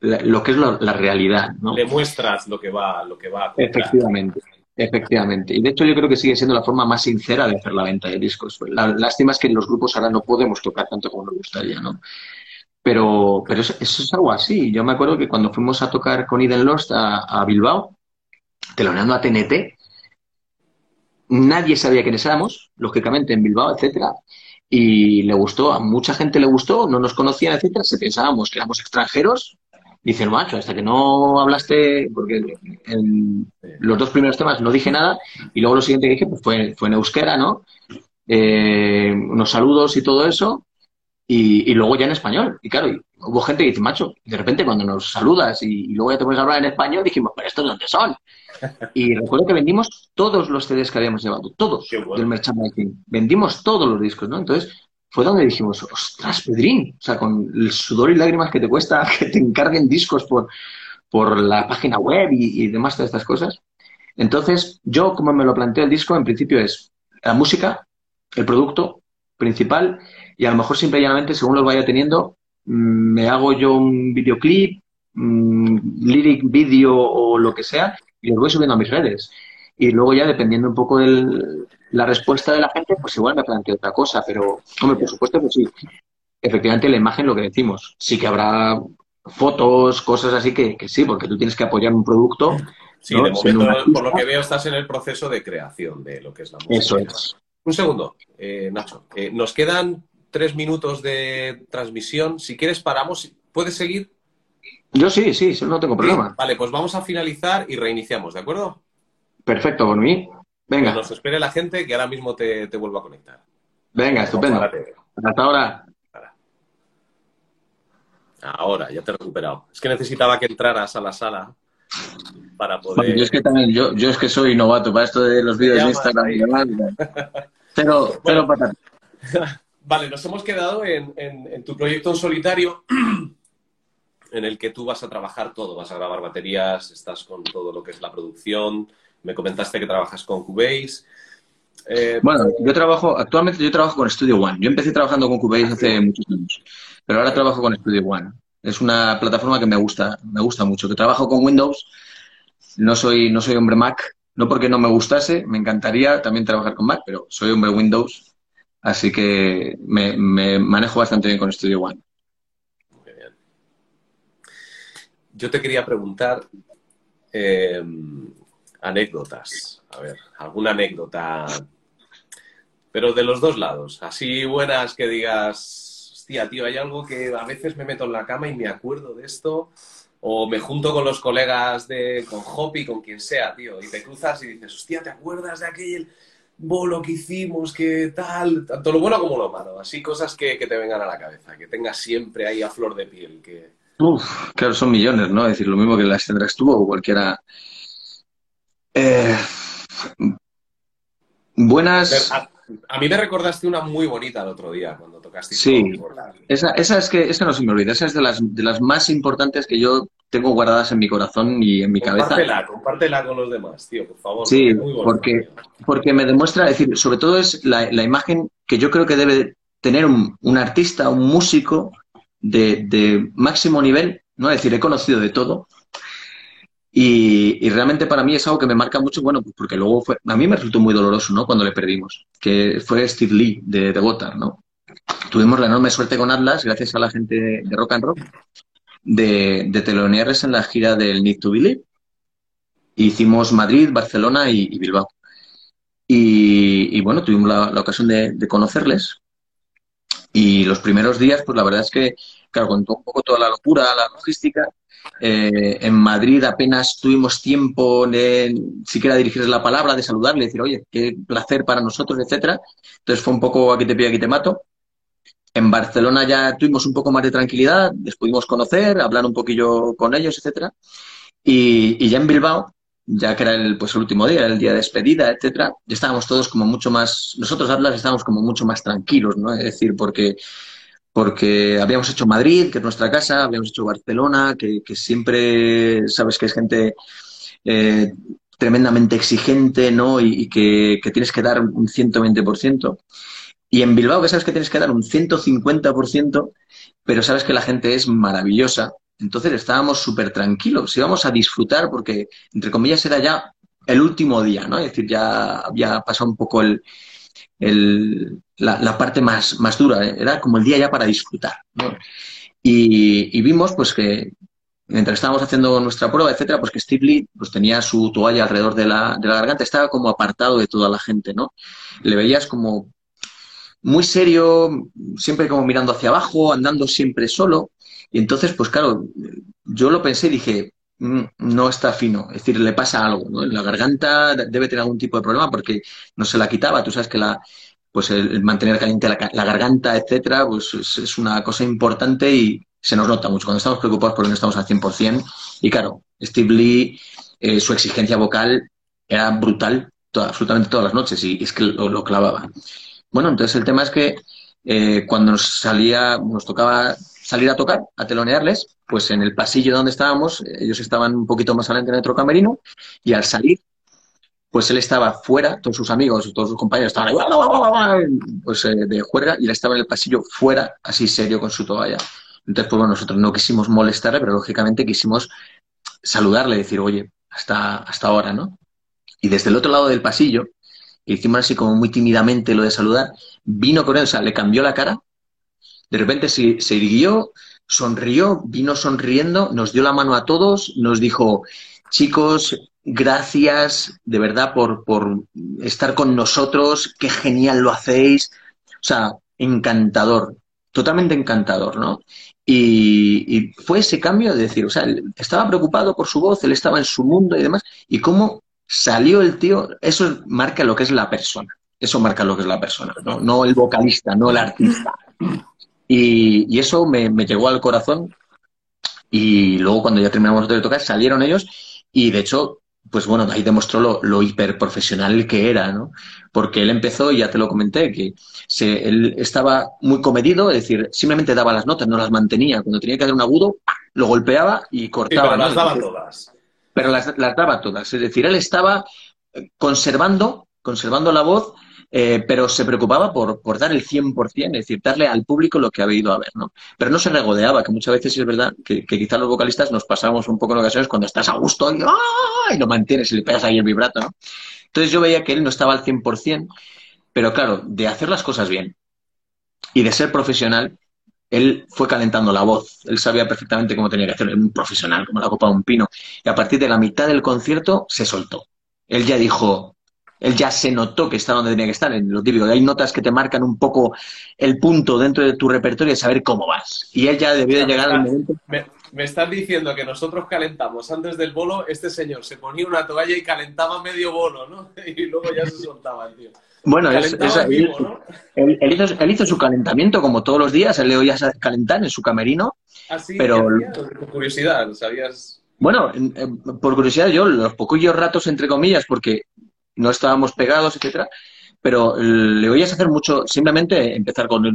[0.00, 1.50] lo que es la, realidad.
[1.60, 1.74] ¿no?
[1.74, 3.68] Le muestras lo que va, lo que va a comprar.
[3.68, 4.40] Efectivamente.
[4.76, 5.54] Efectivamente.
[5.54, 7.82] Y de hecho yo creo que sigue siendo la forma más sincera de hacer la
[7.82, 8.58] venta de discos.
[8.68, 11.80] La lástima es que en los grupos ahora no podemos tocar tanto como nos gustaría,
[11.80, 12.00] ¿no?
[12.82, 14.72] Pero, pero eso, es algo así.
[14.72, 17.98] Yo me acuerdo que cuando fuimos a tocar con Eden Lost a, a Bilbao,
[18.74, 19.76] teloneando a TNT,
[21.28, 24.12] nadie sabía quiénes éramos, lógicamente en Bilbao, etcétera,
[24.70, 28.60] y le gustó, a mucha gente le gustó, no nos conocían, etcétera, se pensábamos que
[28.60, 29.58] éramos extranjeros,
[30.02, 32.54] dicen, macho, hasta que no hablaste, porque
[32.86, 35.18] en los dos primeros temas no dije nada,
[35.52, 37.64] y luego lo siguiente que dije pues fue, fue en euskera, ¿no?
[38.28, 40.64] Eh, unos saludos y todo eso,
[41.26, 42.58] y, luego ya en español.
[42.62, 46.18] Y claro, hubo gente que dice, macho, de repente cuando nos saludas y, luego ya
[46.18, 48.14] te pones a hablar en español, dijimos, pero estos dónde son.
[48.94, 53.04] Y recuerdo que vendimos todos los CDs que habíamos llevado, todos del merchandising.
[53.06, 54.38] Vendimos todos los discos, ¿no?
[54.38, 54.72] Entonces
[55.10, 59.06] fue donde dijimos, ostras, Pedrín, o sea, con el sudor y lágrimas que te cuesta
[59.18, 60.48] que te encarguen discos por,
[61.08, 63.58] por la página web y, y demás de estas cosas.
[64.16, 66.92] Entonces, yo como me lo planteo el disco, en principio es
[67.22, 67.86] la música,
[68.36, 69.02] el producto
[69.36, 69.98] principal
[70.36, 72.36] y a lo mejor simple y llanamente, según los vaya teniendo,
[72.66, 74.80] mm, me hago yo un videoclip,
[75.14, 79.30] mm, lyric video o lo que sea, y los voy subiendo a mis redes.
[79.76, 83.44] Y luego ya, dependiendo un poco de la respuesta de la gente, pues igual me
[83.44, 84.22] planteo otra cosa.
[84.26, 85.66] Pero, hombre, por supuesto que sí.
[86.42, 88.80] Efectivamente, la imagen, lo que decimos, sí que habrá
[89.24, 92.56] fotos, cosas así que, sí, porque tú tienes que apoyar un producto.
[93.00, 96.34] Sí, de momento, por lo que veo, estás en el proceso de creación de lo
[96.34, 96.74] que es la música.
[96.74, 97.36] Eso es.
[97.64, 99.06] Un segundo, eh, Nacho.
[99.14, 102.38] Eh, nos quedan tres minutos de transmisión.
[102.38, 103.32] Si quieres, paramos.
[103.52, 104.10] ¿Puedes seguir?
[104.92, 106.34] Yo sí, sí, no tengo problema.
[106.36, 108.82] Vale, pues vamos a finalizar y reiniciamos, ¿de acuerdo?
[109.44, 110.28] Perfecto, por mí.
[110.66, 110.92] Venga.
[110.92, 113.42] Que nos espere la gente que ahora mismo te, vuelvo a conectar.
[113.92, 114.60] Venga, estupendo.
[114.62, 115.84] Hasta ahora.
[118.42, 119.66] Ahora, ya te he recuperado.
[119.72, 121.54] Es que necesitaba que entraras a la sala
[122.56, 123.16] para poder.
[123.16, 125.88] yo es que también, yo, es que soy novato para esto de los vídeos de
[125.90, 126.96] Instagram
[127.74, 128.72] Pero, pero para.
[129.84, 132.84] Vale, nos hemos quedado en, tu proyecto en solitario,
[134.32, 137.72] en el que tú vas a trabajar todo, vas a grabar baterías, estás con todo
[137.72, 138.88] lo que es la producción,
[139.22, 141.04] me comentaste que trabajas con Cubase.
[141.88, 144.58] Eh, bueno, yo trabajo, actualmente yo trabajo con Studio One.
[144.60, 146.62] Yo empecé trabajando con Cubase hace muchos años,
[147.04, 148.32] pero ahora trabajo con Studio One.
[148.62, 150.88] Es una plataforma que me gusta, me gusta mucho.
[150.88, 151.86] Que trabajo con Windows,
[152.76, 156.74] no soy, no soy hombre Mac, no porque no me gustase, me encantaría también trabajar
[156.74, 158.30] con Mac, pero soy hombre Windows
[158.82, 160.16] Así que me,
[160.58, 162.00] manejo bastante bien con Studio One.
[162.90, 163.36] Muy bien.
[165.40, 166.46] Yo te quería preguntar
[167.32, 167.82] eh,
[168.82, 169.82] anécdotas.
[169.88, 171.46] A ver, alguna anécdota,
[172.92, 174.02] pero de los dos lados.
[174.02, 178.26] Así buenas que digas, hostia, tío, hay algo que a veces me meto en la
[178.26, 179.70] cama y me acuerdo de esto.
[180.20, 184.02] O me junto con los colegas de, con Hopi, con quien sea, tío, y te
[184.02, 186.08] cruzas y dices, hostia, ¿te acuerdas de aquel
[186.58, 190.76] bolo que hicimos, que tal, tanto lo bueno como lo malo, así cosas que, te
[190.76, 193.40] vengan a la cabeza, que tengas siempre ahí a flor de piel.
[193.42, 193.79] Que...
[194.00, 195.44] Uf, claro, son millones, ¿no?
[195.44, 197.38] Es decir, lo mismo que las tendrás tú o cualquiera.
[198.94, 199.36] Eh,
[201.54, 202.32] buenas.
[202.32, 205.54] A, mí me recordaste una muy bonita el otro día cuando tocaste.
[205.54, 205.92] Sí,
[206.48, 208.80] esa, esa es que esa no se me olvida, esa es de las, de las
[208.80, 212.36] más importantes que yo tengo guardadas en mi corazón y en mi cabeza.
[212.66, 214.46] Compártela con los demás, tío, por favor.
[214.46, 214.72] Sí,
[215.04, 215.48] porque,
[215.84, 219.56] porque me demuestra, es decir, sobre todo es la, imagen que yo creo que debe
[219.80, 221.90] tener un, artista, un músico
[222.40, 224.50] de, máximo nivel, ¿no?
[224.50, 225.68] Es decir, he conocido de todo.
[226.92, 230.16] Y, realmente para mí es algo que me marca mucho, bueno, pues porque luego fue,
[230.26, 231.46] a mí me resultó muy doloroso, ¿no?
[231.46, 234.64] Cuando le perdimos, que fue Steve Lee de, de ¿no?
[235.30, 238.24] Tuvimos la enorme suerte con Atlas, gracias a la gente de Rock and Roll,
[239.02, 241.82] de, de en la gira del Need to Believe.
[242.96, 245.08] Hicimos Madrid, Barcelona y, Bilbao.
[246.06, 249.22] Y, bueno, tuvimos la, ocasión de, conocerles.
[250.32, 252.14] Y los primeros días, pues la verdad es que,
[252.50, 254.68] claro, con un poco toda la locura, la logística,
[255.20, 258.54] eh, en Madrid apenas tuvimos tiempo de
[258.86, 262.60] siquiera dirigirles la palabra, de saludarle, decir, oye, qué placer para nosotros, etcétera.
[262.98, 264.62] Entonces fue un poco aquí te pido, aquí te mato.
[265.52, 269.94] En Barcelona ya tuvimos un poco más de tranquilidad, les pudimos conocer, hablar un poquillo
[269.96, 270.72] con ellos, etcétera.
[271.42, 272.74] Y, ya en Bilbao,
[273.12, 276.26] ya que era el, pues el último día, el día de despedida, etcétera, ya estábamos
[276.26, 279.52] todos como mucho más, nosotros Atlas estábamos como mucho más tranquilos, ¿no?
[279.52, 280.36] Es decir, porque,
[281.12, 286.46] porque habíamos hecho Madrid, que es nuestra casa, habíamos hecho Barcelona, que, siempre sabes que
[286.46, 286.94] es gente
[287.64, 288.12] eh,
[288.58, 290.20] tremendamente exigente, ¿no?
[290.20, 292.98] Y, que, que, tienes que dar un 120%.
[293.70, 296.52] Y en Bilbao, que sabes que tienes que dar un 150%,
[297.04, 298.92] pero sabes que la gente es maravillosa.
[299.20, 303.52] Entonces estábamos súper tranquilos, íbamos a disfrutar porque, entre comillas, era ya
[303.86, 304.78] el último día, ¿no?
[304.78, 306.82] Es decir, ya había pasado un poco el,
[308.56, 310.16] la, parte más, más dura, ¿eh?
[310.18, 311.54] era como el día ya para disfrutar.
[312.62, 314.32] Y, vimos, pues, que
[314.86, 318.86] mientras estábamos haciendo nuestra prueba, etcétera, pues que Steve pues, tenía su toalla alrededor de
[318.86, 321.52] la, de la garganta, estaba como apartado de toda la gente, ¿no?
[322.02, 322.90] Le veías como
[323.82, 327.70] muy serio, siempre como mirando hacia abajo, andando siempre solo.
[328.10, 329.04] Y entonces, pues claro,
[329.64, 333.42] yo lo pensé y dije, mm, no está fino, es decir, le pasa algo, ¿no?
[333.44, 335.82] En la garganta debe tener algún tipo de problema porque
[336.16, 337.40] no se la quitaba, tú sabes que la,
[337.92, 343.08] pues el, mantener caliente la, garganta, etcétera, pues es, una cosa importante y se nos
[343.08, 345.24] nota mucho cuando estamos preocupados porque no estamos al 100%.
[345.62, 347.00] Y claro, Steve Lee,
[347.40, 348.70] eh, su exigencia vocal
[349.08, 352.48] era brutal absolutamente todas las noches y, es que lo clavaba.
[353.10, 354.16] Bueno, entonces el tema es que
[354.64, 356.96] eh, cuando nos salía, nos tocaba
[357.30, 361.54] salir a tocar, a telonearles, pues en el pasillo donde estábamos, ellos estaban un poquito
[361.54, 362.58] más adelante en otro camerino,
[363.04, 363.60] y al salir,
[364.50, 368.04] pues él estaba fuera, todos sus amigos, todos sus compañeros estaban ahí,
[368.42, 371.64] pues eh, de juerga, y él estaba en el pasillo fuera, así serio con su
[371.64, 371.98] toalla.
[372.48, 375.28] Entonces, pues bueno, nosotros no quisimos molestarle, pero lógicamente quisimos
[376.02, 378.58] saludarle, decir, oye, hasta, hasta ahora, ¿no?
[379.20, 380.48] Y desde el otro lado del pasillo,
[381.04, 383.12] hicimos así como muy tímidamente lo de saludar,
[383.44, 384.98] vino con él, o sea, le cambió la cara,
[385.90, 387.32] de repente se, se irguió,
[387.66, 391.42] sonrió, vino sonriendo, nos dio la mano a todos, nos dijo,
[391.90, 395.24] chicos, gracias de verdad por, por
[395.60, 398.30] estar con nosotros, qué genial lo hacéis,
[398.66, 400.36] o sea, encantador,
[400.72, 402.00] totalmente encantador, ¿no?
[402.44, 404.84] Y, y, fue ese cambio de decir, o sea,
[405.16, 409.20] estaba preocupado por su voz, él estaba en su mundo y demás, y cómo salió
[409.20, 411.54] el tío, eso marca lo que es la persona.
[411.80, 414.92] Eso marca lo que es la persona, no, el vocalista, no el artista.
[415.92, 418.14] Y, eso me, llegó al corazón.
[419.10, 421.46] Y luego, cuando ya terminamos de tocar, salieron ellos.
[421.90, 425.90] Y de hecho, pues bueno, ahí demostró lo, lo hiperprofesional que era, ¿no?
[426.30, 428.14] Porque él empezó, y ya te lo comenté, que
[428.46, 432.62] se, él estaba muy comedido, es decir, simplemente daba las notas, no las mantenía.
[432.62, 433.56] Cuando tenía que hacer un agudo,
[433.94, 435.36] lo golpeaba y cortaba.
[435.36, 436.32] las daba todas
[436.72, 437.92] pero las, daba todas.
[437.92, 438.84] Es decir, él estaba
[439.58, 441.52] conservando, conservando la voz,
[441.90, 445.70] eh, pero se preocupaba por, por dar el 100%, es decir, darle al público lo
[445.70, 446.52] que había ido a ver, ¿no?
[446.78, 449.84] Pero no se regodeaba, que muchas veces es verdad que, que quizás los vocalistas nos
[449.84, 452.54] pasamos un poco en ocasiones cuando estás a gusto y, ¡ah!
[452.54, 454.10] y lo mantienes y le pegas ahí el vibrato, ¿no?
[454.66, 456.48] Entonces yo veía que él no estaba al 100%,
[457.12, 458.76] pero claro, de hacer las cosas bien
[459.74, 460.78] y de ser profesional,
[461.28, 465.20] él fue calentando la voz, él sabía perfectamente cómo tenía que hacerlo, un profesional, como
[465.20, 465.88] la copa de un pino.
[466.24, 468.46] Y a partir de la mitad del concierto se soltó.
[468.88, 469.76] Él ya dijo,
[470.20, 472.44] él ya se notó que estaba donde tenía que estar, en lo típico.
[472.44, 473.94] Hay notas que te marcan un poco
[474.36, 476.88] el punto dentro de tu repertorio y saber cómo vas.
[476.92, 478.34] Y él ya debió de llegar al momento.
[478.46, 482.86] Me, me estás diciendo que nosotros calentamos antes del bolo, este señor se ponía una
[482.86, 484.70] toalla y calentaba medio bolo, ¿no?
[484.86, 486.30] Y luego ya se soltaba el tío.
[486.62, 487.16] Bueno, es,
[488.36, 492.56] él, hizo, su calentamiento como todos los días, él le oía calentar en su camerino.
[492.90, 493.46] Así, ah, pero...
[493.98, 495.40] por curiosidad, ¿sabías?
[495.58, 495.90] Bueno,
[496.60, 499.22] por curiosidad yo, los poquillos ratos, entre comillas, porque
[499.80, 501.08] no estábamos pegados, etcétera,
[501.62, 504.54] pero le oías hacer mucho, simplemente empezar con el...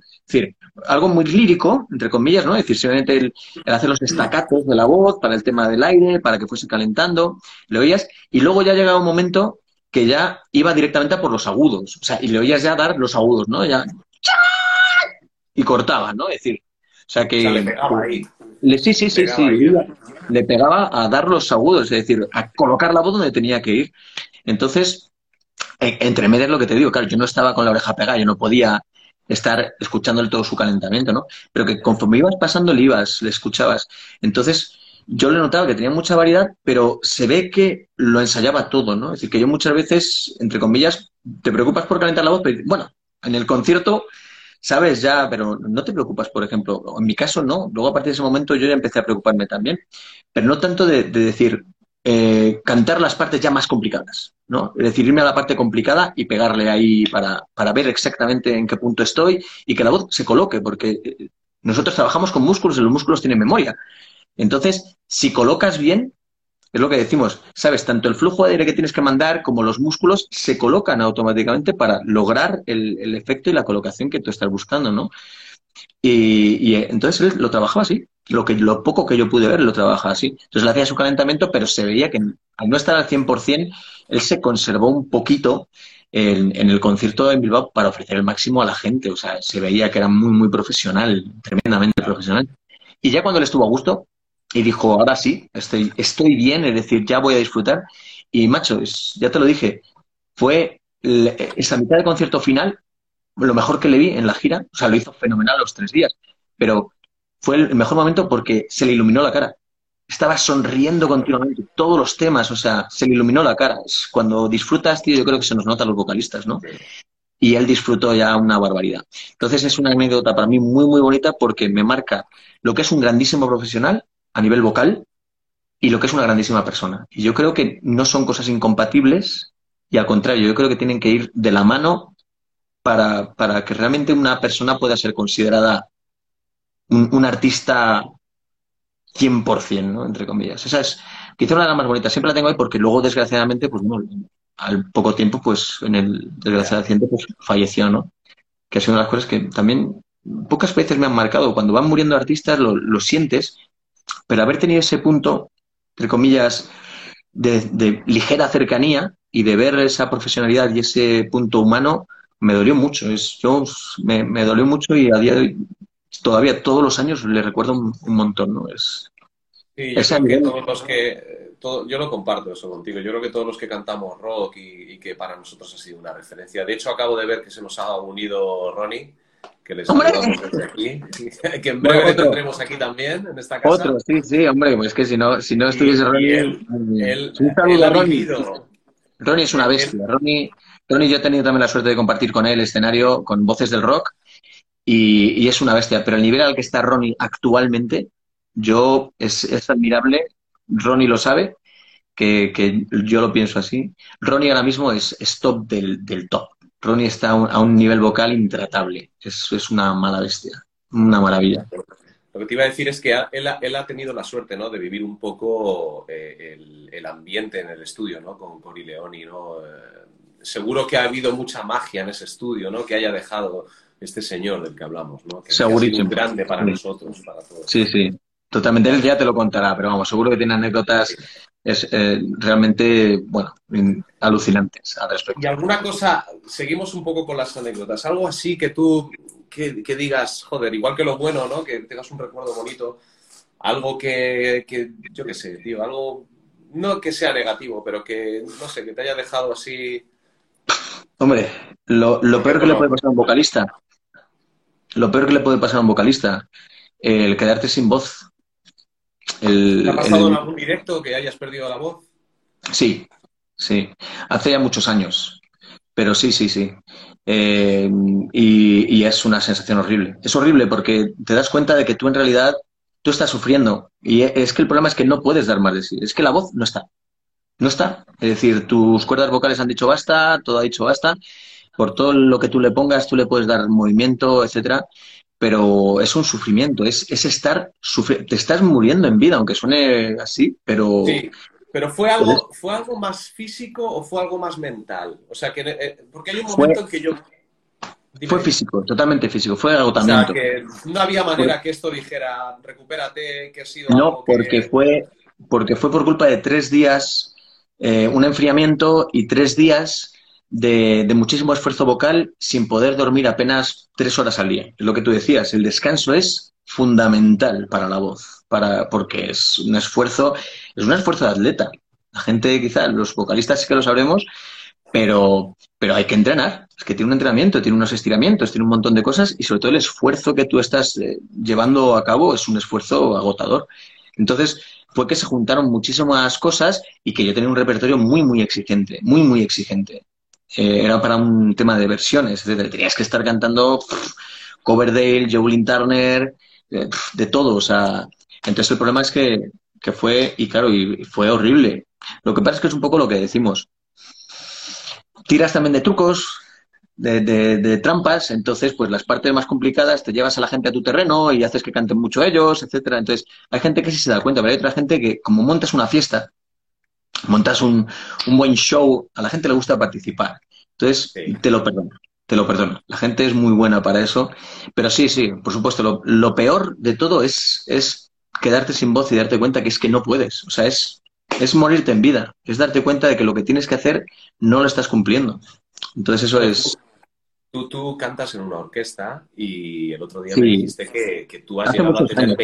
[0.00, 2.54] Es decir, algo muy lírico, entre comillas, ¿no?
[2.54, 3.34] Es decir, simplemente el,
[3.66, 7.38] hacer los estacatos de la voz para el tema del aire, para que fuese calentando,
[7.68, 11.46] le oías, y luego ya llegaba un momento que ya iba directamente a por los
[11.46, 13.64] agudos, o sea, y le oías ya dar los agudos, ¿no?
[13.64, 13.86] Ya,
[15.54, 16.28] y cortaba, ¿no?
[16.28, 17.62] Es decir, o sea que...
[17.64, 18.22] pegaba ahí.
[18.62, 19.48] Sí, sí, sí, sí.
[20.28, 23.70] Le pegaba a dar los agudos, es decir, a colocar la voz donde tenía que
[23.70, 23.92] ir.
[24.44, 25.10] Entonces,
[25.80, 28.24] entre medias lo que te digo, claro, yo no estaba con la oreja pegada, yo
[28.24, 28.82] no podía
[29.28, 31.26] estar escuchándole todo su calentamiento, ¿no?
[31.52, 33.86] Pero que conforme ibas pasando le ibas, le escuchabas.
[34.20, 38.96] Entonces, yo le notaba que tenía mucha variedad, pero se ve que lo ensayaba todo,
[38.96, 39.06] ¿no?
[39.08, 41.10] Es decir, que yo muchas veces, entre comillas,
[41.42, 42.90] te preocupas por calentar la voz, pero bueno,
[43.22, 44.04] en el concierto,
[44.60, 46.82] sabes ya, pero no te preocupas, por ejemplo.
[46.98, 47.70] En mi caso, no.
[47.72, 49.78] Luego, a partir de ese momento, yo ya empecé a preocuparme también.
[50.32, 51.64] Pero no tanto de, de decir,
[52.04, 54.72] eh, cantar las partes ya más complicadas, ¿no?
[54.78, 58.66] Es decir, irme a la parte complicada y pegarle ahí para, para ver exactamente en
[58.66, 61.28] qué punto estoy y que la voz se coloque, porque eh,
[61.62, 63.76] nosotros trabajamos con músculos y los músculos tienen memoria.
[64.36, 66.14] Entonces, si colocas bien,
[66.72, 69.62] es lo que decimos, sabes, tanto el flujo de aire que tienes que mandar como
[69.62, 74.48] los músculos se colocan automáticamente para lograr el, efecto y la colocación que tú estás
[74.48, 75.10] buscando, ¿no?
[76.02, 79.60] Y, y entonces él lo trabajaba así lo, que, lo poco que yo pude ver
[79.60, 80.28] lo trabaja así.
[80.28, 83.74] Entonces le hacía su calentamiento, pero se veía que al no estar al 100%,
[84.08, 85.68] él se conservó un poquito
[86.12, 89.10] en, el concierto en Bilbao para ofrecer el máximo a la gente.
[89.10, 92.48] O sea, se veía que era muy, muy profesional, tremendamente profesional.
[93.00, 94.06] Y ya cuando le estuvo a gusto
[94.52, 97.84] y dijo, ahora sí, estoy, estoy bien, es decir, ya voy a disfrutar.
[98.30, 98.80] Y macho,
[99.16, 99.82] ya te lo dije,
[100.34, 102.78] fue esa mitad de concierto final
[103.36, 104.64] lo mejor que le vi en la gira.
[104.72, 106.14] O sea, lo hizo fenomenal los tres días.
[106.56, 106.92] Pero
[107.40, 109.54] fue el mejor momento porque se le iluminó la cara
[110.08, 113.76] estaba sonriendo continuamente, todos los temas, o sea, se le iluminó la cara.
[114.10, 116.60] Cuando disfrutas, tío, yo creo que se nos nota a los vocalistas, ¿no?
[117.38, 119.04] Y él disfrutó ya una barbaridad.
[119.32, 122.26] Entonces es una anécdota para mí muy, muy bonita porque me marca
[122.62, 125.04] lo que es un grandísimo profesional a nivel vocal
[125.80, 127.06] y lo que es una grandísima persona.
[127.10, 129.52] Y yo creo que no son cosas incompatibles
[129.90, 132.14] y al contrario, yo creo que tienen que ir de la mano
[132.82, 135.88] para, para que realmente una persona pueda ser considerada
[136.88, 138.04] un, un artista
[139.14, 140.06] 100%, ¿no?
[140.06, 140.64] Entre comillas.
[140.64, 141.00] Esa es
[141.36, 142.12] quizá una de las más bonitas.
[142.12, 143.82] Siempre la tengo ahí porque luego, desgraciadamente, pues
[144.56, 148.12] al poco tiempo, pues en el desgraciadamente, pues falleció, ¿no?
[148.68, 150.02] Que ha sido una de las cosas que también
[150.48, 151.54] pocas veces me han marcado.
[151.54, 153.56] Cuando van muriendo artistas lo, sientes,
[154.28, 155.50] pero haber tenido ese punto,
[155.96, 156.70] entre comillas,
[157.32, 162.06] de, ligera cercanía y de ver esa profesionalidad y ese punto humano,
[162.38, 163.10] me dolió mucho.
[163.10, 163.64] Es, yo
[164.04, 165.56] me, me dolió mucho y a día de hoy
[166.22, 168.68] todavía todos los años le recuerdo un, montón, ¿no?
[168.68, 169.10] Es,
[169.74, 171.54] sí, yo que todos los que...
[171.60, 173.00] yo lo comparto eso contigo.
[173.00, 176.12] Yo creo que todos los que cantamos rock y, que para nosotros ha sido una
[176.12, 176.64] referencia.
[176.66, 179.14] De hecho, acabo de ver que se nos ha unido Ronnie,
[179.68, 181.00] que les saludamos desde aquí,
[181.62, 183.74] que en breve tendremos aquí también, en esta casa.
[183.74, 186.38] Otro, sí, sí, hombre, pues es que si no, si no estuviese Ronnie...
[186.38, 186.66] Él,
[186.98, 187.32] él,
[187.92, 188.26] Ronnie.
[189.18, 190.06] Ronnie es una bestia.
[190.06, 190.50] Ronnie,
[190.88, 193.82] Ronnie, yo he tenido también la suerte de compartir con él escenario con voces del
[193.82, 194.14] rock
[194.86, 196.02] y, es una bestia.
[196.02, 198.08] Pero el nivel al que está Ronnie actualmente,
[198.54, 200.28] yo es, admirable.
[200.66, 201.56] Ronnie lo sabe,
[202.14, 203.92] que, yo lo pienso así.
[204.18, 206.48] Ronnie ahora mismo es, top del, top.
[206.80, 209.10] Ronnie está a un, nivel vocal intratable.
[209.20, 210.62] Es, es, una mala bestia,
[210.92, 211.66] una maravilla.
[212.32, 214.70] Lo que te iba a decir es que él, ha, tenido la suerte ¿no?
[214.70, 216.56] de vivir un poco eh,
[216.92, 218.38] el, ambiente en el estudio ¿no?
[218.38, 219.24] con Cori Leoni.
[219.24, 219.58] ¿no?
[219.66, 220.04] Eh,
[220.40, 222.86] seguro que ha habido mucha magia en ese estudio ¿no?
[222.86, 223.66] que haya dejado
[224.00, 225.42] este señor del que hablamos, ¿no?
[225.42, 226.08] Que Segurísimo.
[226.08, 227.66] grande para nosotros, para todos.
[227.66, 228.16] Sí, sí.
[228.48, 231.16] Totalmente, él ya te lo contará, pero vamos, seguro que tiene anécdotas
[231.70, 233.54] es, eh, realmente, bueno,
[234.20, 235.40] alucinantes al respecto.
[235.42, 239.10] Y alguna cosa, seguimos un poco con las anécdotas, algo así que tú,
[239.48, 241.64] que, digas, joder, igual que lo bueno, ¿no?
[241.64, 242.98] Que tengas un recuerdo bonito,
[243.60, 246.26] algo que, que yo qué sé, tío, algo,
[246.74, 250.04] no que sea negativo, pero que, no sé, que te haya dejado así...
[251.18, 251.50] Hombre,
[251.86, 253.66] lo, lo peor que le puede pasar a un vocalista
[254.94, 256.48] lo peor que le puede pasar a un vocalista,
[256.98, 258.30] el quedarte sin voz.
[259.40, 262.04] El, ¿Te ha pasado en algún directo que hayas perdido la voz?
[262.72, 263.06] Sí,
[263.56, 263.88] sí.
[264.28, 265.40] Hace ya muchos años.
[265.94, 266.72] Pero sí, sí, sí.
[267.26, 267.90] Eh,
[268.32, 270.16] y, es una sensación horrible.
[270.22, 272.54] Es horrible porque te das cuenta de que tú en realidad
[273.02, 273.90] tú estás sufriendo.
[274.02, 275.98] Y es que el problema es que no puedes dar más de sí.
[276.00, 276.84] Es que la voz no está.
[277.58, 278.04] No está.
[278.20, 281.16] Es decir, tus cuerdas vocales han dicho basta, todo ha dicho basta
[281.78, 284.84] por todo lo que tú le pongas, tú le puedes dar movimiento, etcétera,
[285.38, 287.70] pero es un sufrimiento, es, es estar,
[288.28, 291.04] te estás muriendo en vida, aunque suene así, pero...
[291.06, 291.30] Sí,
[291.72, 295.20] pero ¿fue algo, ¿fue algo más físico o fue algo más mental?
[295.28, 297.12] O sea, que, eh, porque hay un momento en que yo...
[298.26, 300.32] Fue físico, totalmente físico, fue agotamiento.
[300.32, 304.62] O sea, que no había manera que esto dijera, recupérate, que ha sido No, porque,
[304.62, 305.06] fue,
[305.48, 307.36] porque fue por culpa de tres días,
[307.78, 310.14] eh, un enfriamiento y tres días
[310.50, 314.66] de, muchísimo esfuerzo vocal sin poder dormir apenas tres horas al día.
[314.76, 319.58] Es lo que tú decías, el descanso es fundamental para la voz, para, porque es
[319.58, 320.34] un esfuerzo,
[320.74, 321.70] es un esfuerzo de atleta.
[322.12, 324.24] La gente, quizá, los vocalistas sí que lo sabremos,
[324.92, 326.66] pero, pero hay que entrenar.
[326.76, 329.60] Es que tiene un entrenamiento, tiene unos estiramientos, tiene un montón de cosas y sobre
[329.60, 333.66] todo el esfuerzo que tú estás eh, llevando a cabo es un esfuerzo agotador.
[334.16, 334.60] Entonces,
[334.94, 339.00] fue que se juntaron muchísimas cosas y que yo tenía un repertorio muy, muy exigente,
[339.02, 340.06] muy, muy exigente.
[340.56, 343.78] Eh, era para un tema de versiones, tenías que estar cantando
[344.62, 346.34] Coverdale, Jolene Turner,
[346.70, 348.06] eh, de todo, o sea,
[348.44, 349.50] entonces el problema es que,
[349.92, 351.86] fue, y claro, y, fue horrible.
[352.22, 353.68] Lo que pasa es que es un poco lo que decimos.
[355.26, 356.38] Tiras también de trucos,
[356.96, 360.72] de, de, trampas, entonces pues las partes más complicadas te llevas a la gente a
[360.72, 362.98] tu terreno y haces que canten mucho ellos, etcétera.
[362.98, 365.74] Entonces hay gente que sí se da cuenta, pero hay otra gente que como montas
[365.74, 366.32] una fiesta
[367.26, 367.86] montas un,
[368.26, 370.40] buen show, a la gente le gusta participar.
[370.72, 371.90] Entonces, te lo perdono,
[372.26, 372.80] te lo perdono.
[372.86, 374.30] La gente es muy buena para eso.
[374.74, 379.16] Pero sí, sí, por supuesto, lo, peor de todo es, es quedarte sin voz y
[379.16, 380.44] darte cuenta que es que no puedes.
[380.44, 381.02] O sea, es,
[381.40, 382.34] es morirte en vida.
[382.44, 384.06] Es darte cuenta de que lo que tienes que hacer
[384.38, 385.40] no lo estás cumpliendo.
[385.96, 386.78] Entonces eso es...
[387.50, 391.72] Tú, tú cantas en una orquesta y el otro día me dijiste que, tú has
[391.72, 392.36] llegado a tener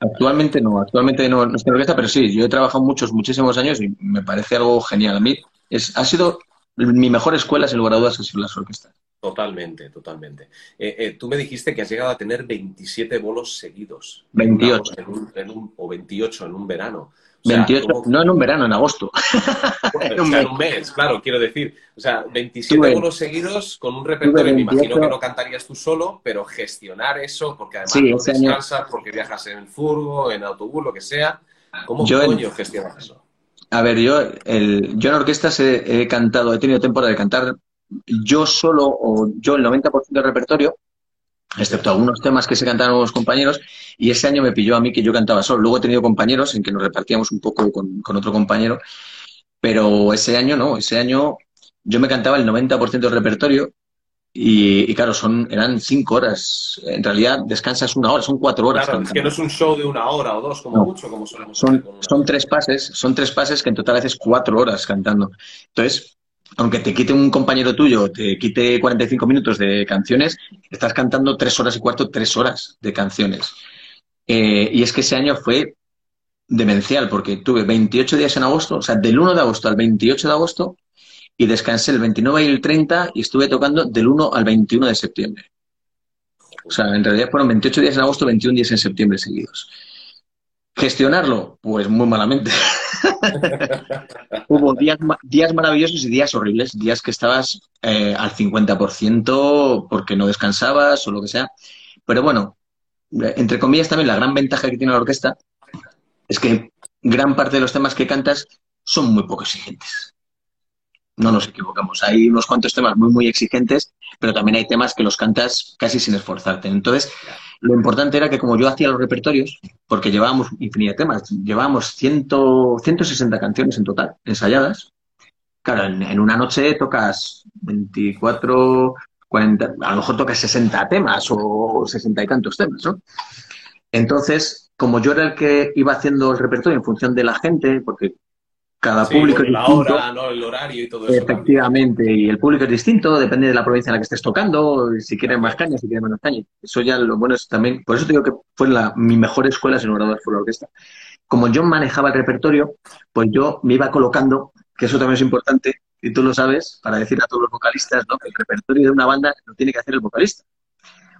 [0.00, 3.58] Actualmente no, actualmente no, no estoy en orquesta, pero sí, yo he trabajado muchos, muchísimos
[3.58, 5.16] años y me parece algo genial.
[5.16, 6.38] A mí es, ha sido
[6.76, 8.94] mi mejor escuela, sin lugar a dudas, ha sido las orquestas.
[9.20, 10.48] Totalmente, totalmente.
[10.78, 14.24] Eh, eh, tú me dijiste que has llegado a tener 27 bolos seguidos.
[14.32, 14.94] 28.
[15.76, 17.12] o 28 en un verano.
[17.44, 19.10] 28, no en un verano, en agosto.
[20.00, 21.74] en, un mes, claro, quiero decir.
[21.96, 26.20] O sea, 27 bolos seguidos con un repertorio, me imagino que no cantarías tú solo,
[26.22, 30.92] pero gestionar eso, porque además no descansas, porque viajas en el furgo, en autobús, lo
[30.92, 31.40] que sea.
[31.86, 33.22] ¿Cómo coño gestionas eso?
[33.70, 37.54] A ver, yo, el, yo en orquestas he, cantado, he tenido temporada de cantar
[38.06, 40.76] yo solo o yo el 90% del repertorio,
[41.58, 43.60] excepto algunos temas que se cantaban los compañeros,
[43.98, 45.62] y ese año me pilló a mí que yo cantaba solo.
[45.62, 48.78] Luego he tenido compañeros en que nos repartíamos un poco con, con otro compañero,
[49.60, 51.36] pero ese año no, ese año
[51.84, 53.72] yo me cantaba el 90% del repertorio
[54.32, 56.80] y, claro, son, eran cinco horas.
[56.84, 58.86] En realidad descansas una hora, son cuatro horas.
[58.86, 61.26] Claro, es que no es un show de una hora o dos, como mucho, como
[61.26, 65.32] solemos son, son tres pases, son tres pases que en total haces cuatro horas cantando.
[65.68, 66.16] Entonces,
[66.56, 70.36] aunque te quite un compañero tuyo, te quite 45 minutos de canciones,
[70.70, 73.52] estás cantando tres horas y cuarto, tres horas de canciones.
[74.26, 75.74] Eh, y es que ese año fue
[76.46, 80.28] demencial, porque tuve 28 días en agosto, o sea, del 1 de agosto al 28
[80.28, 80.76] de agosto,
[81.36, 84.94] y descansé el 29 y el 30 y estuve tocando del 1 al 21 de
[84.94, 85.50] septiembre.
[86.64, 89.70] O sea, en realidad fueron 28 días en agosto, 21 días en septiembre seguidos.
[90.76, 92.50] Gestionarlo, pues muy malamente.
[94.48, 100.26] Hubo días, días, maravillosos y días horribles, días que estabas eh, al 50% porque no
[100.26, 101.48] descansabas o lo que sea.
[102.04, 102.56] Pero bueno,
[103.12, 105.36] entre comillas también la gran ventaja que tiene la orquesta
[106.28, 106.72] es que
[107.02, 108.46] gran parte de los temas que cantas
[108.84, 110.14] son muy poco exigentes
[111.20, 112.02] no nos equivocamos.
[112.02, 116.00] Hay unos cuantos temas muy, muy exigentes, pero también hay temas que los cantas casi
[116.00, 116.68] sin esforzarte.
[116.68, 117.12] Entonces,
[117.60, 121.94] lo importante era que como yo hacía los repertorios, porque llevábamos infinidad de temas, llevábamos
[121.94, 122.26] 100,
[122.82, 124.92] 160 canciones en total, ensayadas.
[125.62, 128.94] Claro, en, una noche tocas 24,
[129.28, 133.00] 40, a lo mejor tocas 60 temas o 60 y tantos temas, ¿no?
[133.92, 137.82] Entonces, como yo era el que iba haciendo el repertorio en función de la gente,
[137.82, 138.14] porque
[138.80, 139.94] cada público es la distinto.
[139.94, 140.30] hora, ¿no?
[140.30, 141.22] el horario y todo eso.
[141.22, 144.88] Efectivamente, y el público es distinto, depende de la provincia en la que estés tocando,
[144.98, 146.42] si quieren más caña, si quieren menos caña.
[146.62, 149.46] Eso ya lo bueno es también, por eso te digo que fue la, mi mejor
[149.46, 150.68] escuela sin lugar fue la orquesta.
[151.26, 152.76] Como yo manejaba el repertorio,
[153.12, 156.96] pues yo me iba colocando, que eso también es importante, y tú lo sabes, para
[156.96, 158.16] decir a todos los vocalistas, ¿no?
[158.16, 160.42] que el repertorio de una banda lo tiene que hacer el vocalista.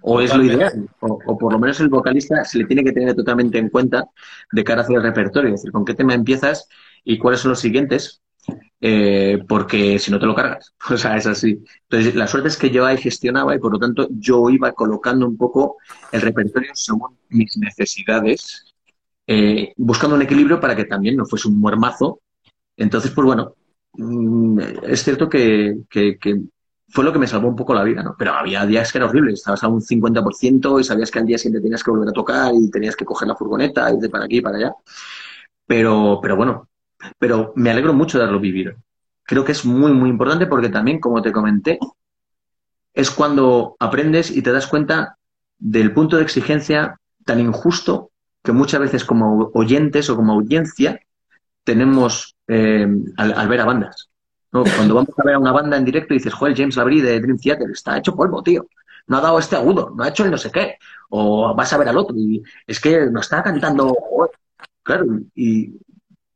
[0.03, 2.91] O es lo ideal, o, o, por lo menos el vocalista se le tiene que
[2.91, 4.05] tener totalmente en cuenta
[4.51, 6.67] de cara hacia el repertorio, es decir, con qué tema empiezas
[7.03, 8.21] y cuáles son los siguientes,
[8.83, 10.73] eh, porque si no te lo cargas.
[10.89, 11.63] O sea, es así.
[11.89, 15.27] Entonces, la suerte es que yo ahí gestionaba y por lo tanto yo iba colocando
[15.27, 15.77] un poco
[16.11, 18.65] el repertorio según mis necesidades,
[19.27, 22.21] eh, buscando un equilibrio para que también no fuese un muermazo.
[22.77, 23.55] Entonces, pues bueno,
[23.93, 25.77] mm, es cierto que,
[26.89, 28.15] fue lo que me salvó un poco la vida, ¿no?
[28.17, 31.37] Pero había días que era horrible, estabas a un 50% y sabías que al día
[31.37, 34.25] siguiente tenías que volver a tocar y tenías que coger la furgoneta, ir de para
[34.25, 34.73] aquí y para allá.
[35.65, 36.69] Pero, pero bueno,
[37.19, 38.73] pero me alegro mucho de haberlo vivido.
[39.23, 41.79] Creo que es muy, muy importante porque también, como te comenté,
[42.93, 45.17] es cuando aprendes y te das cuenta
[45.57, 48.11] del punto de exigencia tan injusto
[48.43, 50.99] que muchas veces como oyentes o como audiencia
[51.63, 52.87] tenemos eh,
[53.17, 54.09] al, ver a bandas.
[54.51, 57.21] Cuando vamos a ver a una banda en directo y dices, joder, James Labrie de
[57.21, 58.67] Dream Theater está hecho polvo, tío.
[59.07, 60.75] No ha dado este agudo, no ha hecho el no sé qué.
[61.09, 63.95] O vas a ver al otro y es que no está cantando.
[64.83, 65.05] Claro,
[65.35, 65.73] y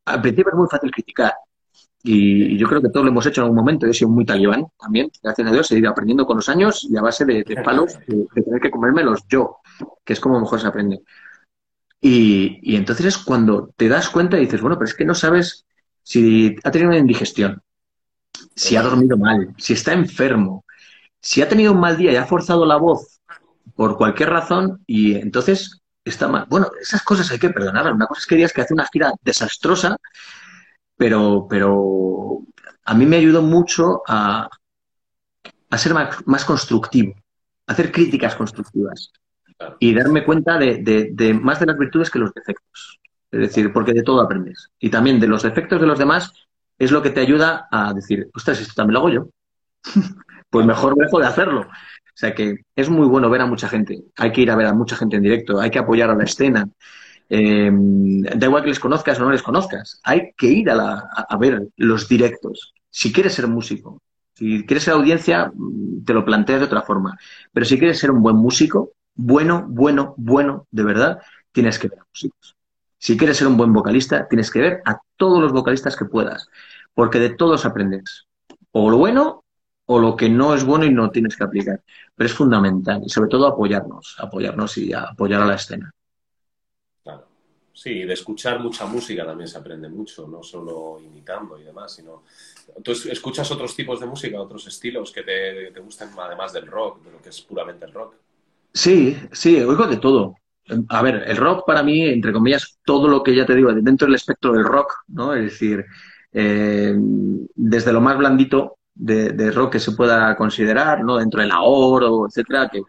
[0.05, 1.33] al principio es muy fácil criticar.
[2.03, 3.87] Y yo creo que todos lo hemos hecho en algún momento.
[3.87, 5.71] Yo he sido muy talibán también, gracias a Dios.
[5.71, 9.21] He ido aprendiendo con los años y a base de, palos de, tener que comérmelos
[9.27, 9.57] yo,
[10.03, 11.01] que es como mejor se aprende.
[11.99, 15.65] Y, entonces es cuando te das cuenta y dices, bueno, pero es que no sabes
[16.03, 17.63] si ha tenido una indigestión,
[18.53, 20.63] si ha dormido mal, si está enfermo,
[21.19, 23.19] si ha tenido un mal día y ha forzado la voz
[23.75, 26.45] por cualquier razón y entonces está mal.
[26.47, 27.93] Bueno, esas cosas hay que perdonarlas.
[27.93, 29.97] Una cosa es que digas que hace una gira desastrosa,
[30.95, 32.41] pero, pero
[32.85, 34.47] a mí me ayudó mucho a,
[35.69, 37.13] a ser más, constructivo,
[37.67, 39.11] a hacer críticas constructivas
[39.79, 42.99] y darme cuenta de, de, más de las virtudes que los defectos.
[43.31, 44.71] Es decir, porque de todo aprendes.
[44.79, 46.31] Y también de los defectos de los demás
[46.77, 49.29] es lo que te ayuda a decir, ostras, esto también lo hago yo.
[50.49, 51.67] pues mejor dejo de hacerlo.
[52.15, 54.01] O sea que es muy bueno ver a mucha gente.
[54.15, 56.23] Hay que ir a ver a mucha gente en directo, hay que apoyar a la
[56.23, 56.69] escena.
[57.29, 59.99] Eh, da igual que les conozcas o no les conozcas.
[60.03, 62.73] Hay que ir a, ver los directos.
[62.89, 64.01] Si quieres ser músico,
[64.33, 65.51] Si quieres ser audiencia,
[66.05, 67.17] te lo planteas de otra forma.
[67.51, 71.19] Pero si quieres ser un buen músico, bueno, bueno, bueno, de verdad,
[71.51, 72.55] tienes que ver a músicos.
[72.97, 76.49] Si quieres ser un buen vocalista, tienes que ver a todos los vocalistas que puedas,
[76.93, 78.25] porque de todos aprendes.
[78.71, 79.44] O lo bueno
[79.87, 81.81] o lo que no es bueno y no tienes que aplicar.
[82.15, 85.91] Pero es fundamental y sobre todo apoyarnos, apoyarnos y apoyar a la escena.
[87.03, 87.27] Claro.
[87.73, 92.23] Sí, de escuchar mucha música también se aprende mucho, no solo imitando y demás, sino...
[92.83, 97.03] ¿Tú escuchas otros tipos de música, otros estilos que te, te gustan además del rock,
[97.03, 98.15] de lo que es puramente el rock?
[98.73, 100.35] Sí, sí, oigo de todo.
[100.89, 104.07] A ver, el rock para mí, entre comillas, todo lo que ya te digo, dentro
[104.07, 105.33] del espectro del rock, ¿no?
[105.35, 105.85] Es decir,
[106.33, 111.17] eh, desde lo más blandito de, rock que se pueda considerar, ¿no?
[111.17, 112.81] Dentro del ahorro, etcétera, que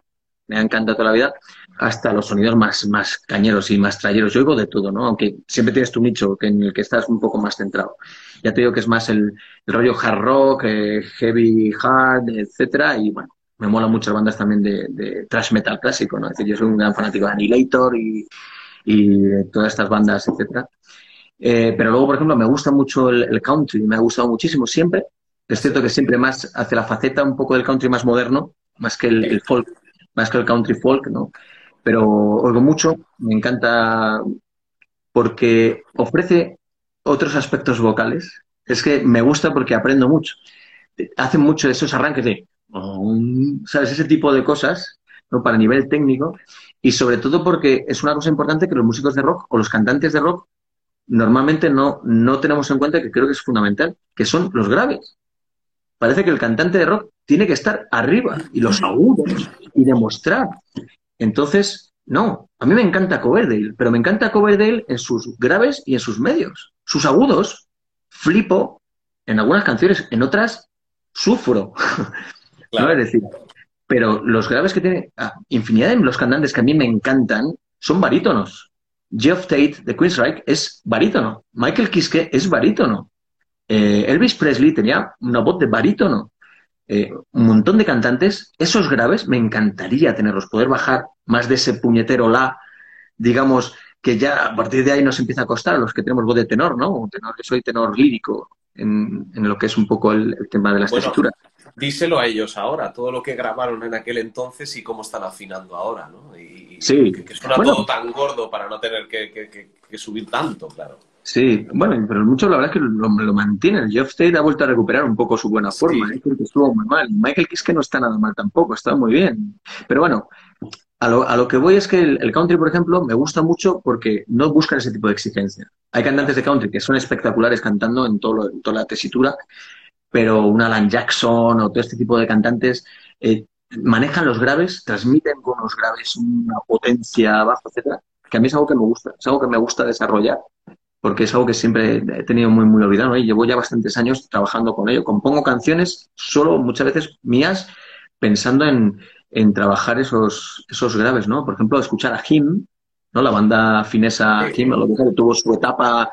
[0.48, 1.34] me ha encantado toda la vida,
[1.78, 4.32] hasta los sonidos más, más cañeros y más trayeros.
[4.32, 5.06] Yo oigo de todo, ¿no?
[5.06, 7.96] Aunque siempre tienes tu nicho en el que estás un poco más centrado.
[8.42, 9.32] Ya te digo que es más el,
[9.66, 13.28] rollo hard rock, eh, heavy hard, etcétera, y bueno,
[13.58, 16.26] me mola muchas bandas también de, de thrash metal clásico, ¿no?
[16.26, 18.26] Es decir, yo soy un gran fanático de Annihilator y,
[18.86, 20.68] y de todas estas bandas, etcétera.
[21.38, 25.04] Eh, pero luego, por ejemplo, me gusta mucho el, country, me ha gustado muchísimo siempre.
[25.48, 28.96] Es cierto que siempre más hace la faceta un poco del country más moderno, más
[28.96, 29.68] que el, folk,
[30.14, 31.30] más que el country folk, ¿no?
[31.82, 34.20] Pero oigo mucho, me encanta
[35.12, 36.58] porque ofrece
[37.04, 38.42] otros aspectos vocales.
[38.64, 40.34] Es que me gusta porque aprendo mucho.
[41.16, 42.48] Hacen mucho esos arranques de,
[43.66, 43.92] ¿sabes?
[43.92, 44.98] Ese tipo de cosas,
[45.30, 45.42] ¿no?
[45.44, 46.36] Para nivel técnico.
[46.82, 49.68] Y sobre todo porque es una cosa importante que los músicos de rock o los
[49.68, 50.48] cantantes de rock
[51.06, 55.16] normalmente no, no tenemos en cuenta que creo que es fundamental, que son los graves.
[55.98, 60.48] Parece que el cantante de rock tiene que estar arriba y los agudos y demostrar.
[61.18, 65.94] Entonces, no, a mí me encanta Coverdale, pero me encanta Coverdale en sus graves y
[65.94, 66.72] en sus medios.
[66.84, 67.68] Sus agudos,
[68.08, 68.82] flipo
[69.26, 70.68] en algunas canciones, en otras
[71.12, 71.72] sufro.
[72.68, 72.92] Claro.
[72.92, 73.22] Es decir,
[73.86, 77.54] pero los graves que tiene, ah, infinidad de los cantantes que a mí me encantan
[77.78, 78.72] son barítonos.
[79.16, 81.44] Jeff Tate de Queensryche es barítono.
[81.52, 83.10] Michael Kiske es barítono.
[83.68, 86.30] Eh, Elvis Presley tenía una voz de barítono.
[86.88, 91.74] Eh, un montón de cantantes, esos graves me encantaría tenerlos, poder bajar más de ese
[91.74, 92.60] puñetero la,
[93.16, 96.24] digamos, que ya a partir de ahí nos empieza a costar a los que tenemos
[96.24, 97.08] voz de tenor, ¿no?
[97.10, 101.12] Tenor, soy tenor lírico en, lo que es un poco el, tema de la bueno,
[101.74, 105.76] Díselo a ellos ahora, todo lo que grabaron en aquel entonces y cómo están afinando
[105.76, 106.38] ahora, ¿no?
[106.38, 107.12] Y, sí.
[107.12, 110.98] Que, suena todo tan gordo para no tener que, subir tanto, claro.
[111.26, 113.90] Sí, bueno, pero mucho la verdad es que lo, lo mantienen.
[113.90, 116.14] Jeff Tate ha vuelto a recuperar un poco su buena forma, sí.
[116.24, 116.36] ¿eh?
[116.38, 117.08] estuvo muy mal.
[117.10, 119.58] Michael Kiske no está nada mal tampoco, está muy bien.
[119.88, 120.28] Pero bueno,
[121.00, 123.80] a lo, a lo que voy es que el, country, por ejemplo, me gusta mucho
[123.82, 125.68] porque no buscan ese tipo de exigencia.
[125.90, 129.34] Hay cantantes de country que son espectaculares cantando en, todo en toda la tesitura,
[130.08, 132.84] pero un Alan Jackson o todo este tipo de cantantes
[133.18, 133.44] eh,
[133.82, 138.00] manejan los graves, transmiten con los graves una potencia bajo, etcétera,
[138.30, 140.38] que a mí es algo que me gusta, es algo que me gusta desarrollar
[141.06, 144.28] porque es algo que siempre he tenido muy, muy olvidado y llevo ya bastantes años
[144.28, 145.04] trabajando con ello.
[145.04, 147.68] Compongo canciones solo muchas veces mías
[148.18, 148.98] pensando en,
[149.30, 151.44] en trabajar esos, esos graves, ¿no?
[151.44, 152.66] Por ejemplo, escuchar a Him,
[153.12, 153.22] ¿no?
[153.22, 156.10] La banda finesa Him, lo que sea, que tuvo su etapa,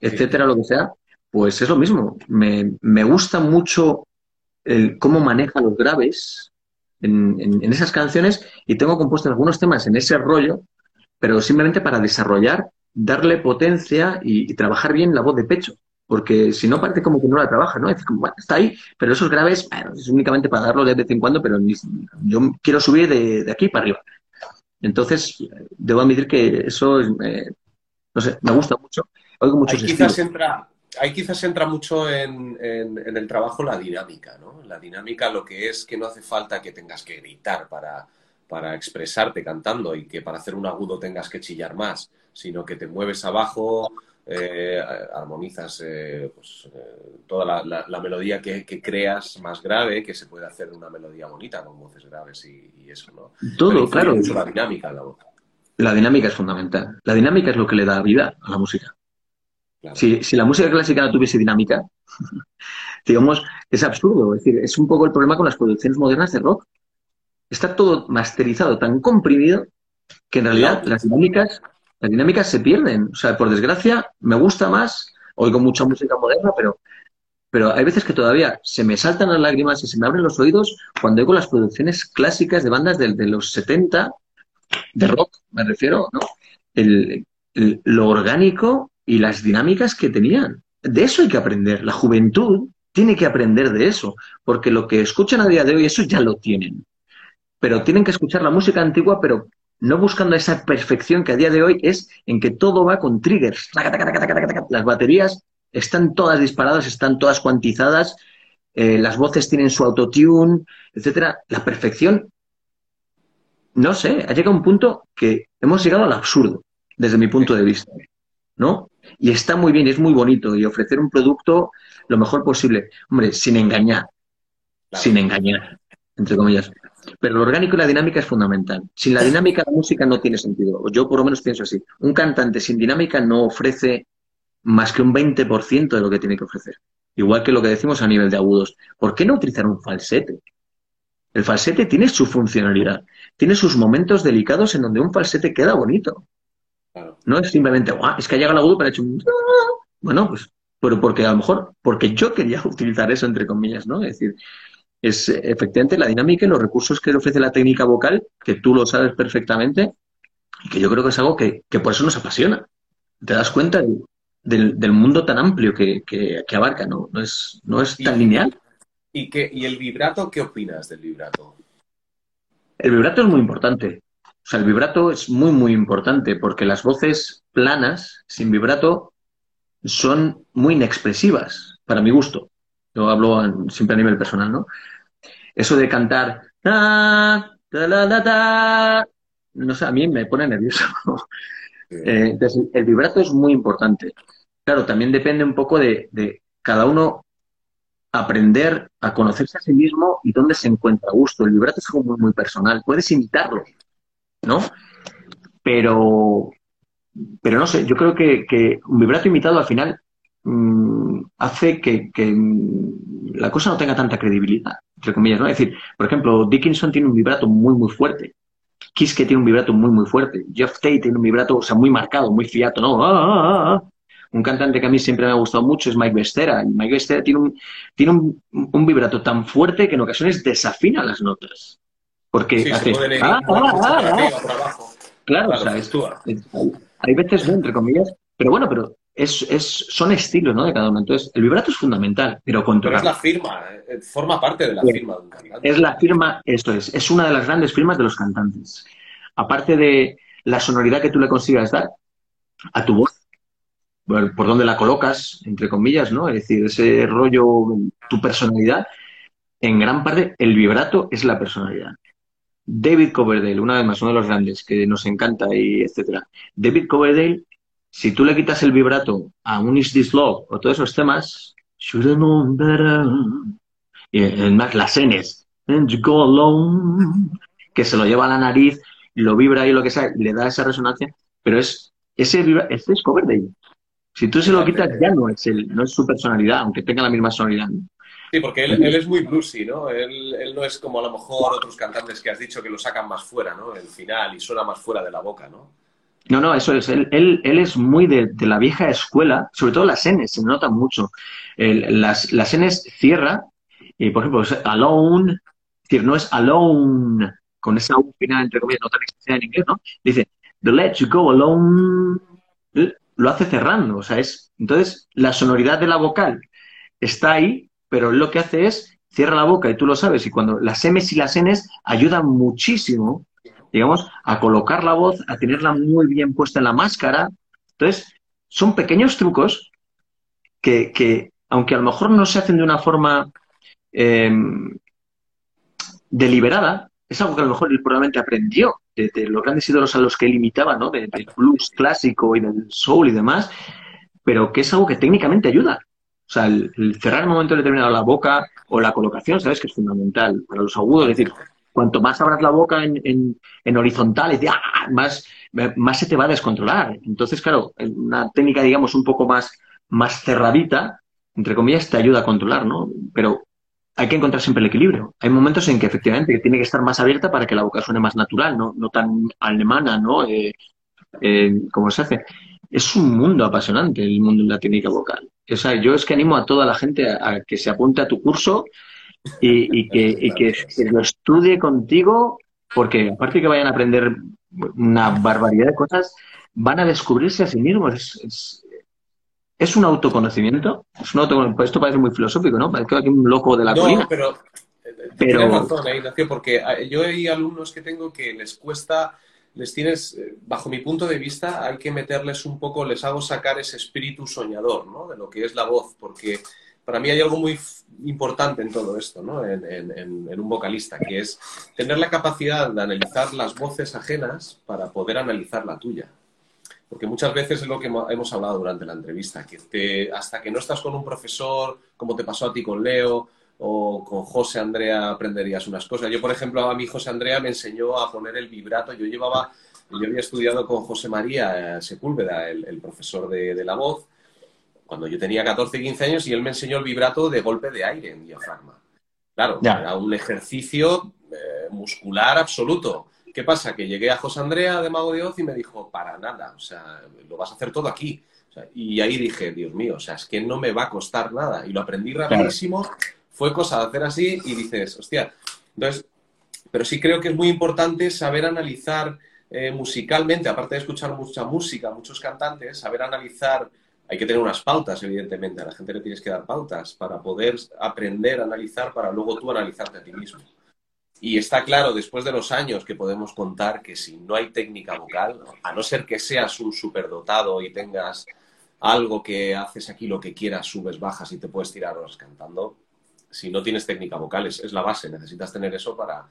[0.00, 0.90] etcétera, lo que sea,
[1.30, 2.16] pues es lo mismo.
[2.26, 4.06] Me, me gusta mucho
[4.64, 6.50] el, cómo maneja los graves
[7.02, 10.62] en, en, esas canciones y tengo compuestos algunos temas en ese rollo,
[11.18, 15.74] pero simplemente para desarrollar darle potencia y, trabajar bien la voz de pecho.
[16.06, 17.88] Porque si no, parece como que no la trabaja, ¿no?
[17.88, 19.66] Es como, bueno, está ahí, pero esos graves,
[19.96, 21.58] es únicamente para darlo de vez en cuando, pero
[22.22, 24.02] yo quiero subir de, aquí para arriba.
[24.82, 27.50] Entonces, debo admitir que eso, es, eh,
[28.14, 29.08] no sé, me gusta mucho.
[29.40, 30.68] Oigo muchos ahí quizás entra,
[31.00, 34.62] ahí quizás entra mucho en, en, el trabajo la dinámica, ¿no?
[34.64, 38.06] La dinámica lo que es que no hace falta que tengas que gritar para,
[38.46, 42.76] para expresarte cantando y que para hacer un agudo tengas que chillar más sino que
[42.76, 43.90] te mueves abajo,
[44.26, 44.80] eh,
[45.14, 50.70] armonizas eh, pues, eh, toda la, melodía que, creas más grave, que se puede hacer
[50.72, 53.32] una melodía bonita con voces graves y, eso, ¿no?
[53.56, 54.14] Todo, claro.
[54.14, 55.16] Mucho la dinámica la voz.
[55.78, 57.00] La dinámica es fundamental.
[57.02, 58.94] La dinámica es lo que le da vida a la música.
[59.94, 61.82] Si, si, la música clásica no tuviese dinámica,
[63.06, 64.34] digamos, es absurdo.
[64.34, 66.64] Es decir, es un poco el problema con las producciones modernas de rock.
[67.50, 69.66] Está todo masterizado, tan comprimido,
[70.30, 71.60] que en realidad las dinámicas
[72.04, 73.08] las dinámicas se pierden.
[73.10, 76.78] O sea, por desgracia, me gusta más, oigo mucha música moderna, pero,
[77.48, 80.38] pero hay veces que todavía se me saltan las lágrimas y se me abren los
[80.38, 84.12] oídos cuando oigo las producciones clásicas de bandas de, los 70,
[84.92, 86.20] de rock, me refiero, ¿no?
[86.74, 87.24] El,
[87.54, 90.62] lo orgánico y las dinámicas que tenían.
[90.82, 91.86] De eso hay que aprender.
[91.86, 94.14] La juventud tiene que aprender de eso,
[94.44, 96.84] porque lo que escuchan a día de hoy, eso ya lo tienen.
[97.60, 99.46] Pero tienen que escuchar la música antigua, pero
[99.80, 103.20] no buscando esa perfección que a día de hoy es en que todo va con
[103.20, 103.70] triggers.
[104.70, 108.16] Las baterías están todas disparadas, están todas cuantizadas,
[108.74, 111.38] eh, las voces tienen su autotune, etcétera.
[111.48, 112.32] La perfección,
[113.74, 116.62] no sé, ha llegado a un punto que hemos llegado al absurdo,
[116.96, 117.92] desde mi punto de vista.
[118.56, 118.90] ¿No?
[119.18, 121.72] Y está muy bien, es muy bonito, y ofrecer un producto
[122.08, 122.90] lo mejor posible.
[123.10, 124.06] Hombre, sin engañar.
[124.92, 125.78] Sin engañar,
[126.16, 126.70] entre comillas.
[127.20, 128.82] Pero lo orgánico y la dinámica es fundamental.
[128.94, 130.82] Sin la dinámica, la música no tiene sentido.
[130.92, 131.82] Yo por lo menos pienso así.
[132.00, 134.06] Un cantante sin dinámica no ofrece
[134.64, 136.76] más que un 20% de lo que tiene que ofrecer.
[137.16, 138.76] Igual que lo que decimos a nivel de agudos.
[138.98, 140.40] ¿Por qué no utilizar un falsete?
[141.32, 143.04] El falsete tiene su funcionalidad.
[143.36, 146.26] Tiene sus momentos delicados en donde un falsete queda bonito.
[147.26, 149.22] No es simplemente, es que llega el agudo para hecho un...
[150.00, 150.48] Bueno, pues,
[150.78, 154.02] pero porque a lo mejor, porque yo quería utilizar eso entre comillas, ¿no?
[154.02, 154.36] Es decir,
[155.08, 158.74] es efectivamente la dinámica y los recursos que le ofrece la técnica vocal, que tú
[158.74, 159.92] lo sabes perfectamente,
[160.64, 162.66] y que yo creo que es algo que, por eso nos apasiona.
[163.22, 163.82] Te das cuenta
[164.42, 167.10] del, mundo tan amplio que, abarca, ¿no?
[167.12, 168.58] No es, no es tan lineal.
[169.12, 170.30] ¿Y, que, ¿Y el vibrato?
[170.30, 171.54] ¿Qué opinas del vibrato?
[172.78, 174.02] El vibrato es muy importante.
[174.24, 179.12] O sea, el vibrato es muy, muy importante porque las voces planas, sin vibrato,
[179.84, 182.48] son muy inexpresivas, para mi gusto.
[182.94, 184.66] Yo hablo siempre a nivel personal, ¿no?
[185.54, 186.42] Eso de cantar,
[189.54, 190.84] no sé, a mí me pone nervioso.
[191.90, 194.14] Eh, entonces, el vibrato es muy importante.
[194.64, 196.08] Claro, también depende un poco de,
[196.62, 197.24] cada uno
[198.10, 201.44] aprender a conocerse a sí mismo y dónde se encuentra a gusto.
[201.44, 202.82] El vibrato es algo muy, muy personal.
[202.84, 203.62] Puedes imitarlo,
[204.42, 204.60] ¿no?
[205.62, 206.50] Pero,
[207.40, 210.00] pero no sé, yo creo que, un vibrato imitado al final
[210.42, 212.10] mm, hace que,
[213.34, 215.46] la cosa no tenga tanta credibilidad entre comillas, ¿no?
[215.46, 218.34] Es decir, por ejemplo, Dickinson tiene un vibrato muy, muy fuerte.
[218.94, 220.44] Kiske tiene un vibrato muy, muy fuerte.
[220.52, 223.04] Jeff Tate tiene un vibrato, o sea, muy marcado, muy fiato, ¿no?
[223.04, 223.88] Ah, ah, ah,
[224.32, 226.62] un cantante que a mí siempre me ha gustado mucho es Mike Bestera.
[226.62, 227.60] Y Mike Bestera tiene un,
[227.94, 228.12] tiene
[228.52, 231.78] un, vibrato tan fuerte que en ocasiones desafina las notas.
[232.30, 232.92] Porque hace...
[235.24, 235.72] Claro, o sea,
[236.98, 240.64] hay veces, entre comillas, pero bueno, pero es, es, son estilos ¿no?
[240.64, 241.00] de cada uno.
[241.00, 243.00] Entonces, el vibrato es fundamental, pero controlar.
[243.00, 245.68] Pero es la firma, eh, forma parte de la firma de un cantante.
[245.68, 248.84] Es la firma, esto es, es una de las grandes firmas de los cantantes.
[249.36, 251.90] Aparte de la sonoridad que tú le consigas dar
[252.72, 253.20] a tu voz,
[254.06, 256.28] por, donde la colocas, entre comillas, ¿no?
[256.28, 257.46] Es decir, ese rollo,
[258.08, 258.86] tu personalidad,
[259.60, 261.92] en gran parte el vibrato es la personalidad.
[262.66, 266.26] David Coverdale, una vez más, uno de los grandes que nos encanta y etcétera.
[266.54, 267.44] David Coverdale
[267.94, 271.54] si tú le quitas el vibrato a un Is This Love o todos esos temas.
[274.10, 277.30] Y además las Ns, and you go alone,
[277.72, 278.82] que se lo lleva a la nariz,
[279.14, 283.02] lo vibra y lo que sea, le da esa resonancia, pero es ese, ese es
[283.02, 283.50] Coverdale.
[284.12, 287.02] Si tú se lo quitas, ya no es él, no es su personalidad, aunque tenga
[287.02, 287.68] la misma sonoridad.
[288.32, 289.88] Sí, porque él, él, es muy bluesy, ¿no?
[289.88, 292.78] Él, él, no es como a lo mejor otros cantantes que has dicho que lo
[292.78, 293.76] sacan más fuera, ¿no?
[293.76, 295.83] El final y suena más fuera de la boca, ¿no?
[296.30, 296.88] No, no, eso es.
[296.88, 301.10] Él, él, es muy de, la vieja escuela, sobre todo las N, se nota mucho.
[301.56, 303.44] las, las N cierra,
[303.98, 305.38] y por ejemplo, alone, es
[305.82, 307.30] decir, no es alone,
[307.60, 309.76] con esa U final, entre comillas, no tan extensa en inglés, ¿no?
[310.02, 310.28] Dice,
[310.62, 312.18] the let you go alone,
[313.16, 314.52] lo hace cerrando, o sea, es.
[314.58, 316.40] Entonces, la sonoridad de la vocal
[317.00, 320.30] está ahí, pero lo que hace es cierra la boca y tú lo sabes, y
[320.30, 323.26] cuando las M's y las N's ayudan muchísimo
[323.74, 327.28] digamos, a colocar la voz, a tenerla muy bien puesta en la máscara.
[327.72, 328.14] Entonces,
[328.46, 329.72] son pequeños trucos
[330.60, 333.32] que, aunque a lo mejor no se hacen de una forma
[333.90, 334.78] em,
[336.08, 339.98] deliberada, es algo que a lo mejor él probablemente aprendió de, los grandes ídolos a
[339.98, 340.90] los que él imitaba, ¿no?
[340.90, 343.50] del blues clásico y del soul y demás,
[344.22, 345.80] pero que es algo que técnicamente ayuda.
[346.28, 346.72] O sea, el,
[347.02, 349.60] cerrar en un momento determinado la boca o la colocación, ¿sabes?
[349.60, 351.10] Que es fundamental para los agudos.
[351.10, 351.34] Es decir,
[351.74, 354.88] cuanto más abras la boca en, en, horizontal, ¡ah!
[354.92, 355.26] más,
[355.98, 356.96] se te va a descontrolar.
[357.02, 359.50] Entonces, claro, una técnica, digamos, un poco más,
[360.22, 361.00] cerradita,
[361.34, 362.88] entre comillas, te ayuda a controlar, ¿no?
[363.12, 363.42] Pero
[363.96, 365.16] hay que encontrar siempre el equilibrio.
[365.18, 367.98] Hay momentos en que efectivamente tiene que estar más abierta para que la boca suene
[367.98, 370.24] más natural, no, no tan alemana, ¿no?
[370.28, 370.52] Eh,
[371.20, 372.24] eh, como se hace.
[372.70, 375.28] Es un mundo apasionante el mundo de la técnica vocal.
[375.50, 378.08] O sea, yo es que animo a toda la gente a que se apunte a
[378.08, 378.64] tu curso
[379.40, 382.38] y, que, que, lo estudie contigo,
[382.74, 384.16] porque aparte que vayan a aprender
[384.76, 386.14] una barbaridad de cosas,
[386.54, 388.20] van a descubrirse a sí mismos.
[389.58, 390.86] ¿Es un autoconocimiento?
[391.00, 392.70] ¿Es un Esto parece muy filosófico, ¿no?
[392.70, 395.38] Parece que hay un loco de la no, pero, eh, pero...
[395.38, 399.18] Tienes razón, eh, Ignacio, porque eh, yo hay alumnos que tengo que les cuesta,
[399.54, 403.58] les tienes, bajo mi punto de vista, hay que meterles un poco, les hago sacar
[403.58, 405.06] ese espíritu soñador, ¿no?
[405.08, 406.40] De lo que es la voz, porque
[406.84, 407.58] para mí hay algo muy
[408.04, 409.44] importante en todo esto, ¿no?
[409.44, 411.38] En, en, un vocalista, que es
[411.76, 416.08] tener la capacidad de analizar las voces ajenas para poder analizar la tuya.
[416.88, 420.58] Porque muchas veces es lo que hemos hablado durante la entrevista, que hasta que no
[420.58, 423.28] estás con un profesor, como te pasó a ti con Leo,
[423.58, 426.10] o con José Andrea aprenderías unas cosas.
[426.10, 428.92] Yo, por ejemplo, a mi José Andrea me enseñó a poner el vibrato.
[428.92, 429.52] Yo llevaba,
[429.90, 434.06] yo había estudiado con José María Sepúlveda, el, profesor de, la voz,
[434.94, 437.84] cuando yo tenía 14, 15 años y él me enseñó el vibrato de golpe de
[437.84, 438.78] aire en diafragma.
[439.34, 443.08] Claro, era un ejercicio eh, muscular absoluto.
[443.34, 443.74] ¿Qué pasa?
[443.74, 446.60] Que llegué a José Andrea de Mago de Oz y me dijo, para nada, o
[446.60, 448.22] sea, lo vas a hacer todo aquí.
[448.72, 451.66] y ahí dije, Dios mío, o sea, es que no me va a costar nada.
[451.66, 452.88] Y lo aprendí rapidísimo,
[453.32, 455.34] fue cosa de hacer así y dices, hostia.
[455.76, 456.06] Entonces,
[456.70, 459.18] pero sí creo que es muy importante saber analizar
[459.50, 463.68] eh, musicalmente, aparte de escuchar mucha música, muchos cantantes, saber analizar
[464.08, 465.62] hay que tener unas pautas, evidentemente.
[465.62, 469.36] A la gente le tienes que dar pautas para poder aprender a analizar, para luego
[469.38, 470.40] tú analizarte a ti mismo.
[471.20, 474.98] Y está claro, después de los años, que podemos contar que si no hay técnica
[474.98, 478.26] vocal, a no ser que seas un superdotado y tengas
[478.80, 482.76] algo que haces aquí lo que quieras, subes, bajas y te puedes tirar horas cantando,
[483.30, 486.28] si no tienes técnica vocal, es, la base, necesitas tener eso para...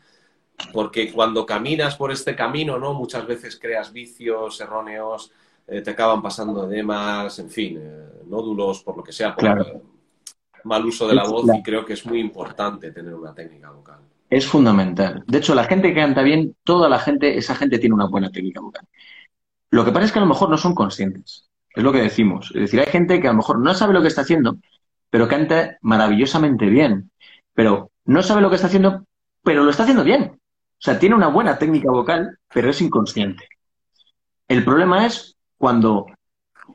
[0.72, 2.94] Porque cuando caminas por este camino, ¿no?
[2.94, 5.32] Muchas veces creas vicios erróneos,
[5.68, 9.84] eh, te acaban pasando edemas, en fin, eh, nódulos, por lo que sea, por
[10.64, 14.00] mal uso de la voz, y creo que es muy importante tener una técnica vocal
[14.36, 15.24] es fundamental.
[15.28, 18.32] De hecho, la gente que canta bien, toda la gente, esa gente tiene una buena
[18.32, 18.88] técnica vocal.
[19.70, 21.50] Lo que pasa es que a lo mejor no son conscientes.
[21.76, 22.52] Es lo que decimos.
[22.56, 24.58] Es decir, hay gente que a lo mejor no sabe lo que está haciendo,
[25.12, 27.12] pero canta maravillosamente bien.
[27.54, 29.06] Pero no sabe lo que está haciendo,
[29.44, 30.24] pero lo está haciendo bien.
[30.24, 33.48] O sea, tiene una buena técnica vocal, pero es inconsciente.
[34.48, 36.08] El problema es cuando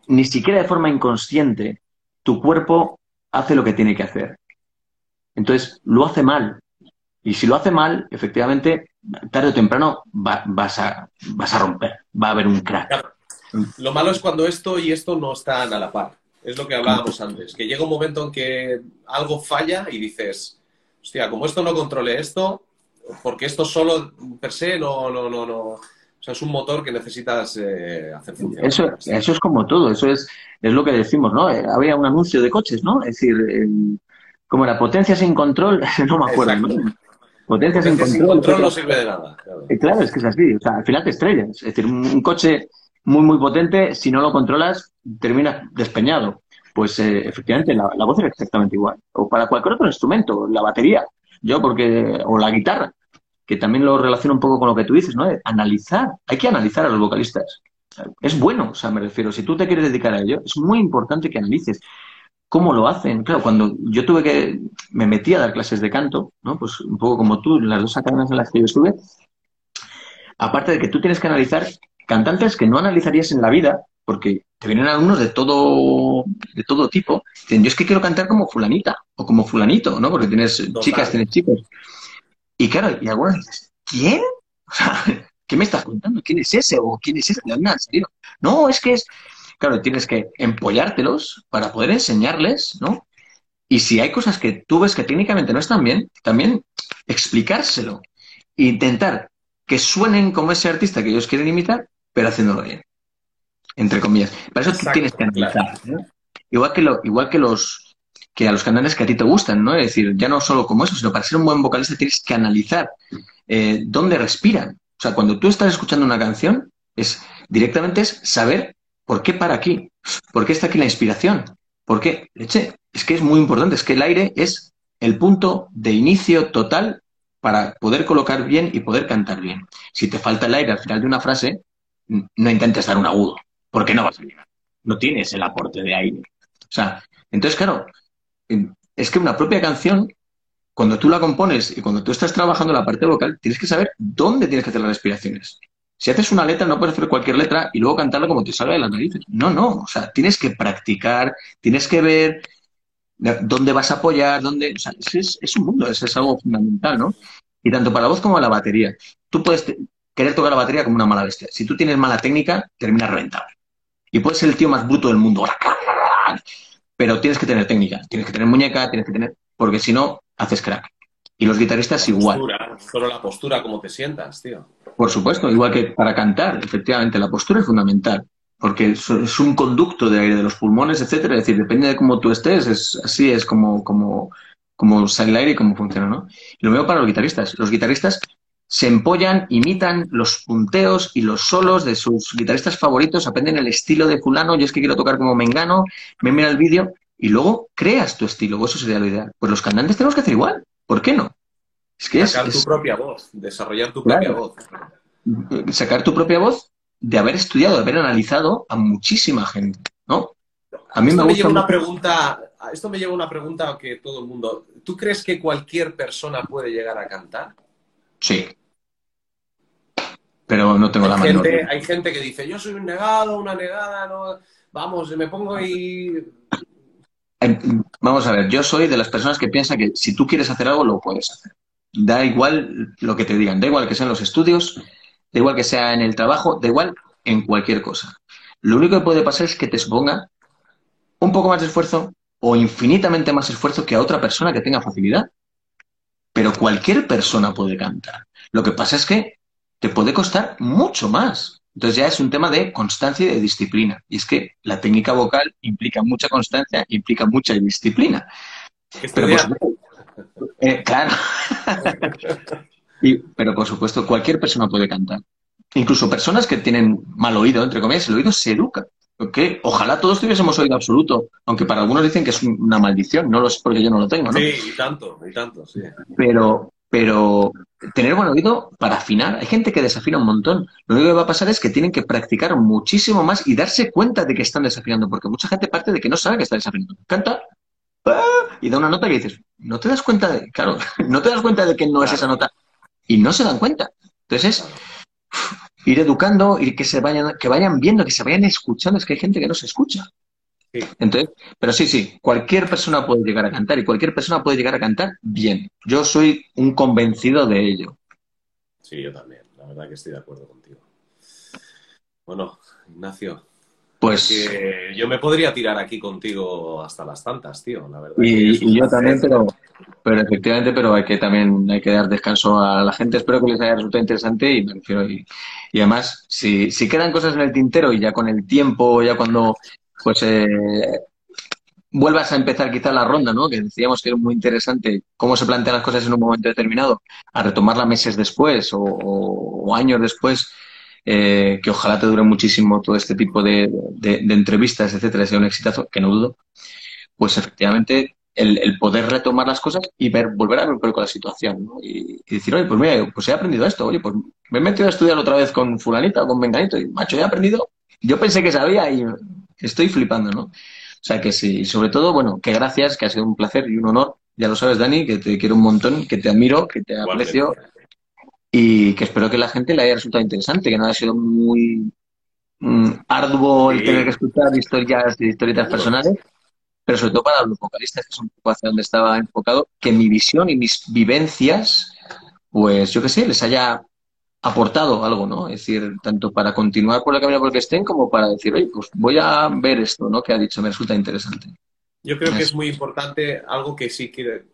[0.06, 1.82] ni siquiera de forma inconsciente
[2.23, 2.98] tu cuerpo
[3.31, 4.39] hace lo que tiene que hacer.
[5.35, 6.59] Entonces, lo hace mal.
[7.23, 8.93] Y si lo hace mal, efectivamente,
[9.31, 13.15] tarde o temprano vas, a, vas a romper, va a haber un crack.
[13.77, 16.12] Lo malo es cuando esto y esto no están a la par.
[16.43, 20.59] Es lo que hablábamos antes, que llega un momento en que algo falla y dices,
[21.02, 22.62] hostia, como esto no controle esto,
[23.23, 25.78] porque esto solo per se no, no, no, no.
[26.20, 28.66] O sea, es un motor que necesitas eh, hacer funcionar.
[28.66, 30.28] Eso, eso es como todo, eso es,
[30.61, 31.49] es lo que decimos, ¿no?
[31.49, 33.01] Eh, había un anuncio de coches, ¿no?
[33.03, 33.36] Es decir,
[34.49, 36.93] como la potencia sin control, no me acuerdo, ¿no?
[37.49, 38.61] Potencia sin control.
[38.61, 39.36] no sirve de nada.
[39.70, 40.03] Eh, claro.
[40.03, 40.55] es que es así.
[40.55, 41.49] O sea, al final te estrellas.
[41.62, 42.69] Es decir, un, coche
[43.05, 46.43] muy, muy potente, si no lo controlas, terminas despeñado.
[46.74, 48.97] Pues eh, efectivamente, la, voz es exactamente igual.
[49.12, 51.07] O para cualquier otro instrumento, la batería,
[51.40, 52.93] yo porque, o la guitarra,
[53.49, 55.27] que también lo relaciona un poco con lo que tú dices, ¿no?
[55.43, 57.62] Analizar, hay que analizar a los vocalistas.
[58.20, 60.79] Es bueno, o sea, me refiero, si tú te quieres dedicar a ello, es muy
[60.79, 61.81] importante que analices
[62.51, 63.25] cómo lo hacen.
[63.25, 64.61] Claro, cuando yo tuve que,
[64.91, 66.59] me metí a dar clases de canto, ¿no?
[66.59, 68.93] Pues un poco como tú, las dos academias en las que yo estuve,
[70.37, 71.66] aparte de que tú tienes que analizar
[72.07, 76.91] cantantes que no analizarías en la vida, porque te vienen alumnos de todo, de todo
[76.91, 77.23] tipo.
[77.35, 80.11] Dicen, yo es que quiero cantar como fulanita o como fulanito, ¿no?
[80.11, 81.62] Porque tienes chicas, tienes chicos.
[82.59, 84.21] Y claro, y algunos dices, ¿quién?
[84.67, 85.05] O sea,
[85.47, 86.21] ¿qué me estás contando?
[86.23, 86.77] ¿Quién es ese?
[86.79, 87.41] ¿O quién es ese?
[88.41, 89.07] No, es que es,
[89.59, 93.09] Claro, tienes que empollártelos para poder enseñarles, ¿no?
[93.69, 96.65] Y si hay cosas que tú ves que técnicamente no están bien, también
[97.07, 98.01] explicárselo.
[98.57, 99.31] E intentar
[99.67, 102.83] que suenen como ese artista que ellos quieren imitar, pero haciéndolo bien.
[103.77, 104.33] Entre comillas.
[104.55, 105.79] Para eso tú tienes que analizar.
[105.85, 105.99] ¿no?
[106.51, 107.88] Igual que, lo, igual que los
[108.39, 109.74] que a los cantantes que a ti te gustan, ¿no?
[109.74, 112.35] Es decir, ya no solo como eso, sino para ser un buen vocalista tienes que
[112.35, 112.89] analizar
[113.48, 114.70] eh, dónde respiran.
[114.70, 118.77] O sea, cuando tú estás escuchando una canción, es directamente es saber
[119.09, 119.90] ¿Por qué para aquí?
[120.35, 121.43] ¿Por qué está aquí la inspiración?
[121.86, 122.28] ¿Por qué?
[122.35, 126.51] Leche, es que es muy importante, es que el aire es el punto de inicio
[126.52, 127.01] total
[127.40, 129.66] para poder colocar bien y poder cantar bien.
[129.94, 131.62] Si te falta el aire al final de una frase,
[132.06, 133.36] no intentes dar un agudo,
[133.70, 134.47] porque no vas a llegar.
[134.85, 136.20] No tienes el aporte de aire.
[136.65, 137.86] O sea, entonces, claro,
[138.97, 140.09] es que una propia canción,
[140.75, 143.93] cuando tú la compones y cuando tú estás trabajando la parte vocal, tienes que saber
[143.99, 145.59] dónde tienes que hacer las respiraciones.
[145.97, 148.75] Si haces una letra, no puedes hacer cualquier letra y luego cantarla como te salga
[148.75, 149.23] de las narices.
[149.27, 149.81] No, no.
[149.81, 152.43] O sea, tienes que practicar, tienes que ver
[153.19, 154.73] dónde vas a apoyar, dónde.
[154.77, 157.15] O sea, es, un mundo, es, es algo fundamental, ¿no?
[157.65, 158.95] Y tanto para la voz como para la batería.
[159.29, 159.65] Tú puedes
[160.15, 161.49] querer tocar la batería como una mala bestia.
[161.51, 163.45] Si tú tienes mala técnica, terminas reventado.
[164.12, 165.45] Y puedes ser el tío más bruto del mundo.
[166.99, 170.20] Pero tienes que tener técnica, tienes que tener muñeca, tienes que tener, porque si no,
[170.37, 170.91] haces crack.
[171.39, 172.41] Y los guitarristas igual.
[172.79, 174.66] solo la postura, cómo te sientas, tío.
[174.97, 178.27] Por supuesto, igual que para cantar, efectivamente, la postura es fundamental,
[178.59, 181.37] porque es un conducto de aire de los pulmones, etcétera.
[181.37, 184.31] Es decir, depende de cómo tú estés, es, así es como, como,
[184.75, 186.27] como sale el aire y cómo funciona, ¿no?
[186.59, 187.57] Y lo veo para los guitarristas.
[187.61, 188.19] Los guitarristas
[188.69, 194.07] se empollan, imitan los punteos y los solos de sus guitarristas favoritos, aprenden el estilo
[194.07, 195.85] de fulano, yo es que quiero tocar como Mengano,
[196.20, 199.32] me mira el vídeo y luego creas tu estilo, eso sería lo ideal.
[199.39, 200.62] Pues los cantantes tenemos que hacer igual.
[200.86, 201.35] ¿Por qué no?
[201.99, 204.53] Es que Sacar tu propia voz, desarrollar tu propia voz.
[205.73, 206.70] Sacar tu propia voz
[207.01, 210.32] de haber estudiado, de haber analizado a muchísima gente, ¿no?
[210.93, 212.40] A mí esto me, lleva una pregunta,
[212.73, 214.66] esto me lleva una pregunta que todo el mundo.
[214.85, 217.55] ¿Tú crees que cualquier persona puede llegar a cantar?
[218.20, 218.47] Sí.
[220.47, 221.43] Pero no tengo la mano.
[221.69, 224.39] Hay gente que dice, yo soy un negado, una negada, no.
[224.73, 226.15] Vamos, me pongo ahí
[228.01, 230.69] Vamos a ver, yo soy de las personas que piensan que si tú quieres hacer
[230.69, 231.53] algo, lo puedes hacer.
[231.93, 234.77] Da igual lo que te digan, da igual que sean los estudios,
[235.32, 238.16] da igual que sea en el trabajo, da igual en cualquier cosa.
[238.61, 240.28] Lo único que puede pasar es que te suponga
[241.20, 244.82] un poco más de esfuerzo o infinitamente más esfuerzo que a otra persona que tenga
[244.82, 245.31] facilidad.
[246.33, 248.27] Pero cualquier persona puede cantar.
[248.53, 249.39] Lo que pasa es que
[249.79, 251.63] te puede costar mucho más.
[251.75, 254.03] Entonces ya es un tema de constancia y de disciplina.
[254.09, 258.27] Y es que la técnica vocal implica mucha constancia, implica mucha disciplina.
[259.15, 259.29] Pero
[260.61, 261.15] eh, claro.
[263.37, 265.21] pero por supuesto, cualquier persona puede cantar.
[265.75, 268.87] Incluso personas que tienen mal oído, entre comillas, el oído se educa.
[269.62, 273.51] Ojalá todos tuviésemos oído absoluto, aunque para algunos dicen que es una maldición, no lo
[273.51, 274.39] sé porque yo no lo tengo, ¿no?
[274.39, 275.81] Sí, y tanto, y tanto, sí.
[276.16, 277.53] Pero, pero
[277.95, 279.36] tener buen oído para afinar.
[279.36, 280.66] Hay gente que desafina un montón.
[280.86, 283.90] Lo único que va a pasar es que tienen que practicar muchísimo más y darse
[283.90, 286.55] cuenta de que están desafinando, porque mucha gente parte de que no sabe que está
[286.55, 286.95] desafinando.
[287.07, 287.43] Canta
[288.05, 288.23] ¡ah!
[288.61, 290.78] y da una nota que dices, no te das cuenta de, claro,
[291.09, 292.51] no te das cuenta de que no es esa nota
[293.07, 293.90] y no se dan cuenta.
[294.28, 294.69] Entonces,
[295.89, 298.98] ir educando y que se vayan, que vayan viendo, que se vayan escuchando.
[298.98, 300.05] Es que hay gente que no se escucha.
[300.98, 304.74] Entonces, pero sí, sí, cualquier persona puede llegar a cantar y cualquier persona puede llegar
[304.74, 305.69] a cantar bien.
[305.86, 307.97] Yo soy un convencido de ello.
[308.82, 309.43] Sí, yo también.
[309.56, 310.81] La verdad que estoy de acuerdo contigo.
[312.27, 312.59] Bueno,
[312.89, 313.47] Ignacio.
[313.98, 314.28] Pues.
[314.94, 318.16] yo me podría tirar aquí contigo hasta las tantas, tío, la verdad.
[318.19, 319.47] Y, yo también, pero,
[320.03, 323.19] pero efectivamente, pero hay que también hay que dar descanso a la gente.
[323.19, 325.09] Espero que les haya resultado interesante y me refiero.
[325.09, 325.27] Y,
[325.75, 329.57] además, si, si quedan cosas en el tintero y ya con el tiempo, ya cuando
[330.03, 330.47] pues eh,
[331.91, 333.49] vuelvas a empezar quizá la ronda, ¿no?
[333.49, 337.03] Que decíamos que era muy interesante cómo se plantean las cosas en un momento determinado,
[337.33, 340.51] a retomarla meses después o, años después,
[341.05, 343.71] eh, que ojalá te dure muchísimo todo este tipo de,
[344.03, 346.37] entrevistas, etcétera, sea un exitazo, que no dudo,
[347.17, 351.65] pues efectivamente el, poder retomar las cosas y ver, volver a ver con la situación,
[351.65, 351.78] ¿no?
[351.82, 354.15] Y, decir, oye, pues mira, pues he aprendido esto, oye, pues
[354.51, 357.23] me he metido a estudiar otra vez con fulanita o con menganito y, macho, he
[357.23, 357.70] aprendido,
[358.01, 359.05] yo pensé que sabía y
[359.59, 360.43] estoy flipando, ¿no?
[360.43, 363.69] O sea que sí, y sobre todo, bueno, que gracias, que ha sido un placer
[363.69, 364.16] y un honor.
[364.36, 367.55] Ya lo sabes, Dani, que te quiero un montón, que te admiro, que te aprecio
[368.51, 371.93] y que espero que la gente le haya resultado interesante, que no haya sido muy
[372.60, 376.15] mm, arduo el tener que escuchar historias y historietas personales,
[376.89, 379.93] pero sobre todo para los vocalistas, que es un poco hacia donde estaba enfocado, que
[379.93, 381.93] mi visión y mis vivencias,
[382.48, 383.82] pues yo qué sé, les haya
[384.40, 385.48] aportado algo, ¿no?
[385.48, 388.55] Es decir, tanto para continuar por el camino por el que estén como para decir,
[388.55, 390.23] oye, pues voy a ver esto, ¿no?
[390.23, 391.48] Que ha dicho, me resulta interesante.
[392.02, 394.47] Yo creo que es muy importante, algo que sí que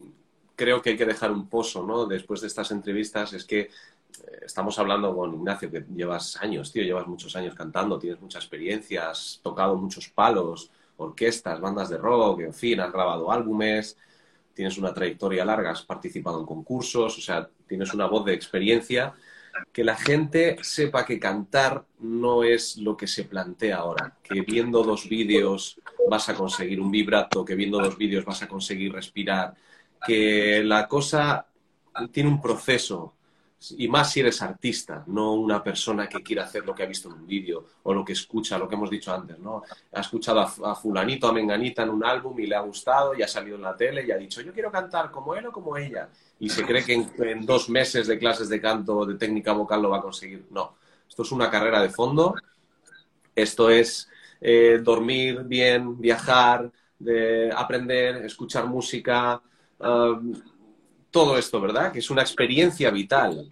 [0.56, 2.05] creo que hay que dejar un pozo, ¿no?
[2.05, 3.70] Después de estas entrevistas, es que eh,
[4.44, 9.11] estamos hablando con Ignacio, que llevas años, tío, llevas muchos años cantando, tienes mucha experiencia,
[9.11, 13.97] has tocado muchos palos, orquestas, bandas de rock, en fin, has grabado álbumes,
[14.55, 19.15] tienes una trayectoria larga, has participado en concursos, o sea, tienes una voz de experiencia.
[19.73, 24.83] Que la gente sepa que cantar no es lo que se plantea ahora, que viendo
[24.83, 25.81] dos vídeos
[26.11, 29.55] vas a conseguir un vibrato, que viendo dos vídeos vas a conseguir respirar,
[30.05, 31.47] que la cosa
[32.11, 33.15] tiene un proceso,
[33.73, 37.09] y más si eres artista, no una persona que quiere hacer lo que ha visto
[37.09, 39.62] en un vídeo o lo que escucha, lo que hemos dicho antes, ¿no?
[39.93, 43.28] Ha escuchado a, fulanito, a menganita en un álbum y le ha gustado y ha
[43.28, 46.09] salido en la tele y ha dicho, yo quiero cantar como él o como ella.
[46.41, 49.91] Y se cree que en, dos meses de clases de canto, de técnica vocal lo
[49.91, 50.47] va a conseguir.
[50.51, 50.77] No,
[51.09, 52.35] esto es una carrera de fondo,
[53.35, 54.09] esto es
[54.41, 59.41] eh, dormir bien, viajar, de aprender, escuchar música,
[59.78, 60.35] um,
[61.15, 61.93] todo esto, ¿verdad?
[61.93, 63.49] Que es una experiencia vital.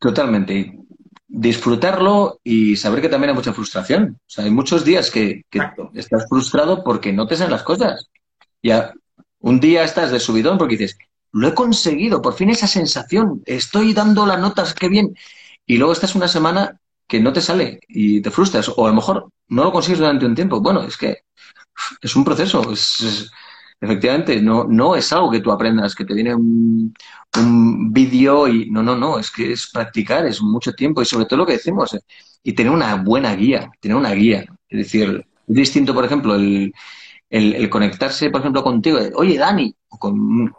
[0.00, 0.80] Totalmente.
[1.28, 4.18] disfrutarlo y saber que también hay mucha frustración.
[4.20, 5.44] O sea, hay muchos días que,
[5.92, 8.08] estás frustrado porque no te salen las cosas.
[8.62, 8.94] Ya
[9.40, 10.96] un día estás de subidón porque dices,
[11.32, 15.14] lo he conseguido, por fin esa sensación, estoy dando las notas, qué bien.
[15.66, 18.94] Y luego estás una semana que no te sale y te frustras, o a lo
[18.94, 20.60] mejor no lo consigues durante un tiempo.
[20.60, 21.24] Bueno, es que
[22.00, 23.30] es un proceso, es,
[23.80, 26.94] efectivamente, no, no es algo que tú aprendas, que te viene un,
[27.38, 31.26] un vídeo y no, no, no, es que es practicar, es mucho tiempo y sobre
[31.26, 32.00] todo lo que decimos, eh,
[32.42, 34.44] y tener una buena guía, tener una guía.
[34.68, 36.72] Es decir, es distinto, por ejemplo, el,
[37.30, 40.54] el, conectarse, por ejemplo, contigo, oye, Dani, con,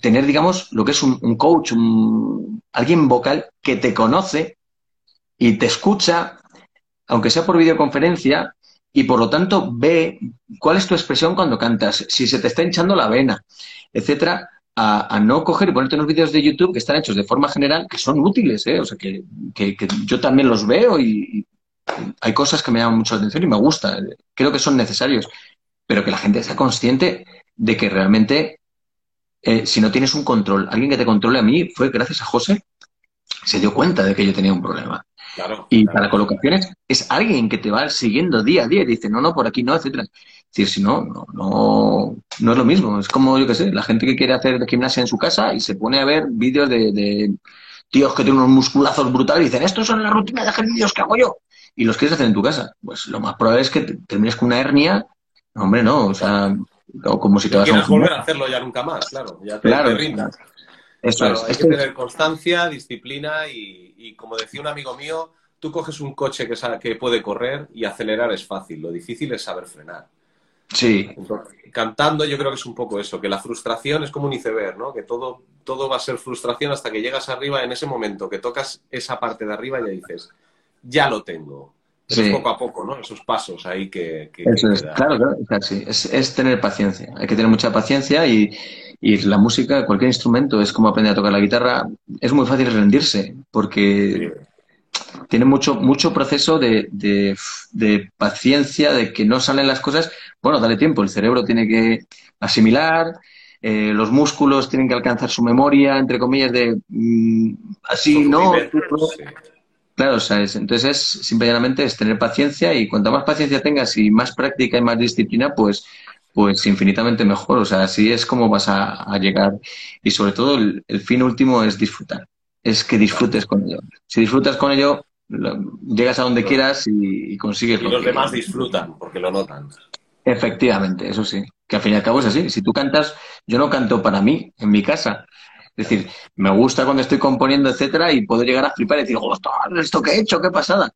[0.00, 4.58] tener, digamos, lo que es un, coach, un, alguien vocal que te conoce
[5.38, 6.38] y te escucha,
[7.06, 8.54] aunque sea por videoconferencia,
[8.96, 10.18] y por lo tanto ve
[10.58, 13.44] cuál es tu expresión cuando cantas, si se te está hinchando la vena,
[13.92, 17.46] etcétera, a, no coger y ponerte unos vídeos de YouTube que están hechos de forma
[17.46, 18.80] general, que son útiles, ¿eh?
[18.80, 19.22] o sea, que,
[20.06, 21.46] yo también los veo y,
[22.22, 23.98] hay cosas que me llaman mucho la atención y me gusta,
[24.34, 25.28] creo que son necesarios,
[25.86, 28.60] pero que la gente sea consciente de que realmente,
[29.42, 32.24] eh, si no tienes un control, alguien que te controle a mí fue gracias a
[32.24, 32.64] José,
[33.44, 35.04] se dio cuenta de que yo tenía un problema
[35.70, 39.20] y para colocaciones es alguien que te va siguiendo día a día y dice, no,
[39.20, 40.04] no, por aquí no, etcétera.
[40.04, 42.98] Es decir, si no, no, no, no es lo mismo.
[42.98, 45.60] Es como, yo qué sé, la gente que quiere hacer gimnasia en su casa y
[45.60, 47.34] se pone a ver vídeos de,
[47.90, 51.02] tíos que tienen unos musculazos brutales y dicen, estos son las rutinas de ejercicios que
[51.02, 51.36] hago yo.
[51.74, 52.72] Y los quieres hacer en tu casa.
[52.82, 55.06] Pues lo más probable es que termines con una hernia.
[55.54, 56.56] hombre, no, o sea,
[57.02, 59.40] como si te vas a volver a hacerlo ya nunca más, claro.
[59.44, 59.96] Ya te, claro,
[61.02, 61.44] Eso es.
[61.44, 66.14] Hay que tener constancia, disciplina y, y como decía un amigo mío, tú coges un
[66.14, 70.06] coche que, que puede correr y acelerar es fácil, lo difícil es saber frenar.
[70.68, 71.08] Sí.
[71.70, 74.76] cantando yo creo que es un poco eso, que la frustración es como un iceberg,
[74.76, 74.92] ¿no?
[74.92, 78.40] Que todo, todo va a ser frustración hasta que llegas arriba, en ese momento que
[78.40, 80.28] tocas esa parte de arriba ya dices,
[80.82, 81.72] ya lo tengo.
[82.08, 82.98] es poco a poco, ¿no?
[82.98, 84.32] Esos pasos ahí que...
[84.36, 87.14] eso es, claro, claro, es, es, tener paciencia.
[87.16, 88.50] Hay que tener mucha paciencia y,
[89.00, 91.86] y la música, cualquier instrumento, es como aprender a tocar la guitarra.
[92.20, 94.32] Es muy fácil rendirse porque
[95.28, 100.10] tiene mucho, mucho proceso de, de, paciencia, de que no salen las cosas.
[100.42, 102.00] Bueno, dale tiempo, el cerebro tiene que
[102.40, 103.18] asimilar,
[103.60, 107.54] eh, los músculos tienen que alcanzar su memoria, entre comillas, de mm,
[107.84, 108.52] así, ¿no?
[109.94, 110.56] Claro, ¿sabes?
[110.56, 114.82] Entonces es simplemente es tener paciencia y cuanto más paciencia tengas y más práctica y
[114.82, 115.86] más disciplina, pues
[116.36, 117.56] pues infinitamente mejor.
[117.56, 119.58] O sea, así es como vas a, llegar.
[120.02, 122.28] Y sobre todo, el, fin último es disfrutar.
[122.62, 123.78] Es que disfrutes con ello.
[124.06, 127.80] Si disfrutas con ello, llegas a donde quieras y, consigues.
[127.80, 129.68] Y los demás disfrutan porque lo notan.
[130.26, 131.42] Efectivamente, eso sí.
[131.66, 132.50] Que al fin y al cabo es así.
[132.50, 133.14] Si tú cantas,
[133.46, 135.24] yo no canto para mí, en mi casa.
[135.74, 139.16] Es decir, me gusta cuando estoy componiendo, etcétera, y puedo llegar a flipar y decir,
[139.78, 140.38] ¿esto qué he hecho?
[140.38, 140.92] ¿Qué pasada?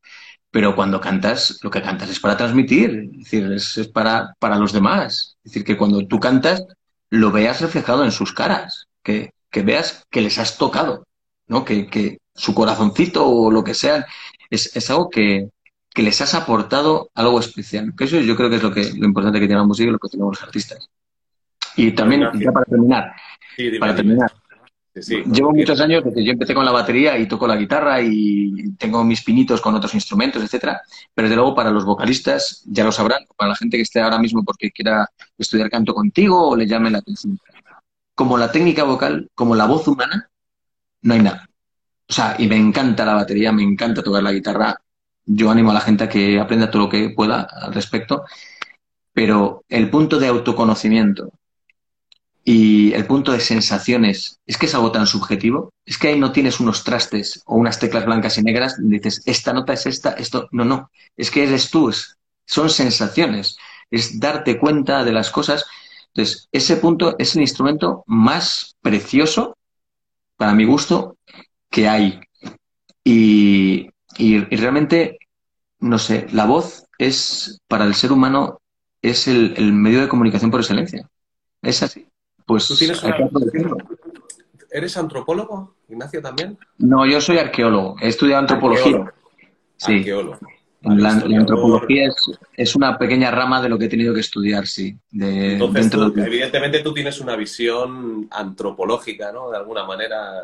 [0.51, 4.73] Pero cuando cantas, lo que cantas es para transmitir, es decir, es, para, para los
[4.73, 5.37] demás.
[5.45, 6.65] Es decir, que cuando tú cantas,
[7.11, 11.07] lo veas reflejado en sus caras, que, que veas que les has tocado,
[11.47, 11.65] ¿no?
[11.65, 14.07] Que, que su corazoncito o lo que sea,
[14.49, 15.51] es, es algo que,
[15.93, 17.93] que, les has aportado algo especial.
[17.97, 19.93] Que eso yo creo que es lo, que, lo importante que tiene la música y
[19.93, 20.89] lo que tenemos los artistas.
[21.77, 23.13] Y también, ya para terminar,
[23.79, 24.33] para terminar,
[24.93, 29.05] Llevo muchos años desde yo empecé con la batería y toco la guitarra y tengo
[29.05, 30.83] mis pinitos con otros instrumentos, etcétera.
[31.15, 34.19] Pero desde luego para los vocalistas, ya lo sabrán, para la gente que esté ahora
[34.19, 35.09] mismo porque quiera
[35.39, 37.39] estudiar canto contigo o le llame la atención.
[38.15, 40.29] Como la técnica vocal, como la voz humana,
[41.03, 41.49] no hay nada.
[42.09, 44.77] O sea, y me encanta la batería, me encanta tocar la guitarra.
[45.25, 48.25] Yo animo a la gente a que aprenda todo lo que pueda al respecto.
[49.13, 51.33] Pero el punto de autoconocimiento,
[52.45, 56.33] y el punto de sensaciones es que es algo tan subjetivo, es que ahí no
[56.33, 60.49] tienes unos trastes o unas teclas blancas y negras dices, esta nota es esta, esto,
[60.53, 61.93] no, no, es que eres tú,
[62.47, 63.57] son sensaciones,
[63.91, 65.67] es darte cuenta de las cosas.
[66.09, 69.57] Entonces, ese punto es el instrumento más precioso,
[70.37, 71.19] para mi gusto,
[71.71, 72.21] que hay.
[73.05, 75.19] Y, y, realmente,
[75.79, 78.61] no sé, la voz es, para el ser humano,
[79.03, 81.09] es el medio de comunicación por excelencia.
[81.63, 82.07] Es así.
[82.47, 83.03] Pues ¿Tú tienes
[84.73, 86.57] ¿Eres antropólogo, Ignacio, también?
[86.79, 87.97] No, yo soy arqueólogo.
[88.01, 89.13] He estudiado antropología.
[89.77, 89.99] Sí.
[89.99, 90.39] Arqueólogo.
[90.83, 92.09] La, antropología
[92.57, 94.97] es, una pequeña rama de lo que he tenido que estudiar, sí.
[95.13, 99.51] Entonces, evidentemente tú tienes una visión antropológica, ¿no?
[99.51, 100.43] De alguna manera.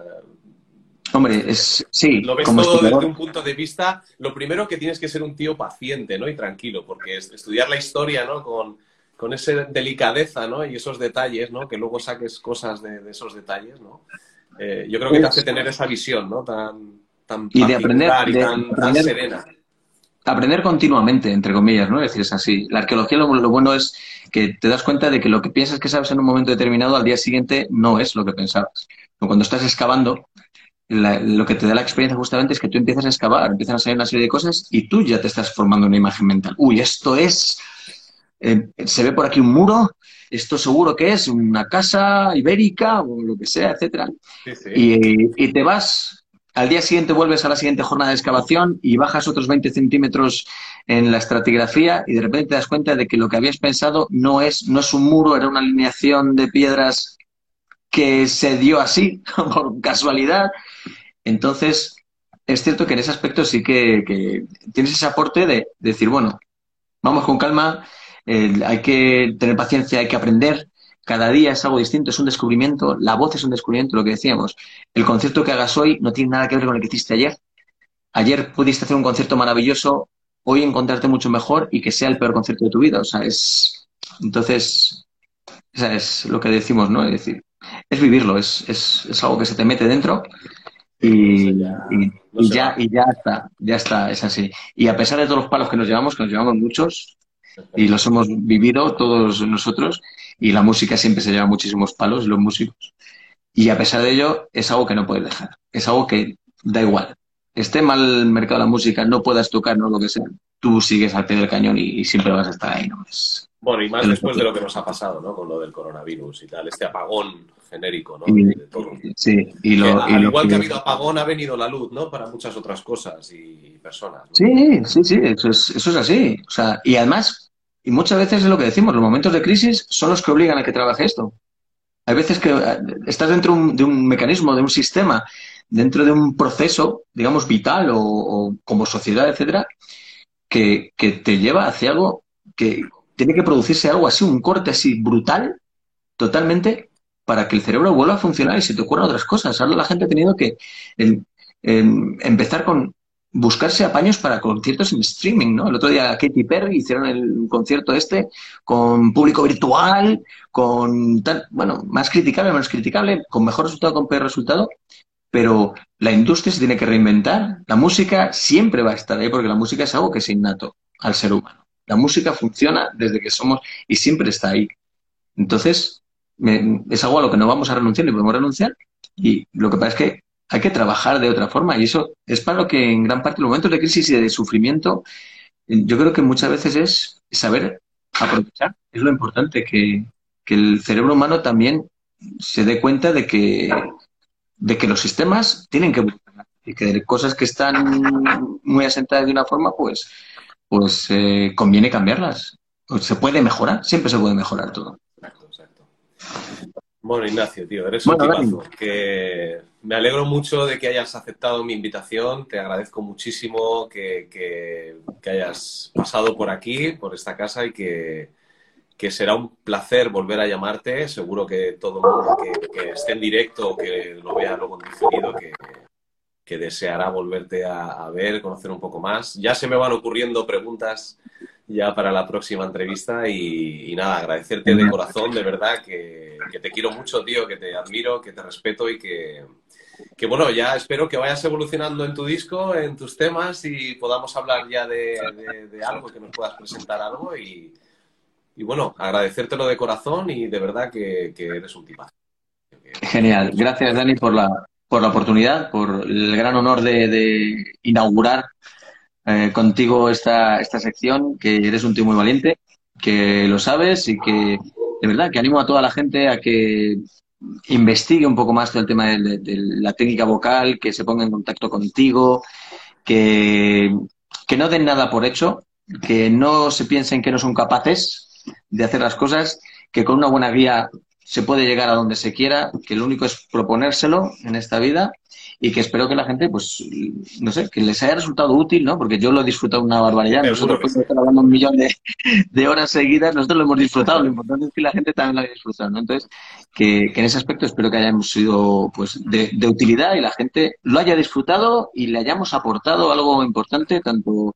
[1.15, 2.21] Hombre, es, sí.
[2.21, 4.03] Lo ves todo desde un punto de vista.
[4.19, 6.29] Lo primero que tienes que ser un tío paciente, ¿no?
[6.29, 8.43] Y tranquilo, porque estudiar la historia, ¿no?
[8.43, 8.77] Con,
[9.17, 10.65] con esa delicadeza, ¿no?
[10.65, 11.67] Y esos detalles, ¿no?
[11.67, 14.03] Que luego saques cosas de, esos detalles, ¿no?
[14.59, 16.43] Eh, yo creo que te hace tener esa visión, ¿no?
[16.43, 17.01] Tan...
[17.25, 19.45] tan y de aprender, y tan, serena.
[20.25, 22.03] Aprender continuamente, entre comillas, ¿no?
[22.03, 22.67] Es decir, es así.
[22.71, 23.97] La arqueología lo, bueno es
[24.33, 26.97] que te das cuenta de que lo que piensas que sabes en un momento determinado
[26.97, 28.89] al día siguiente no es lo que pensabas.
[29.19, 30.29] Cuando estás excavando,
[30.89, 33.79] lo que te da la experiencia justamente es que tú empiezas a excavar, empiezan a
[33.79, 36.55] salir una serie de cosas y tú ya te estás formando una imagen mental.
[36.59, 37.59] Uy, esto es,
[38.41, 39.97] eh, se ve por aquí un muro,
[40.31, 44.09] esto seguro que es una casa ibérica o lo que sea, etcétera.
[44.75, 48.97] Y, y, te vas al día siguiente vuelves a la siguiente jornada de excavación y
[48.97, 50.47] bajas otros 20 centímetros
[50.87, 54.07] en la estratigrafía y de repente te das cuenta de que lo que habías pensado
[54.11, 57.19] no es, no es un muro, era una alineación de piedras
[57.91, 60.51] que se dio así, por casualidad.
[61.25, 61.97] Entonces,
[62.47, 66.39] es cierto que en ese aspecto sí que, tienes ese aporte de, decir, bueno,
[67.03, 67.87] vamos con calma,
[68.27, 70.69] eh, hay que tener paciencia, hay que aprender,
[71.05, 74.11] cada día es algo distinto, es un descubrimiento, la voz es un descubrimiento, lo que
[74.11, 74.57] decíamos.
[74.93, 77.37] El concierto que hagas hoy no tiene nada que ver con el que hiciste ayer.
[78.13, 80.09] Ayer pudiste hacer un concierto maravilloso,
[80.43, 83.01] hoy encontrarte mucho mejor y que sea el peor concierto de tu vida.
[83.01, 83.87] O sea, es.
[84.21, 85.07] Entonces,
[85.73, 87.05] esa es lo que decimos, ¿no?
[87.05, 87.45] Es decir,
[87.89, 90.23] es vivirlo, es, es, es algo que se te mete dentro
[91.01, 91.59] y,
[92.51, 94.51] ya, y ya está, ya está, es así.
[94.75, 97.17] Y a pesar de todos los palos que nos llevamos, que nos llevamos muchos,
[97.75, 100.03] y los hemos vivido todos nosotros,
[100.39, 102.95] y la música siempre se lleva muchísimos palos, los músicos.
[103.53, 105.57] Y a pesar de ello, es algo que no puedes dejar.
[105.73, 107.15] Es algo que da igual.
[107.55, 110.25] Esté mal el mercado de la música, no puedas tocar, no lo que sea.
[110.61, 113.03] Tú sigues al pie del cañón y, siempre vas a estar ahí, ¿no?
[113.09, 115.35] Es, bueno, y más después de lo que nos ha pasado, ¿no?
[115.35, 118.27] Con lo del coronavirus y tal, este apagón genérico, ¿no?
[119.17, 120.55] Sí, y lo, al igual que...
[120.55, 122.11] ha habido apagón, ha venido la luz, ¿no?
[122.11, 124.23] Para muchas otras cosas y personas.
[124.33, 126.37] Sí, sí, sí, eso es, eso es así.
[126.47, 127.46] O sea, y además,
[127.87, 130.59] y muchas veces es lo que decimos, los momentos de crisis son los que obligan
[130.59, 131.35] a que trabaje esto.
[132.05, 135.25] Hay veces que eh, estás dentro de un mecanismo, de un sistema,
[135.69, 139.69] dentro de un proceso, digamos, vital o, como sociedad, etcétera,
[140.49, 142.25] que, te lleva hacia algo
[142.57, 142.83] que
[143.15, 145.61] tiene que producirse algo así, un corte así brutal,
[146.17, 146.91] totalmente,
[147.25, 149.61] para que el cerebro vuelva a funcionar y se te ocurran otras cosas.
[149.61, 150.57] Ahora la gente ha tenido que
[151.63, 152.96] empezar con
[153.39, 155.69] buscarse apaños para conciertos en streaming, ¿no?
[155.69, 158.29] El otro día Katy Perry hicieron el concierto este
[158.65, 164.23] con público virtual, con tal, bueno, más criticable, menos criticable, con mejor resultado, con peor
[164.23, 164.69] resultado,
[165.31, 167.59] pero la industria se tiene que reinventar.
[167.67, 170.77] La música siempre va a estar ahí porque la música es algo que es innato
[171.01, 171.65] al ser humano.
[171.87, 174.67] La música funciona desde que somos y siempre está ahí.
[175.37, 176.03] Entonces,
[176.91, 178.77] es algo a lo que no vamos a renunciar ni podemos renunciar.
[179.15, 181.77] Y lo que pasa es que hay que trabajar de otra forma.
[181.77, 184.29] Y eso es para lo que en gran parte los momentos de crisis y de
[184.29, 185.05] sufrimiento,
[185.67, 187.81] yo creo que muchas veces es saber
[188.13, 188.75] aprovechar.
[188.93, 190.07] Es lo importante, que,
[190.47, 191.89] el cerebro humano también
[192.39, 193.75] se dé cuenta de que,
[194.57, 196.07] de que los sistemas tienen que
[196.65, 200.11] y que cosas que están muy asentadas de una forma, pues,
[200.69, 202.59] pues eh, conviene cambiarlas.
[202.87, 204.99] Pues se puede mejorar, siempre se puede mejorar todo.
[207.07, 208.65] Bueno, Ignacio, tío, eres un tipazo.
[208.77, 212.49] Que me alegro mucho de que hayas aceptado mi invitación.
[212.49, 218.31] Te agradezco muchísimo que, que, hayas pasado por aquí, por esta casa y que,
[218.97, 221.07] que, será un placer volver a llamarte.
[221.07, 222.37] Seguro que todo el mundo
[222.73, 225.53] que, esté en directo o que lo vea luego en diferido, que,
[226.45, 229.35] que deseará volverte a, a ver, conocer un poco más.
[229.35, 231.21] Ya se me van ocurriendo preguntas
[231.69, 236.91] ya para la próxima entrevista y, nada, agradecerte de corazón, de verdad, que, te quiero
[236.93, 239.45] mucho, tío, que te admiro, que te respeto y que,
[240.27, 244.69] bueno, ya espero que vayas evolucionando en tu disco, en tus temas y podamos hablar
[244.69, 245.19] ya de,
[245.87, 247.75] algo, que nos puedas presentar algo y,
[248.59, 252.15] bueno, agradecértelo de corazón y de verdad que, eres un tipazo.
[253.03, 254.49] Genial, gracias Dani por la,
[254.87, 258.45] por la oportunidad, por el gran honor de inaugurar
[259.27, 262.59] eh, contigo esta, esta sección, que eres un tío muy valiente,
[263.01, 264.59] que lo sabes y que
[265.01, 266.97] de verdad que animo a toda la gente a que
[267.69, 271.31] investigue un poco más todo el tema de, la técnica vocal, que se ponga en
[271.31, 272.43] contacto contigo,
[273.05, 273.95] que,
[274.47, 275.65] que no den nada por hecho,
[276.03, 279.61] que no se piensen que no son capaces de hacer las cosas,
[279.93, 280.89] que con una buena guía
[281.25, 285.11] se puede llegar a donde se quiera, que lo único es proponérselo en esta vida
[285.61, 286.85] y que espero que la gente, pues,
[287.41, 288.99] no sé, que les haya resultado útil, ¿no?
[288.99, 290.43] Porque yo lo he disfrutado una barbaridad.
[290.43, 294.21] nosotros podemos estar hablando un millón de, horas seguidas, nosotros lo hemos disfrutado.
[294.21, 295.99] Lo importante es que la gente también lo haya disfrutado, ¿no?
[296.01, 296.29] Entonces,
[296.75, 300.77] que, en ese aspecto espero que hayamos sido, pues, de, de utilidad y la gente
[300.83, 304.55] lo haya disfrutado y le hayamos aportado algo importante, tanto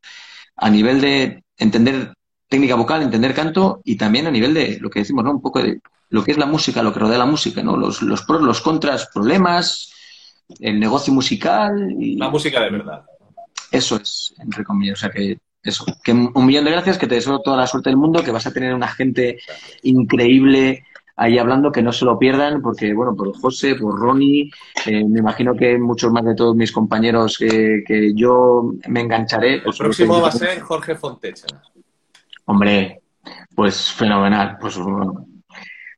[0.56, 2.14] a nivel de entender
[2.48, 5.31] técnica vocal, entender canto y también a nivel de lo que decimos, ¿no?
[5.31, 7.77] Un poco de lo que es la música, lo que rodea la música, ¿no?
[7.77, 9.93] Los, los pros, los contras, problemas,
[10.59, 11.94] el negocio musical.
[11.98, 12.16] Y...
[12.16, 13.05] La música de verdad.
[13.70, 14.98] Eso es, entre comillas.
[14.98, 17.90] O sea que eso, que un millón de gracias, que te deseo toda la suerte
[17.90, 19.39] del mundo, que vas a tener una gente
[19.82, 20.85] increíble
[21.16, 24.51] ahí hablando, que no se lo pierdan, porque, bueno, por José, por Ronnie,
[24.86, 29.56] eh, me imagino que muchos más de todos mis compañeros que yo me engancharé.
[29.56, 31.47] El próximo va a ser Jorge Fontecha.
[32.47, 33.02] Hombre,
[33.55, 34.56] pues fenomenal.
[34.60, 34.78] Pues,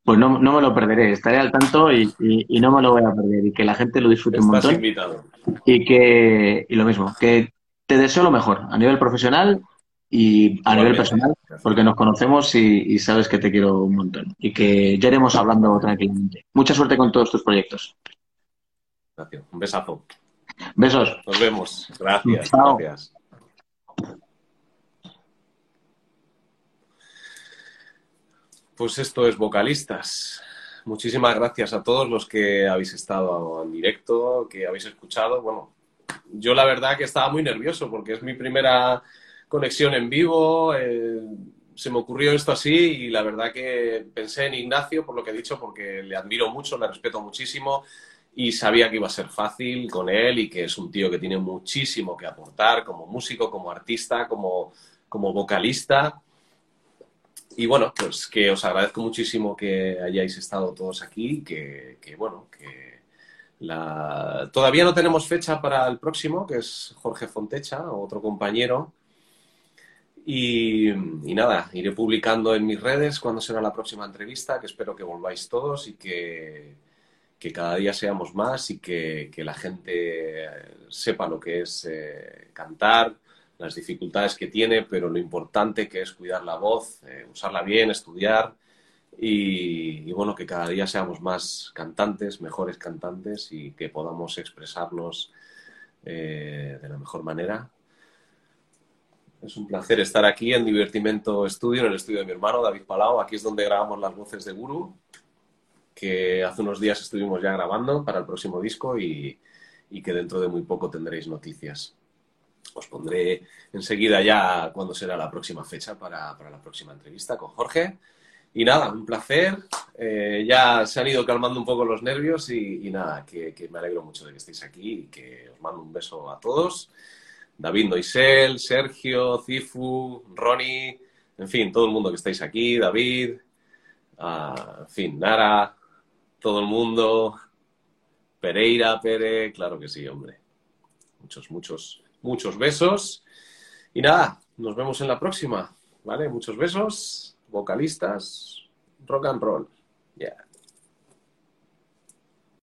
[0.05, 1.13] pues no, no, me lo perderé.
[1.13, 3.47] Estaré al tanto y, y, no me lo voy a perder.
[3.47, 4.75] Y que la gente lo disfrute un montón.
[4.75, 5.25] invitado.
[5.65, 7.53] Y que, y lo mismo, que
[7.87, 9.63] te deseo lo mejor a nivel profesional
[10.11, 14.53] y a nivel personal, porque nos conocemos y, sabes que te quiero un montón y
[14.53, 16.47] que ya iremos hablando tranquilamente.
[16.53, 17.97] Mucha suerte con todos tus proyectos.
[19.17, 19.45] Gracias.
[19.53, 20.05] Un besazo.
[20.75, 21.17] Besos.
[21.27, 21.89] Nos vemos.
[21.99, 22.51] Gracias.
[22.51, 23.13] Gracias.
[28.77, 30.43] Pues esto es Vocalistas.
[30.87, 35.43] Muchísimas gracias a todos los que habéis estado en directo, que habéis escuchado.
[35.43, 35.75] Bueno,
[36.33, 39.03] yo la verdad que estaba muy nervioso porque es mi primera
[39.47, 40.75] conexión en vivo.
[40.75, 41.21] Eh,
[41.75, 45.33] se me ocurrió esto así y la verdad que pensé en Ignacio por lo que
[45.33, 47.85] he dicho porque le admiro mucho, le respeto muchísimo
[48.35, 51.19] y sabía que iba a ser fácil con él y que es un tío que
[51.19, 54.73] tiene muchísimo que aportar como músico, como artista, como,
[55.11, 56.23] como vocalista.
[57.57, 62.49] Y bueno, pues que os agradezco muchísimo que hayáis estado todos aquí, que, que bueno,
[62.51, 63.01] que
[63.61, 64.51] la...
[64.53, 68.93] todavía no tenemos fecha para el próximo, que es Jorge Fontecha, otro compañero,
[70.25, 70.93] y,
[71.35, 75.49] nada, iré publicando en mis redes cuándo será la próxima entrevista, que espero que volváis
[75.49, 76.77] todos y que,
[77.39, 80.49] que cada día seamos más y que, que la gente
[80.89, 83.17] sepa lo que es eh, cantar,
[83.63, 87.91] las dificultades que tiene, pero lo importante que es cuidar la voz, eh, usarla bien,
[87.91, 88.55] estudiar
[89.19, 95.33] y, bueno, que cada día seamos más cantantes, mejores cantantes y que podamos expresarnos
[96.05, 97.71] eh, de la mejor manera
[99.43, 102.83] es un placer estar aquí en Divertimento Estudio, en el estudio de mi hermano David
[102.87, 103.21] Palau.
[103.21, 104.95] Aquí es donde grabamos las voces de Guru,
[105.95, 109.39] que hace unos días estuvimos ya grabando para el próximo disco y,
[110.03, 111.95] que dentro de muy poco tendréis noticias.
[112.75, 117.99] Os pondré enseguida ya cuándo será la próxima fecha para, la próxima entrevista con Jorge.
[118.55, 119.57] Y nada, un placer.
[119.95, 123.79] Eh, ya se han ido calmando un poco los nervios y, nada, que, que me
[123.79, 126.91] alegro mucho de que estéis aquí y que os mando un beso a todos.
[127.57, 130.99] David Noisel, Sergio, Cifu, Ronnie,
[131.39, 133.37] en fin, todo el mundo que estáis aquí, David,
[134.19, 135.77] ah, en fin, Nara,
[136.41, 137.39] todo el mundo,
[138.41, 140.39] Pereira, Pere, claro que sí, hombre.
[141.21, 143.25] Muchos, muchos, muchos besos.
[143.93, 145.75] Y nada, nos vemos en la próxima,
[146.05, 146.29] ¿vale?
[146.29, 148.63] Muchos besos, vocalistas,
[149.07, 149.69] rock and roll.
[150.17, 150.37] Yeah.